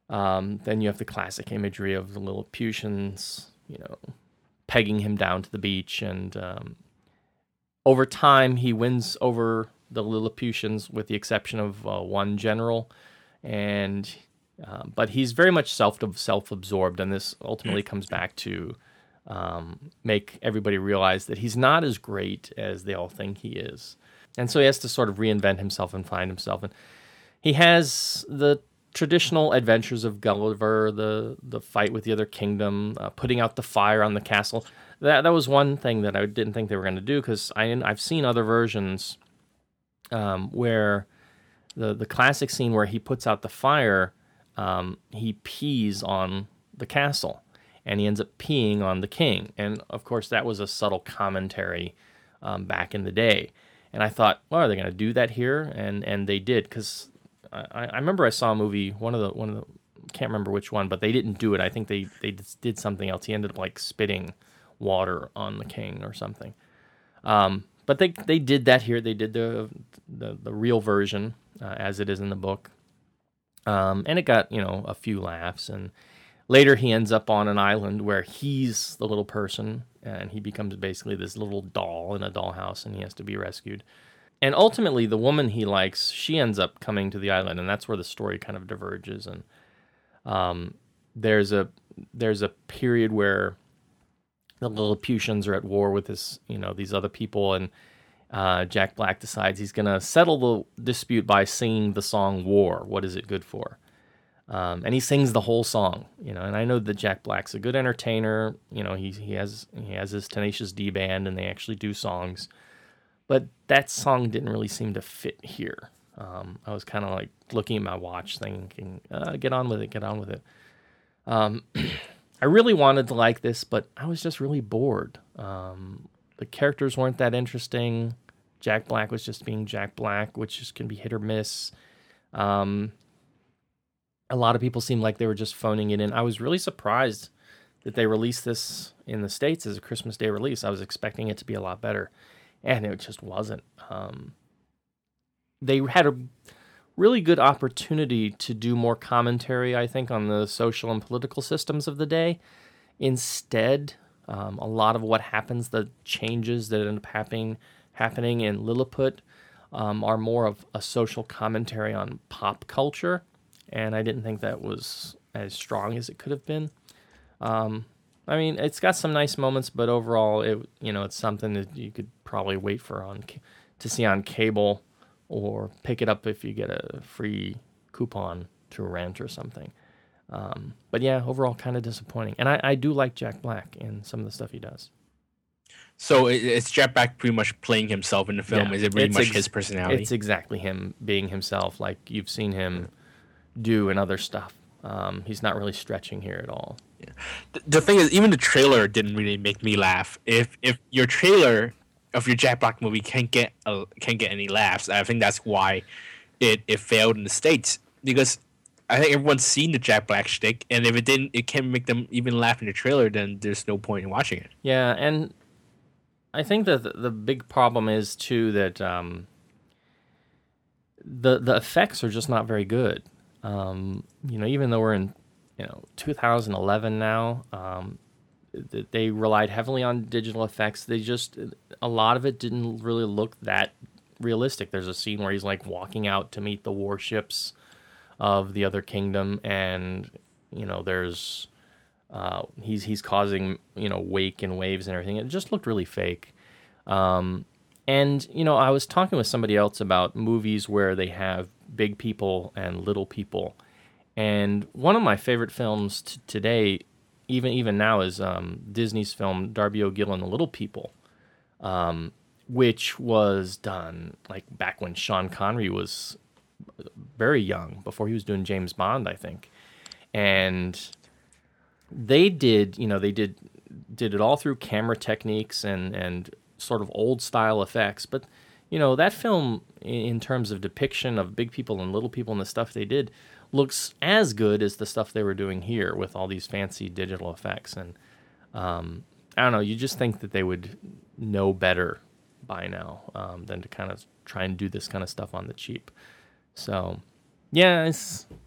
um, 0.09 0.59
then 0.63 0.81
you 0.81 0.87
have 0.87 0.97
the 0.97 1.05
classic 1.05 1.51
imagery 1.51 1.93
of 1.93 2.13
the 2.13 2.19
Lilliputians, 2.19 3.51
you 3.67 3.77
know, 3.79 3.97
pegging 4.67 4.99
him 4.99 5.15
down 5.15 5.41
to 5.41 5.51
the 5.51 5.57
beach. 5.57 6.01
And 6.01 6.35
um, 6.37 6.75
over 7.85 8.05
time 8.05 8.57
he 8.57 8.73
wins 8.73 9.17
over 9.21 9.69
the 9.89 10.03
Lilliputians 10.03 10.89
with 10.89 11.07
the 11.07 11.15
exception 11.15 11.59
of 11.59 11.87
uh, 11.87 11.99
one 11.99 12.37
general. 12.37 12.91
And 13.43 14.13
um, 14.63 14.91
but 14.95 15.09
he's 15.09 15.33
very 15.33 15.51
much 15.51 15.71
self 15.71 15.99
self 16.15 16.51
absorbed, 16.51 16.99
and 16.99 17.13
this 17.13 17.35
ultimately 17.41 17.83
comes 17.83 18.07
back 18.07 18.35
to 18.37 18.75
um, 19.27 19.91
make 20.03 20.39
everybody 20.41 20.77
realize 20.77 21.25
that 21.25 21.39
he's 21.39 21.57
not 21.57 21.83
as 21.83 21.97
great 21.97 22.51
as 22.57 22.83
they 22.83 22.93
all 22.93 23.09
think 23.09 23.39
he 23.39 23.49
is, 23.49 23.97
and 24.37 24.49
so 24.49 24.59
he 24.59 24.65
has 24.65 24.79
to 24.79 24.89
sort 24.89 25.09
of 25.09 25.17
reinvent 25.17 25.59
himself 25.59 25.93
and 25.93 26.05
find 26.05 26.29
himself. 26.29 26.63
And 26.63 26.73
he 27.41 27.53
has 27.53 28.25
the 28.27 28.61
traditional 28.93 29.53
adventures 29.53 30.03
of 30.03 30.21
Gulliver, 30.21 30.91
the 30.91 31.37
the 31.43 31.61
fight 31.61 31.91
with 31.91 32.03
the 32.03 32.11
other 32.11 32.25
kingdom, 32.25 32.95
uh, 32.99 33.09
putting 33.09 33.39
out 33.39 33.55
the 33.55 33.63
fire 33.63 34.03
on 34.03 34.13
the 34.13 34.21
castle. 34.21 34.65
That 34.99 35.21
that 35.21 35.33
was 35.33 35.47
one 35.47 35.77
thing 35.77 36.01
that 36.01 36.15
I 36.15 36.25
didn't 36.25 36.53
think 36.53 36.69
they 36.69 36.75
were 36.75 36.83
going 36.83 36.95
to 36.95 37.01
do 37.01 37.21
because 37.21 37.51
I 37.55 37.65
I've 37.83 38.01
seen 38.01 38.25
other 38.25 38.43
versions 38.43 39.17
um, 40.11 40.49
where 40.51 41.07
the 41.75 41.93
the 41.93 42.05
classic 42.05 42.49
scene 42.49 42.73
where 42.73 42.85
he 42.85 42.99
puts 42.99 43.27
out 43.27 43.41
the 43.41 43.49
fire 43.49 44.13
um, 44.57 44.97
he 45.11 45.33
pees 45.33 46.03
on 46.03 46.47
the 46.75 46.85
castle. 46.85 47.43
And 47.87 47.99
he 47.99 48.05
ends 48.05 48.19
up 48.19 48.37
peeing 48.37 48.81
on 48.81 48.99
the 49.01 49.07
king. 49.07 49.53
And 49.57 49.81
of 49.89 50.03
course, 50.03 50.27
that 50.29 50.45
was 50.45 50.59
a 50.59 50.67
subtle 50.67 50.99
commentary 50.99 51.95
um, 52.41 52.65
back 52.65 52.93
in 52.93 53.03
the 53.03 53.11
day. 53.11 53.51
And 53.93 54.03
I 54.03 54.09
thought, 54.09 54.41
well, 54.49 54.61
are 54.61 54.67
they 54.67 54.75
going 54.75 54.85
to 54.85 54.91
do 54.91 55.13
that 55.13 55.31
here? 55.31 55.71
And 55.73 56.03
and 56.03 56.27
they 56.27 56.37
did 56.37 56.65
because 56.65 57.09
I, 57.51 57.85
I 57.85 57.95
remember 57.95 58.25
I 58.25 58.29
saw 58.29 58.51
a 58.51 58.55
movie, 58.55 58.91
one 58.91 59.15
of 59.15 59.21
the 59.21 59.29
one 59.29 59.49
of 59.49 59.55
the 59.55 59.63
can't 60.13 60.29
remember 60.29 60.51
which 60.51 60.71
one, 60.71 60.87
but 60.87 61.01
they 61.01 61.11
didn't 61.11 61.39
do 61.39 61.53
it. 61.53 61.61
I 61.61 61.69
think 61.69 61.87
they 61.87 62.07
they 62.21 62.35
did 62.61 62.77
something 62.77 63.09
else. 63.09 63.25
He 63.25 63.33
ended 63.33 63.51
up 63.51 63.57
like 63.57 63.79
spitting 63.79 64.33
water 64.79 65.29
on 65.35 65.57
the 65.57 65.65
king 65.65 66.03
or 66.03 66.13
something. 66.13 66.53
Um, 67.23 67.63
but 67.85 67.99
they 67.99 68.09
they 68.25 68.39
did 68.39 68.65
that 68.65 68.83
here. 68.83 68.99
They 68.99 69.13
did 69.13 69.33
the 69.33 69.69
the, 70.07 70.37
the 70.41 70.53
real 70.53 70.81
version 70.81 71.35
uh, 71.61 71.75
as 71.77 71.99
it 71.99 72.09
is 72.09 72.19
in 72.19 72.29
the 72.29 72.35
book, 72.35 72.69
um, 73.65 74.03
and 74.05 74.19
it 74.19 74.23
got 74.23 74.51
you 74.51 74.61
know 74.61 74.83
a 74.85 74.93
few 74.93 75.21
laughs. 75.21 75.69
And 75.69 75.91
later 76.47 76.75
he 76.75 76.91
ends 76.91 77.11
up 77.11 77.29
on 77.29 77.47
an 77.47 77.57
island 77.57 78.01
where 78.01 78.21
he's 78.21 78.95
the 78.97 79.07
little 79.07 79.25
person, 79.25 79.83
and 80.03 80.31
he 80.31 80.39
becomes 80.39 80.75
basically 80.75 81.15
this 81.15 81.37
little 81.37 81.61
doll 81.61 82.15
in 82.15 82.23
a 82.23 82.31
dollhouse, 82.31 82.85
and 82.85 82.95
he 82.95 83.01
has 83.01 83.13
to 83.15 83.23
be 83.23 83.35
rescued. 83.35 83.83
And 84.41 84.53
ultimately, 84.53 85.05
the 85.05 85.17
woman 85.17 85.49
he 85.49 85.65
likes, 85.65 86.11
she 86.11 86.37
ends 86.37 86.59
up 86.59 86.79
coming 86.79 87.09
to 87.11 87.19
the 87.19 87.31
island, 87.31 87.59
and 87.59 87.67
that's 87.67 87.87
where 87.87 87.97
the 87.97 88.03
story 88.03 88.37
kind 88.37 88.55
of 88.55 88.67
diverges. 88.67 89.25
And 89.25 89.43
um, 90.25 90.75
there's 91.15 91.51
a 91.51 91.69
there's 92.13 92.43
a 92.43 92.49
period 92.49 93.11
where 93.11 93.57
the 94.59 94.69
Lilliputians 94.69 95.47
are 95.47 95.55
at 95.55 95.65
war 95.65 95.91
with 95.91 96.05
this, 96.05 96.39
you 96.47 96.57
know, 96.57 96.73
these 96.73 96.93
other 96.93 97.09
people, 97.09 97.53
and 97.53 97.69
uh, 98.29 98.65
Jack 98.65 98.95
Black 98.95 99.19
decides 99.19 99.59
he's 99.59 99.71
going 99.71 99.85
to 99.87 99.99
settle 99.99 100.65
the 100.75 100.83
dispute 100.83 101.25
by 101.25 101.43
singing 101.43 101.93
the 101.93 102.01
song 102.01 102.43
"War." 102.43 102.83
What 102.85 103.03
is 103.03 103.15
it 103.15 103.27
good 103.27 103.43
for? 103.43 103.79
Um, 104.49 104.83
and 104.85 104.93
he 104.93 104.99
sings 105.01 105.33
the 105.33 105.41
whole 105.41 105.63
song, 105.63 106.05
you 106.23 106.33
know. 106.33 106.41
And 106.41 106.55
I 106.55 106.63
know 106.63 106.79
that 106.79 106.93
Jack 106.93 107.23
Black's 107.23 107.53
a 107.53 107.59
good 107.59 107.75
entertainer. 107.75 108.55
You 108.71 108.83
know, 108.83 108.93
he 108.93 109.11
he 109.11 109.33
has 109.33 109.67
he 109.75 109.93
has 109.93 110.11
his 110.11 110.27
Tenacious 110.27 110.71
D 110.71 110.89
band, 110.89 111.27
and 111.27 111.37
they 111.37 111.45
actually 111.45 111.75
do 111.75 111.93
songs. 111.93 112.47
But 113.27 113.47
that 113.67 113.89
song 113.89 114.29
didn't 114.29 114.49
really 114.49 114.69
seem 114.69 114.93
to 114.93 115.01
fit 115.01 115.43
here. 115.43 115.89
Um, 116.17 116.59
I 116.65 116.73
was 116.73 116.85
kind 116.85 117.03
of 117.03 117.11
like 117.11 117.29
looking 117.51 117.75
at 117.75 117.83
my 117.83 117.97
watch, 117.97 118.39
thinking, 118.39 119.01
uh, 119.11 119.35
"Get 119.35 119.51
on 119.51 119.67
with 119.67 119.81
it, 119.81 119.89
get 119.89 120.03
on 120.03 120.19
with 120.19 120.29
it." 120.29 120.41
Um, 121.25 121.63
I 122.41 122.45
really 122.45 122.73
wanted 122.73 123.07
to 123.07 123.15
like 123.15 123.41
this, 123.41 123.65
but 123.65 123.89
I 123.97 124.05
was 124.05 124.23
just 124.23 124.39
really 124.39 124.61
bored. 124.61 125.19
Um, 125.35 126.07
the 126.37 126.45
characters 126.45 126.95
weren't 126.95 127.17
that 127.17 127.33
interesting. 127.33 128.15
Jack 128.59 128.87
Black 128.87 129.11
was 129.11 129.25
just 129.25 129.43
being 129.43 129.65
Jack 129.65 129.95
Black, 129.95 130.37
which 130.37 130.59
just 130.59 130.73
can 130.73 130.87
be 130.87 130.95
hit 130.95 131.11
or 131.11 131.19
miss. 131.19 131.71
Um, 132.33 132.93
a 134.29 134.35
lot 134.35 134.55
of 134.55 134.61
people 134.61 134.81
seemed 134.81 135.01
like 135.01 135.17
they 135.17 135.27
were 135.27 135.35
just 135.35 135.55
phoning 135.55 135.91
it 135.91 136.01
in. 136.01 136.13
I 136.13 136.21
was 136.21 136.41
really 136.41 136.57
surprised 136.57 137.29
that 137.83 137.95
they 137.95 138.05
released 138.05 138.43
this 138.43 138.93
in 139.05 139.21
the 139.21 139.29
states 139.29 139.65
as 139.65 139.77
a 139.77 139.81
Christmas 139.81 140.17
Day 140.17 140.29
release. 140.29 140.63
I 140.63 140.69
was 140.69 140.81
expecting 140.81 141.29
it 141.29 141.37
to 141.37 141.45
be 141.45 141.53
a 141.53 141.61
lot 141.61 141.79
better, 141.79 142.09
and 142.63 142.85
it 142.85 142.99
just 142.99 143.23
wasn't. 143.23 143.63
Um, 143.89 144.33
they 145.61 145.81
had 145.89 146.05
a 146.05 146.17
really 146.97 147.21
good 147.21 147.39
opportunity 147.39 148.31
to 148.31 148.53
do 148.53 148.75
more 148.75 148.95
commentary, 148.95 149.75
I 149.75 149.87
think, 149.87 150.11
on 150.11 150.27
the 150.27 150.47
social 150.47 150.91
and 150.91 151.01
political 151.01 151.41
systems 151.41 151.87
of 151.87 151.97
the 151.97 152.05
day. 152.05 152.39
Instead, 152.99 153.93
um, 154.27 154.57
a 154.57 154.67
lot 154.67 154.95
of 154.95 155.01
what 155.01 155.21
happens, 155.21 155.69
the 155.69 155.89
changes 156.03 156.69
that 156.69 156.85
end 156.85 156.97
up 156.97 157.05
happening, 157.05 157.57
happening 157.93 158.41
in 158.41 158.65
Lilliput, 158.65 159.21
um, 159.71 160.03
are 160.03 160.17
more 160.17 160.45
of 160.45 160.65
a 160.73 160.81
social 160.81 161.23
commentary 161.23 161.93
on 161.93 162.19
pop 162.29 162.65
culture, 162.67 163.23
and 163.69 163.95
I 163.95 164.01
didn't 164.01 164.23
think 164.23 164.41
that 164.41 164.61
was 164.61 165.15
as 165.33 165.53
strong 165.53 165.97
as 165.97 166.09
it 166.09 166.17
could 166.17 166.31
have 166.31 166.45
been. 166.45 166.69
Um, 167.41 167.85
I 168.27 168.37
mean, 168.37 168.59
it's 168.59 168.79
got 168.79 168.95
some 168.95 169.13
nice 169.13 169.37
moments, 169.37 169.69
but 169.69 169.89
overall, 169.89 170.41
it 170.41 170.67
you 170.81 170.91
know, 170.91 171.03
it's 171.03 171.15
something 171.15 171.53
that 171.53 171.75
you 171.75 171.91
could 171.91 172.09
probably 172.23 172.57
wait 172.57 172.81
for 172.81 173.03
on 173.03 173.23
to 173.79 173.89
see 173.89 174.05
on 174.05 174.23
cable 174.23 174.81
or 175.29 175.69
pick 175.83 176.01
it 176.01 176.09
up 176.09 176.25
if 176.27 176.43
you 176.43 176.53
get 176.53 176.69
a 176.69 177.01
free 177.01 177.55
coupon 177.91 178.47
to 178.71 178.83
rent 178.83 179.21
or 179.21 179.27
something. 179.27 179.71
Um, 180.29 180.73
but 180.91 181.01
yeah, 181.01 181.23
overall, 181.25 181.55
kind 181.55 181.77
of 181.77 181.83
disappointing. 181.83 182.35
And 182.37 182.49
I, 182.49 182.59
I 182.63 182.75
do 182.75 182.91
like 182.91 183.15
Jack 183.15 183.41
Black 183.41 183.77
in 183.77 184.03
some 184.03 184.19
of 184.19 184.25
the 184.25 184.31
stuff 184.31 184.51
he 184.51 184.59
does. 184.59 184.89
So 185.95 186.27
it's 186.27 186.69
Jack 186.69 186.93
Black 186.93 187.17
pretty 187.17 187.35
much 187.35 187.59
playing 187.61 187.87
himself 187.87 188.29
in 188.29 188.37
the 188.37 188.43
film. 188.43 188.69
Yeah. 188.69 188.75
Is 188.75 188.83
it 188.83 188.93
really 188.93 189.09
much 189.09 189.27
ex- 189.27 189.35
his 189.35 189.47
personality? 189.47 190.01
It's 190.01 190.11
exactly 190.11 190.59
him 190.59 190.93
being 191.03 191.29
himself, 191.29 191.79
like 191.79 191.97
you've 192.09 192.29
seen 192.29 192.51
him 192.51 192.89
do 193.61 193.89
in 193.89 193.97
other 193.97 194.17
stuff. 194.17 194.53
Um, 194.83 195.23
he's 195.25 195.43
not 195.43 195.55
really 195.55 195.73
stretching 195.73 196.21
here 196.21 196.39
at 196.41 196.49
all. 196.49 196.77
Th- 197.53 197.65
the 197.67 197.81
thing 197.81 197.97
is, 197.97 198.11
even 198.11 198.29
the 198.29 198.37
trailer 198.37 198.87
didn't 198.87 199.15
really 199.15 199.37
make 199.37 199.63
me 199.63 199.75
laugh. 199.75 200.17
If 200.25 200.57
if 200.61 200.77
your 200.91 201.05
trailer 201.05 201.73
of 202.13 202.27
your 202.27 202.35
Jack 202.35 202.59
Black 202.59 202.81
movie 202.81 202.99
can't 202.99 203.29
get 203.29 203.53
a, 203.65 203.85
can't 203.99 204.17
get 204.17 204.31
any 204.31 204.47
laughs, 204.47 204.89
I 204.89 205.03
think 205.03 205.19
that's 205.19 205.39
why 205.39 205.83
it, 206.39 206.61
it 206.67 206.79
failed 206.79 207.17
in 207.17 207.23
the 207.23 207.29
states 207.29 207.79
because 208.03 208.39
I 208.89 208.99
think 208.99 209.13
everyone's 209.13 209.45
seen 209.45 209.71
the 209.73 209.79
Jack 209.79 210.07
Black 210.07 210.27
shtick, 210.27 210.65
and 210.69 210.85
if 210.85 210.95
it 210.95 211.05
didn't, 211.05 211.31
it 211.33 211.47
can't 211.47 211.67
make 211.67 211.87
them 211.87 212.07
even 212.09 212.39
laugh 212.39 212.61
in 212.61 212.67
the 212.67 212.73
trailer. 212.73 213.09
Then 213.09 213.39
there's 213.41 213.67
no 213.67 213.77
point 213.77 214.03
in 214.03 214.09
watching 214.09 214.39
it. 214.39 214.51
Yeah, 214.61 214.95
and 214.97 215.33
I 216.33 216.43
think 216.43 216.65
that 216.65 216.83
the, 216.83 216.91
the 216.91 217.11
big 217.11 217.49
problem 217.49 217.89
is 217.89 218.15
too 218.15 218.51
that 218.53 218.79
um, 218.79 219.27
the 221.03 221.39
the 221.39 221.55
effects 221.55 222.03
are 222.03 222.09
just 222.09 222.29
not 222.29 222.45
very 222.45 222.65
good. 222.65 223.03
Um, 223.43 224.03
you 224.27 224.37
know, 224.39 224.45
even 224.45 224.69
though 224.69 224.79
we're 224.79 224.93
in 224.93 225.13
you 225.57 225.65
know 225.65 225.83
2011 225.95 226.99
now, 226.99 227.43
um, 227.53 227.97
th- 228.71 228.87
they 228.91 229.09
relied 229.09 229.49
heavily 229.49 229.83
on 229.83 230.03
digital 230.03 230.43
effects. 230.43 230.85
They 230.85 230.99
just 230.99 231.37
a 231.81 231.87
lot 231.87 232.17
of 232.17 232.25
it 232.25 232.39
didn't 232.39 232.79
really 232.79 233.05
look 233.05 233.39
that 233.41 233.73
realistic. 234.19 234.71
There's 234.71 234.87
a 234.87 234.93
scene 234.93 235.19
where 235.19 235.31
he's 235.31 235.43
like 235.43 235.65
walking 235.65 236.07
out 236.07 236.31
to 236.33 236.41
meet 236.41 236.63
the 236.63 236.71
warships 236.71 237.53
of 238.19 238.53
the 238.53 238.65
other 238.65 238.81
kingdom, 238.81 239.39
and 239.43 240.09
you 240.51 240.65
know, 240.65 240.81
there's 240.81 241.47
uh, 242.11 242.43
he's 242.61 242.83
he's 242.83 243.01
causing 243.01 243.59
you 243.75 243.89
know 243.89 243.99
wake 243.99 244.41
and 244.43 244.57
waves 244.57 244.87
and 244.87 244.95
everything. 244.95 245.17
It 245.17 245.27
just 245.27 245.51
looked 245.51 245.67
really 245.67 245.85
fake. 245.85 246.33
Um, 246.85 247.45
and 247.87 248.27
you 248.31 248.43
know, 248.43 248.57
I 248.57 248.69
was 248.69 248.85
talking 248.85 249.17
with 249.17 249.27
somebody 249.27 249.55
else 249.55 249.79
about 249.81 250.15
movies 250.15 250.67
where 250.67 250.95
they 250.95 251.07
have 251.07 251.49
big 251.75 251.97
people 251.97 252.53
and 252.55 252.85
little 252.85 253.05
people. 253.05 253.55
And 254.15 254.67
one 254.73 254.95
of 254.95 255.01
my 255.01 255.15
favorite 255.15 255.51
films 255.51 256.01
t- 256.01 256.21
today, 256.25 256.79
even 257.27 257.53
even 257.53 257.77
now, 257.77 258.01
is 258.01 258.19
um, 258.19 258.61
Disney's 258.71 259.13
film 259.13 259.53
Darby 259.53 259.83
O'Gill 259.83 260.11
and 260.11 260.23
the 260.23 260.27
Little 260.27 260.47
People, 260.47 260.91
um, 261.61 262.11
which 262.49 262.99
was 262.99 263.57
done 263.57 264.15
like 264.27 264.45
back 264.49 264.81
when 264.81 264.95
Sean 264.95 265.29
Connery 265.29 265.69
was 265.69 266.17
very 267.17 267.41
young, 267.41 267.81
before 267.83 268.07
he 268.07 268.13
was 268.13 268.23
doing 268.23 268.43
James 268.43 268.73
Bond, 268.73 269.07
I 269.07 269.13
think. 269.13 269.51
And 270.13 270.79
they 271.91 272.29
did, 272.29 272.77
you 272.77 272.87
know, 272.87 272.99
they 272.99 273.11
did 273.11 273.35
did 273.93 274.13
it 274.13 274.21
all 274.21 274.37
through 274.37 274.55
camera 274.55 274.97
techniques 274.97 275.63
and 275.63 275.95
and 275.95 276.33
sort 276.57 276.81
of 276.81 276.91
old 276.93 277.21
style 277.21 277.61
effects. 277.61 278.05
But 278.05 278.23
you 278.69 278.79
know, 278.79 278.95
that 278.95 279.13
film, 279.13 279.61
in, 279.81 280.19
terms 280.19 280.51
of 280.51 280.61
depiction 280.61 281.17
of 281.17 281.35
big 281.35 281.51
people 281.51 281.81
and 281.81 281.93
little 281.93 282.09
people 282.09 282.33
and 282.33 282.41
the 282.41 282.45
stuff 282.45 282.73
they 282.73 282.85
did, 282.85 283.11
looks 283.51 283.93
as 284.01 284.33
good 284.33 284.61
as 284.61 284.75
the 284.75 284.85
stuff 284.85 285.13
they 285.13 285.23
were 285.23 285.33
doing 285.33 285.61
here 285.61 285.95
with 285.95 286.15
all 286.15 286.27
these 286.27 286.47
fancy 286.47 286.89
digital 286.89 287.31
effects. 287.33 287.73
And 287.73 287.93
um, 288.53 289.03
I 289.37 289.43
don't 289.43 289.53
know, 289.53 289.59
you 289.59 289.75
just 289.75 289.97
think 289.97 290.19
that 290.19 290.31
they 290.31 290.43
would 290.43 290.77
know 291.17 291.53
better 291.53 292.01
by 292.45 292.67
now 292.67 293.03
um, 293.15 293.45
than 293.45 293.61
to 293.61 293.67
kind 293.67 293.91
of 293.91 294.05
try 294.25 294.43
and 294.43 294.57
do 294.57 294.67
this 294.67 294.87
kind 294.87 295.03
of 295.03 295.09
stuff 295.09 295.33
on 295.33 295.47
the 295.47 295.53
cheap. 295.53 295.91
So, 296.55 296.99
yeah, 297.51 297.89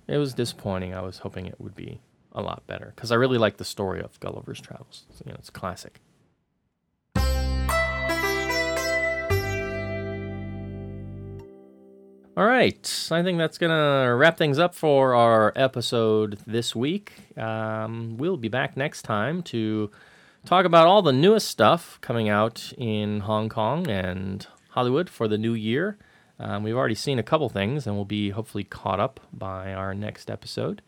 it 0.06 0.18
was 0.18 0.34
disappointing. 0.34 0.94
I 0.94 1.00
was 1.00 1.18
hoping 1.18 1.46
it 1.46 1.60
would 1.60 1.74
be 1.74 2.00
a 2.32 2.42
lot 2.42 2.66
better 2.66 2.92
because 2.94 3.10
I 3.10 3.16
really 3.16 3.38
like 3.38 3.56
the 3.56 3.64
story 3.64 4.00
of 4.00 4.18
Gulliver's 4.20 4.60
Travels. 4.60 5.04
You 5.24 5.32
know, 5.32 5.36
it's 5.38 5.50
classic. 5.50 6.00
All 12.40 12.46
right, 12.46 13.08
I 13.12 13.22
think 13.22 13.36
that's 13.36 13.58
gonna 13.58 14.16
wrap 14.16 14.38
things 14.38 14.58
up 14.58 14.74
for 14.74 15.14
our 15.14 15.52
episode 15.56 16.38
this 16.46 16.74
week. 16.74 17.36
Um, 17.36 18.16
we'll 18.16 18.38
be 18.38 18.48
back 18.48 18.78
next 18.78 19.02
time 19.02 19.42
to 19.42 19.90
talk 20.46 20.64
about 20.64 20.86
all 20.86 21.02
the 21.02 21.12
newest 21.12 21.48
stuff 21.48 21.98
coming 22.00 22.30
out 22.30 22.72
in 22.78 23.20
Hong 23.20 23.50
Kong 23.50 23.90
and 23.90 24.46
Hollywood 24.70 25.10
for 25.10 25.28
the 25.28 25.36
new 25.36 25.52
year. 25.52 25.98
Um, 26.38 26.62
we've 26.62 26.78
already 26.78 26.94
seen 26.94 27.18
a 27.18 27.22
couple 27.22 27.50
things, 27.50 27.86
and 27.86 27.94
we'll 27.94 28.06
be 28.06 28.30
hopefully 28.30 28.64
caught 28.64 29.00
up 29.00 29.20
by 29.34 29.74
our 29.74 29.92
next 29.92 30.30
episode. 30.30 30.80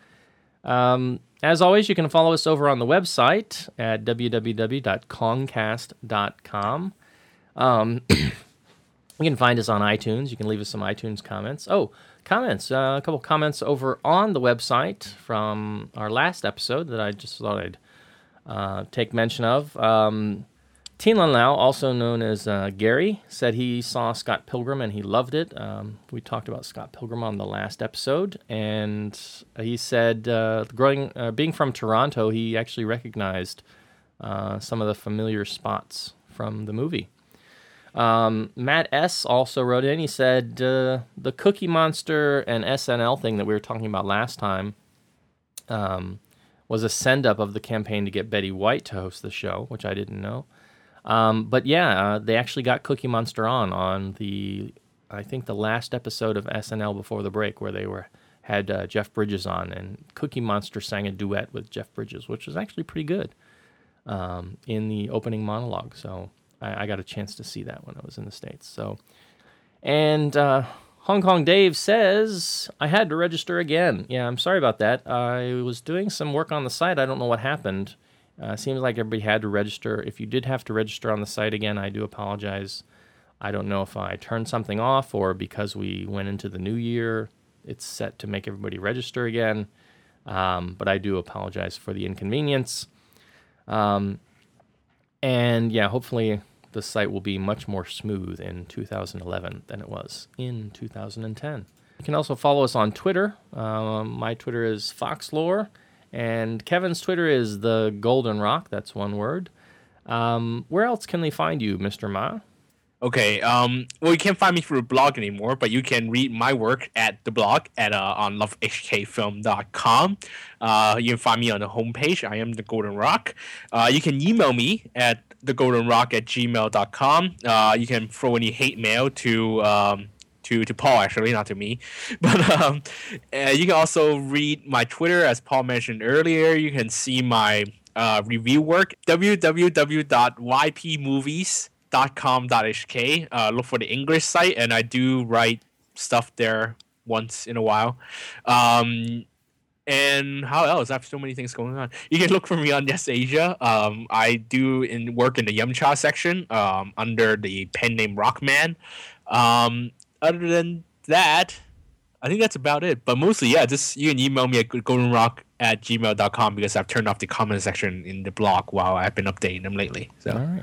Um, 0.65 1.21
as 1.43 1.61
always, 1.61 1.87
you 1.87 1.95
can 1.95 2.09
follow 2.09 2.33
us 2.33 2.47
over 2.47 2.67
on 2.67 2.79
the 2.79 2.87
website 2.87 3.69
at 3.79 4.07
www.kongcast.com. 4.07 6.95
Um, 7.55 8.01
you 9.19 9.25
can 9.25 9.37
find 9.37 9.59
us 9.59 9.69
on 9.69 9.81
iTunes. 9.81 10.31
You 10.31 10.37
can 10.37 10.49
leave 10.49 10.61
us 10.61 10.69
some 10.69 10.81
iTunes 10.81 11.23
comments. 11.23 11.69
Oh, 11.71 11.91
comments. 12.25 12.71
Uh, 12.71 12.97
a 12.99 13.03
couple 13.03 13.19
comments 13.19 13.63
over 13.63 13.99
on 14.05 14.33
the 14.33 14.41
website 14.41 15.05
from 15.15 15.91
our 15.97 16.11
last 16.11 16.45
episode 16.45 16.89
that 16.89 17.01
I 17.01 17.13
just 17.13 17.39
thought 17.39 17.59
I'd 17.59 17.79
uh, 18.47 18.85
take 18.91 19.13
mention 19.13 19.45
of. 19.45 19.77
Um, 19.77 20.47
Lun 21.05 21.33
Lao, 21.33 21.55
also 21.55 21.93
known 21.93 22.23
as 22.23 22.47
uh, 22.47 22.71
Gary, 22.77 23.23
said 23.27 23.55
he 23.55 23.83
saw 23.83 24.13
Scott 24.13 24.47
Pilgrim 24.47 24.81
and 24.81 24.93
he 24.93 25.03
loved 25.03 25.35
it. 25.35 25.53
Um, 25.61 25.99
we 26.13 26.21
talked 26.21 26.49
about 26.49 26.65
Scott 26.65 26.93
Pilgrim 26.93 27.25
on 27.25 27.39
the 27.39 27.45
last 27.45 27.83
episode, 27.83 28.39
and 28.49 29.19
he 29.59 29.77
said, 29.77 30.29
uh, 30.29 30.65
growing, 30.75 31.11
uh, 31.17 31.33
being 31.33 31.53
from 31.53 31.73
Toronto, 31.73 32.31
he 32.31 32.57
actually 32.57 32.85
recognized 32.85 33.65
uh, 34.21 34.61
some 34.61 34.81
of 34.81 34.87
the 34.87 34.95
familiar 34.95 35.45
spots 35.45 36.13
from 36.29 36.67
the 36.67 36.73
movie. 36.73 37.09
Um, 37.95 38.51
Matt 38.57 38.89
S. 38.91 39.25
also 39.25 39.63
wrote 39.63 39.85
in. 39.85 39.99
He 39.99 40.07
said 40.07 40.63
uh, 40.63 41.01
the 41.17 41.33
Cookie 41.33 41.67
Monster 41.67 42.41
and 42.41 42.65
SNL 42.65 43.21
thing 43.21 43.37
that 43.37 43.45
we 43.45 43.53
were 43.53 43.61
talking 43.61 43.87
about 43.87 44.07
last 44.07 44.39
time 44.39 44.75
um, 45.69 46.21
was 46.69 46.83
a 46.83 46.89
send 46.89 47.27
up 47.27 47.39
of 47.39 47.53
the 47.53 47.61
campaign 47.61 48.05
to 48.05 48.11
get 48.11 48.31
Betty 48.31 48.51
White 48.51 48.85
to 48.87 48.95
host 48.95 49.23
the 49.23 49.31
show, 49.31 49.67
which 49.69 49.85
I 49.85 49.95
didn't 49.95 50.21
know. 50.21 50.47
Um, 51.05 51.45
but 51.45 51.67
yeah, 51.67 52.15
uh, 52.15 52.19
they 52.19 52.37
actually 52.37 52.63
got 52.63 52.83
Cookie 52.83 53.09
Monster 53.09 53.47
on 53.47 53.73
on 53.73 54.13
the 54.15 54.73
I 55.11 55.23
think 55.23 55.45
the 55.45 55.55
last 55.55 55.95
episode 55.95 56.39
of 56.39 56.47
SNL 56.47 56.97
before 56.97 57.23
the 57.23 57.31
break, 57.31 57.61
where 57.61 57.73
they 57.73 57.87
were 57.87 58.07
had 58.43 58.71
uh, 58.71 58.87
Jeff 58.87 59.13
Bridges 59.13 59.47
on, 59.47 59.73
and 59.73 60.05
Cookie 60.15 60.41
Monster 60.41 60.81
sang 60.81 61.07
a 61.07 61.13
duet 61.13 61.53
with 61.53 61.71
Jeff 61.71 61.93
Bridges, 61.93 62.29
which 62.29 62.47
was 62.47 62.57
actually 62.57 62.83
pretty 62.83 63.05
good 63.05 63.35
um, 64.07 64.57
in 64.67 64.89
the 64.89 65.11
opening 65.11 65.45
monologue. 65.45 65.95
So 65.95 66.31
I, 66.63 66.85
I, 66.85 66.87
got 66.87 67.01
a 67.01 67.05
chance 67.05 67.35
to 67.35 67.45
see 67.45 67.63
that 67.65 67.87
when 67.87 67.97
I 67.97 68.01
was 68.05 68.17
in 68.17 68.25
the 68.25 68.31
states. 68.31 68.67
So, 68.67 68.99
and 69.83 70.37
uh, 70.37 70.65
Hong 71.01 71.21
Kong 71.21 71.45
Dave 71.45 71.77
says 71.77 72.71
I 72.81 72.87
had 72.87 73.09
to 73.09 73.17
register 73.17 73.59
again. 73.59 74.07
Yeah, 74.09 74.27
I'm 74.27 74.39
sorry 74.39 74.59
about 74.59 74.79
that. 74.79 75.07
I 75.07 75.55
was 75.63 75.81
doing 75.81 76.11
some 76.11 76.33
work 76.33 76.53
on 76.53 76.65
the 76.65 76.71
site. 76.71 76.99
I 76.99 77.07
don't 77.07 77.19
know 77.19 77.27
what 77.27 77.41
happened. 77.41 77.97
Uh, 78.41 78.57
seems 78.57 78.81
like 78.81 78.99
everybody 78.99 79.23
had 79.23 79.43
to 79.43 79.49
register. 79.49 80.03
If 80.03 80.21
you 80.21 80.27
did 80.27 80.47
have 80.47 80.65
to 80.65 80.73
register 80.73 81.11
on 81.11 81.21
the 81.21 81.27
site 81.27 81.55
again, 81.55 81.77
I 81.77 81.91
do 81.91 82.05
apologize. 82.05 82.85
I 83.41 83.51
don't 83.51 83.69
know 83.69 83.83
if 83.83 83.97
I 83.97 84.17
turned 84.17 84.49
something 84.49 84.79
off 84.79 85.15
or 85.15 85.35
because 85.35 85.75
we 85.75 86.07
went 86.09 86.29
into 86.29 86.49
the 86.49 86.59
new 86.59 86.75
year, 86.75 87.29
it's 87.65 87.85
set 87.85 88.19
to 88.21 88.27
make 88.27 88.47
everybody 88.47 88.79
register 88.79 89.27
again. 89.27 89.67
Um, 90.25 90.77
but 90.79 90.87
I 90.87 90.99
do 90.99 91.19
apologize 91.19 91.77
for 91.77 91.93
the 91.93 92.07
inconvenience. 92.07 92.87
Um, 93.67 94.21
and 95.23 95.73
yeah, 95.73 95.89
hopefully 95.89 96.41
the 96.73 96.83
site 96.83 97.11
will 97.11 97.21
be 97.21 97.39
much 97.39 97.69
more 97.69 97.85
smooth 97.85 98.41
in 98.41 98.67
2011 98.67 99.63
than 99.67 99.81
it 99.81 99.89
was 99.89 100.29
in 100.39 100.71
2010. 100.73 101.67
You 101.99 102.05
can 102.05 102.15
also 102.15 102.35
follow 102.35 102.65
us 102.65 102.75
on 102.75 102.93
Twitter. 102.93 103.35
Um, 103.53 104.11
my 104.11 104.35
Twitter 104.35 104.65
is 104.65 104.93
Foxlore, 104.97 105.69
and 106.13 106.65
Kevin's 106.65 107.01
Twitter 107.01 107.29
is 107.29 107.61
the 107.61 107.95
Golden 108.01 108.41
Rock. 108.41 108.71
That's 108.71 108.95
one 108.95 109.17
word. 109.17 109.51
Um, 110.07 110.65
where 110.69 110.85
else 110.85 111.07
can 111.07 111.21
they 111.21 111.31
find 111.31 111.63
you, 111.63 111.79
Mr. 111.79 112.11
Ma? 112.11 112.41
Okay. 113.03 113.41
Um. 113.41 113.89
Well, 114.01 114.13
you 114.13 114.19
can't 114.19 114.39
find 114.39 114.55
me 114.55 114.61
through 114.61 114.79
a 114.79 114.83
blog 114.83 115.19
anymore, 115.19 115.57
but 115.57 115.71
you 115.71 115.83
can 115.83 116.09
read 116.11 116.33
my 116.33 116.53
work 116.53 116.89
at 116.95 117.23
the 117.25 117.33
blog 117.33 117.67
at 117.77 117.93
uh, 117.93 118.15
on 118.17 118.37
lovehkfilm.com. 118.37 120.19
Uh, 120.61 120.97
you 121.01 121.11
can 121.11 121.19
find 121.19 121.41
me 121.41 121.51
on 121.51 121.61
the 121.61 121.69
homepage. 121.69 122.29
I 122.29 122.37
am 122.37 122.53
the 122.53 122.63
Golden 122.63 122.95
Rock. 122.95 123.35
Uh, 123.73 123.91
you 123.93 124.01
can 124.01 124.23
email 124.23 124.53
me 124.53 124.85
at 124.95 125.32
the 125.43 125.55
Golden 125.55 125.87
Rock 125.89 126.15
at 126.15 126.25
gmail.com. 126.27 127.37
Uh, 127.45 127.77
you 127.79 127.87
can 127.87 128.09
throw 128.09 128.37
any 128.37 128.51
hate 128.51 128.79
mail 128.79 129.11
to 129.11 129.63
um, 129.65 130.09
to 130.45 130.65
to 130.65 130.75
Paul 130.75 130.99
actually, 130.99 131.33
not 131.33 131.47
to 131.47 131.55
me. 131.55 131.79
But 132.21 132.51
um, 132.61 132.83
you 133.33 133.67
can 133.67 133.75
also 133.75 134.17
read 134.17 134.67
my 134.67 134.85
Twitter 134.85 135.25
as 135.25 135.41
Paul 135.41 135.65
mentioned 135.65 136.03
earlier. 136.03 136.55
You 136.55 136.71
can 136.71 136.89
see 136.89 137.23
my 137.23 137.65
uh, 137.97 138.23
review 138.25 138.63
work 138.63 138.95
www.ypmovies 139.07 139.69
com.hk. 141.93 143.29
Uh, 143.31 143.51
look 143.55 143.67
for 143.67 143.79
the 143.79 143.87
English 143.87 144.25
site, 144.25 144.55
and 144.57 144.73
I 144.73 144.83
do 144.83 145.25
write 145.25 145.63
stuff 145.95 146.35
there 146.37 146.77
once 147.07 147.47
in 147.47 147.57
a 147.57 147.63
while. 147.63 147.99
Um, 148.47 149.25
and 149.87 150.45
how 150.45 150.65
else? 150.65 150.91
I 150.91 150.95
have 150.95 151.07
so 151.07 151.19
many 151.19 151.35
things 151.35 151.55
going 151.55 151.77
on. 151.77 151.91
You 152.11 152.19
can 152.19 152.31
look 152.31 152.47
for 152.47 152.57
me 152.57 152.71
on 152.73 152.87
Yes 152.87 153.09
Asia. 153.09 153.57
Um, 153.61 154.07
I 154.11 154.37
do 154.37 154.83
in 154.83 155.15
work 155.15 155.39
in 155.39 155.45
the 155.45 155.57
Yumcha 155.57 155.97
section 155.97 156.47
um, 156.51 156.93
under 156.97 157.37
the 157.37 157.67
pen 157.67 157.97
name 157.97 158.17
Rockman. 158.17 158.77
Um, 159.27 159.91
other 160.21 160.47
than 160.47 160.85
that, 161.09 161.59
I 162.23 162.29
think 162.29 162.41
that's 162.41 162.57
about 162.57 162.85
it. 162.85 163.05
But 163.05 163.19
mostly, 163.19 163.49
yeah, 163.49 163.67
just 163.67 163.97
you 163.97 164.11
can 164.11 164.19
email 164.21 164.47
me 164.47 164.61
at 164.61 164.69
goldenrock 164.69 165.39
at 165.59 165.83
gmail.com 165.83 166.55
because 166.55 166.77
I've 166.77 166.87
turned 166.87 167.09
off 167.09 167.19
the 167.19 167.27
comment 167.27 167.63
section 167.63 168.05
in 168.05 168.23
the 168.23 168.31
blog 168.31 168.73
while 168.73 168.97
I've 168.97 169.15
been 169.15 169.27
updating 169.27 169.65
them 169.65 169.75
lately. 169.75 170.11
So. 170.21 170.33
All 170.33 170.39
right. 170.39 170.63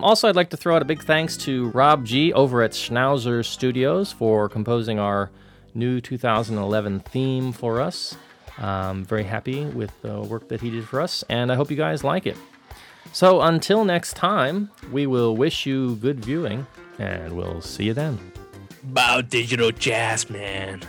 Also, 0.00 0.28
I'd 0.28 0.36
like 0.36 0.50
to 0.50 0.58
throw 0.58 0.76
out 0.76 0.82
a 0.82 0.84
big 0.84 1.02
thanks 1.02 1.38
to 1.38 1.70
Rob 1.70 2.04
G 2.04 2.30
over 2.34 2.62
at 2.62 2.72
Schnauzer 2.72 3.42
Studios 3.42 4.12
for 4.12 4.46
composing 4.46 4.98
our 4.98 5.30
new 5.74 6.02
2011 6.02 7.00
theme 7.00 7.52
for 7.52 7.80
us. 7.80 8.16
I'm 8.58 9.04
very 9.04 9.24
happy 9.24 9.64
with 9.64 9.90
the 10.02 10.20
work 10.20 10.48
that 10.48 10.60
he 10.60 10.70
did 10.70 10.88
for 10.88 11.00
us, 11.00 11.24
and 11.28 11.52
I 11.52 11.54
hope 11.54 11.70
you 11.70 11.76
guys 11.76 12.02
like 12.02 12.26
it. 12.26 12.36
So, 13.12 13.40
until 13.40 13.84
next 13.84 14.14
time, 14.14 14.70
we 14.90 15.06
will 15.06 15.36
wish 15.36 15.66
you 15.66 15.96
good 15.96 16.24
viewing, 16.24 16.66
and 16.98 17.36
we'll 17.36 17.60
see 17.60 17.84
you 17.84 17.94
then. 17.94 18.18
Bio-Digital 18.84 19.72
Jazz 19.72 20.28
Man. 20.30 20.82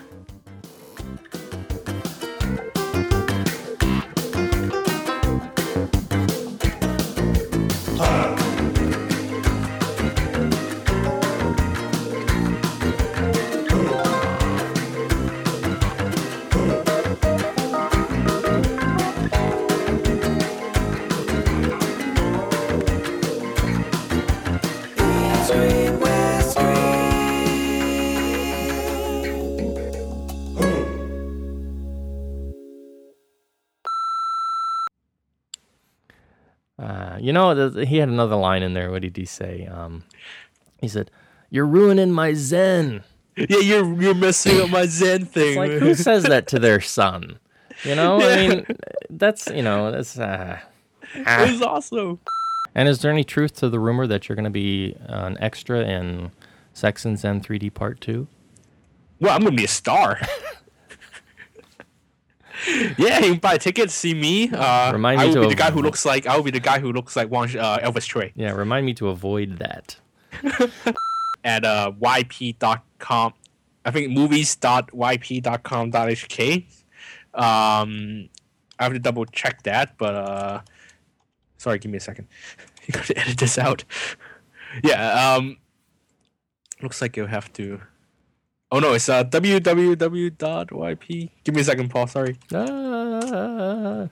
You 37.28 37.34
know, 37.34 37.70
he 37.72 37.98
had 37.98 38.08
another 38.08 38.38
line 38.38 38.64
in 38.64 38.74
there. 38.74 38.90
What 38.90 39.02
did 39.02 39.18
he 39.18 39.26
say? 39.26 39.66
Um, 39.66 40.06
he 40.80 40.88
said, 40.88 41.12
"You're 41.50 41.66
ruining 41.66 42.14
my 42.14 42.32
zen." 42.32 43.04
Yeah, 43.36 43.58
you're 43.58 44.02
you're 44.02 44.16
messing 44.16 44.62
up 44.62 44.70
my 44.70 44.86
zen 44.86 45.26
thing. 45.26 45.50
It's 45.50 45.58
like 45.58 45.72
who 45.72 45.94
says 45.94 46.24
that 46.24 46.48
to 46.52 46.58
their 46.58 46.80
son? 46.80 47.38
You 47.84 47.96
know, 47.96 48.22
yeah. 48.22 48.28
I 48.28 48.48
mean, 48.48 48.66
that's 49.10 49.48
you 49.48 49.62
know, 49.62 49.92
that's 49.92 50.18
uh, 50.18 50.58
ah. 51.26 51.44
it 51.44 51.52
was 51.52 51.62
awesome. 51.62 52.22
And 52.74 52.88
is 52.88 53.02
there 53.02 53.12
any 53.12 53.26
truth 53.26 53.56
to 53.56 53.68
the 53.68 53.78
rumor 53.78 54.08
that 54.08 54.30
you're 54.30 54.38
going 54.38 54.46
to 54.46 54.50
be 54.50 54.96
an 55.02 55.38
extra 55.42 55.82
in 55.82 56.32
Sex 56.74 57.04
and 57.04 57.20
Zen 57.20 57.42
3D 57.42 57.74
Part 57.74 58.00
Two? 58.00 58.28
Well, 59.20 59.36
I'm 59.36 59.42
going 59.42 59.52
to 59.52 59.58
be 59.58 59.66
a 59.66 59.68
star. 59.68 60.22
yeah, 62.98 63.20
you 63.20 63.32
can 63.32 63.40
buy 63.40 63.56
a 63.56 63.58
ticket, 63.58 63.92
see 63.92 64.14
me. 64.14 64.50
Uh, 64.52 64.94
remind 64.94 65.22
I 65.22 65.28
will 65.28 65.42
be 65.42 65.48
the 65.48 65.56
guy 65.56 65.72
who 65.72 65.82
looks 65.82 66.06
like 66.06 66.28
I 66.28 66.36
will 66.36 66.44
be 66.44 66.52
the 66.52 66.60
guy 66.60 66.80
who 66.80 66.92
looks 66.92 67.16
like 67.16 67.30
one 67.30 67.50
uh, 67.58 67.78
Elvis 67.80 68.08
Tsui. 68.08 68.32
Yeah, 68.36 68.52
remind 68.52 68.86
me 68.86 68.94
to 68.96 69.08
avoid 69.10 69.60
that. 69.60 69.98
At 71.44 71.64
uh, 71.64 71.92
yp.com, 71.92 73.34
I 73.86 73.92
think 73.92 74.12
movies.yp.com.hk. 74.12 76.66
Um, 77.34 78.30
I 78.80 78.84
have 78.84 78.94
to 78.94 79.00
double 79.00 79.26
check 79.26 79.64
that, 79.64 79.98
but 79.98 80.16
uh, 80.16 80.62
sorry, 81.58 81.80
give 81.80 81.92
me 81.92 81.98
a 81.98 82.02
second. 82.02 82.28
you 82.88 82.94
got 82.94 83.06
to 83.06 83.18
edit 83.18 83.38
this 83.38 83.58
out. 83.58 83.84
yeah, 84.84 85.36
um, 85.36 85.58
looks 86.82 87.02
like 87.02 87.16
you'll 87.16 87.28
have 87.28 87.54
to. 87.54 87.82
Oh 88.70 88.80
no, 88.80 88.94
it's 88.94 89.08
uh, 89.08 89.24
www.yp. 89.24 91.08
Give 91.44 91.56
me 91.56 91.62
a 91.62 91.64
second, 91.64 91.90
Paul. 91.90 92.08
Sorry. 92.08 92.38
Ah. 92.54 94.10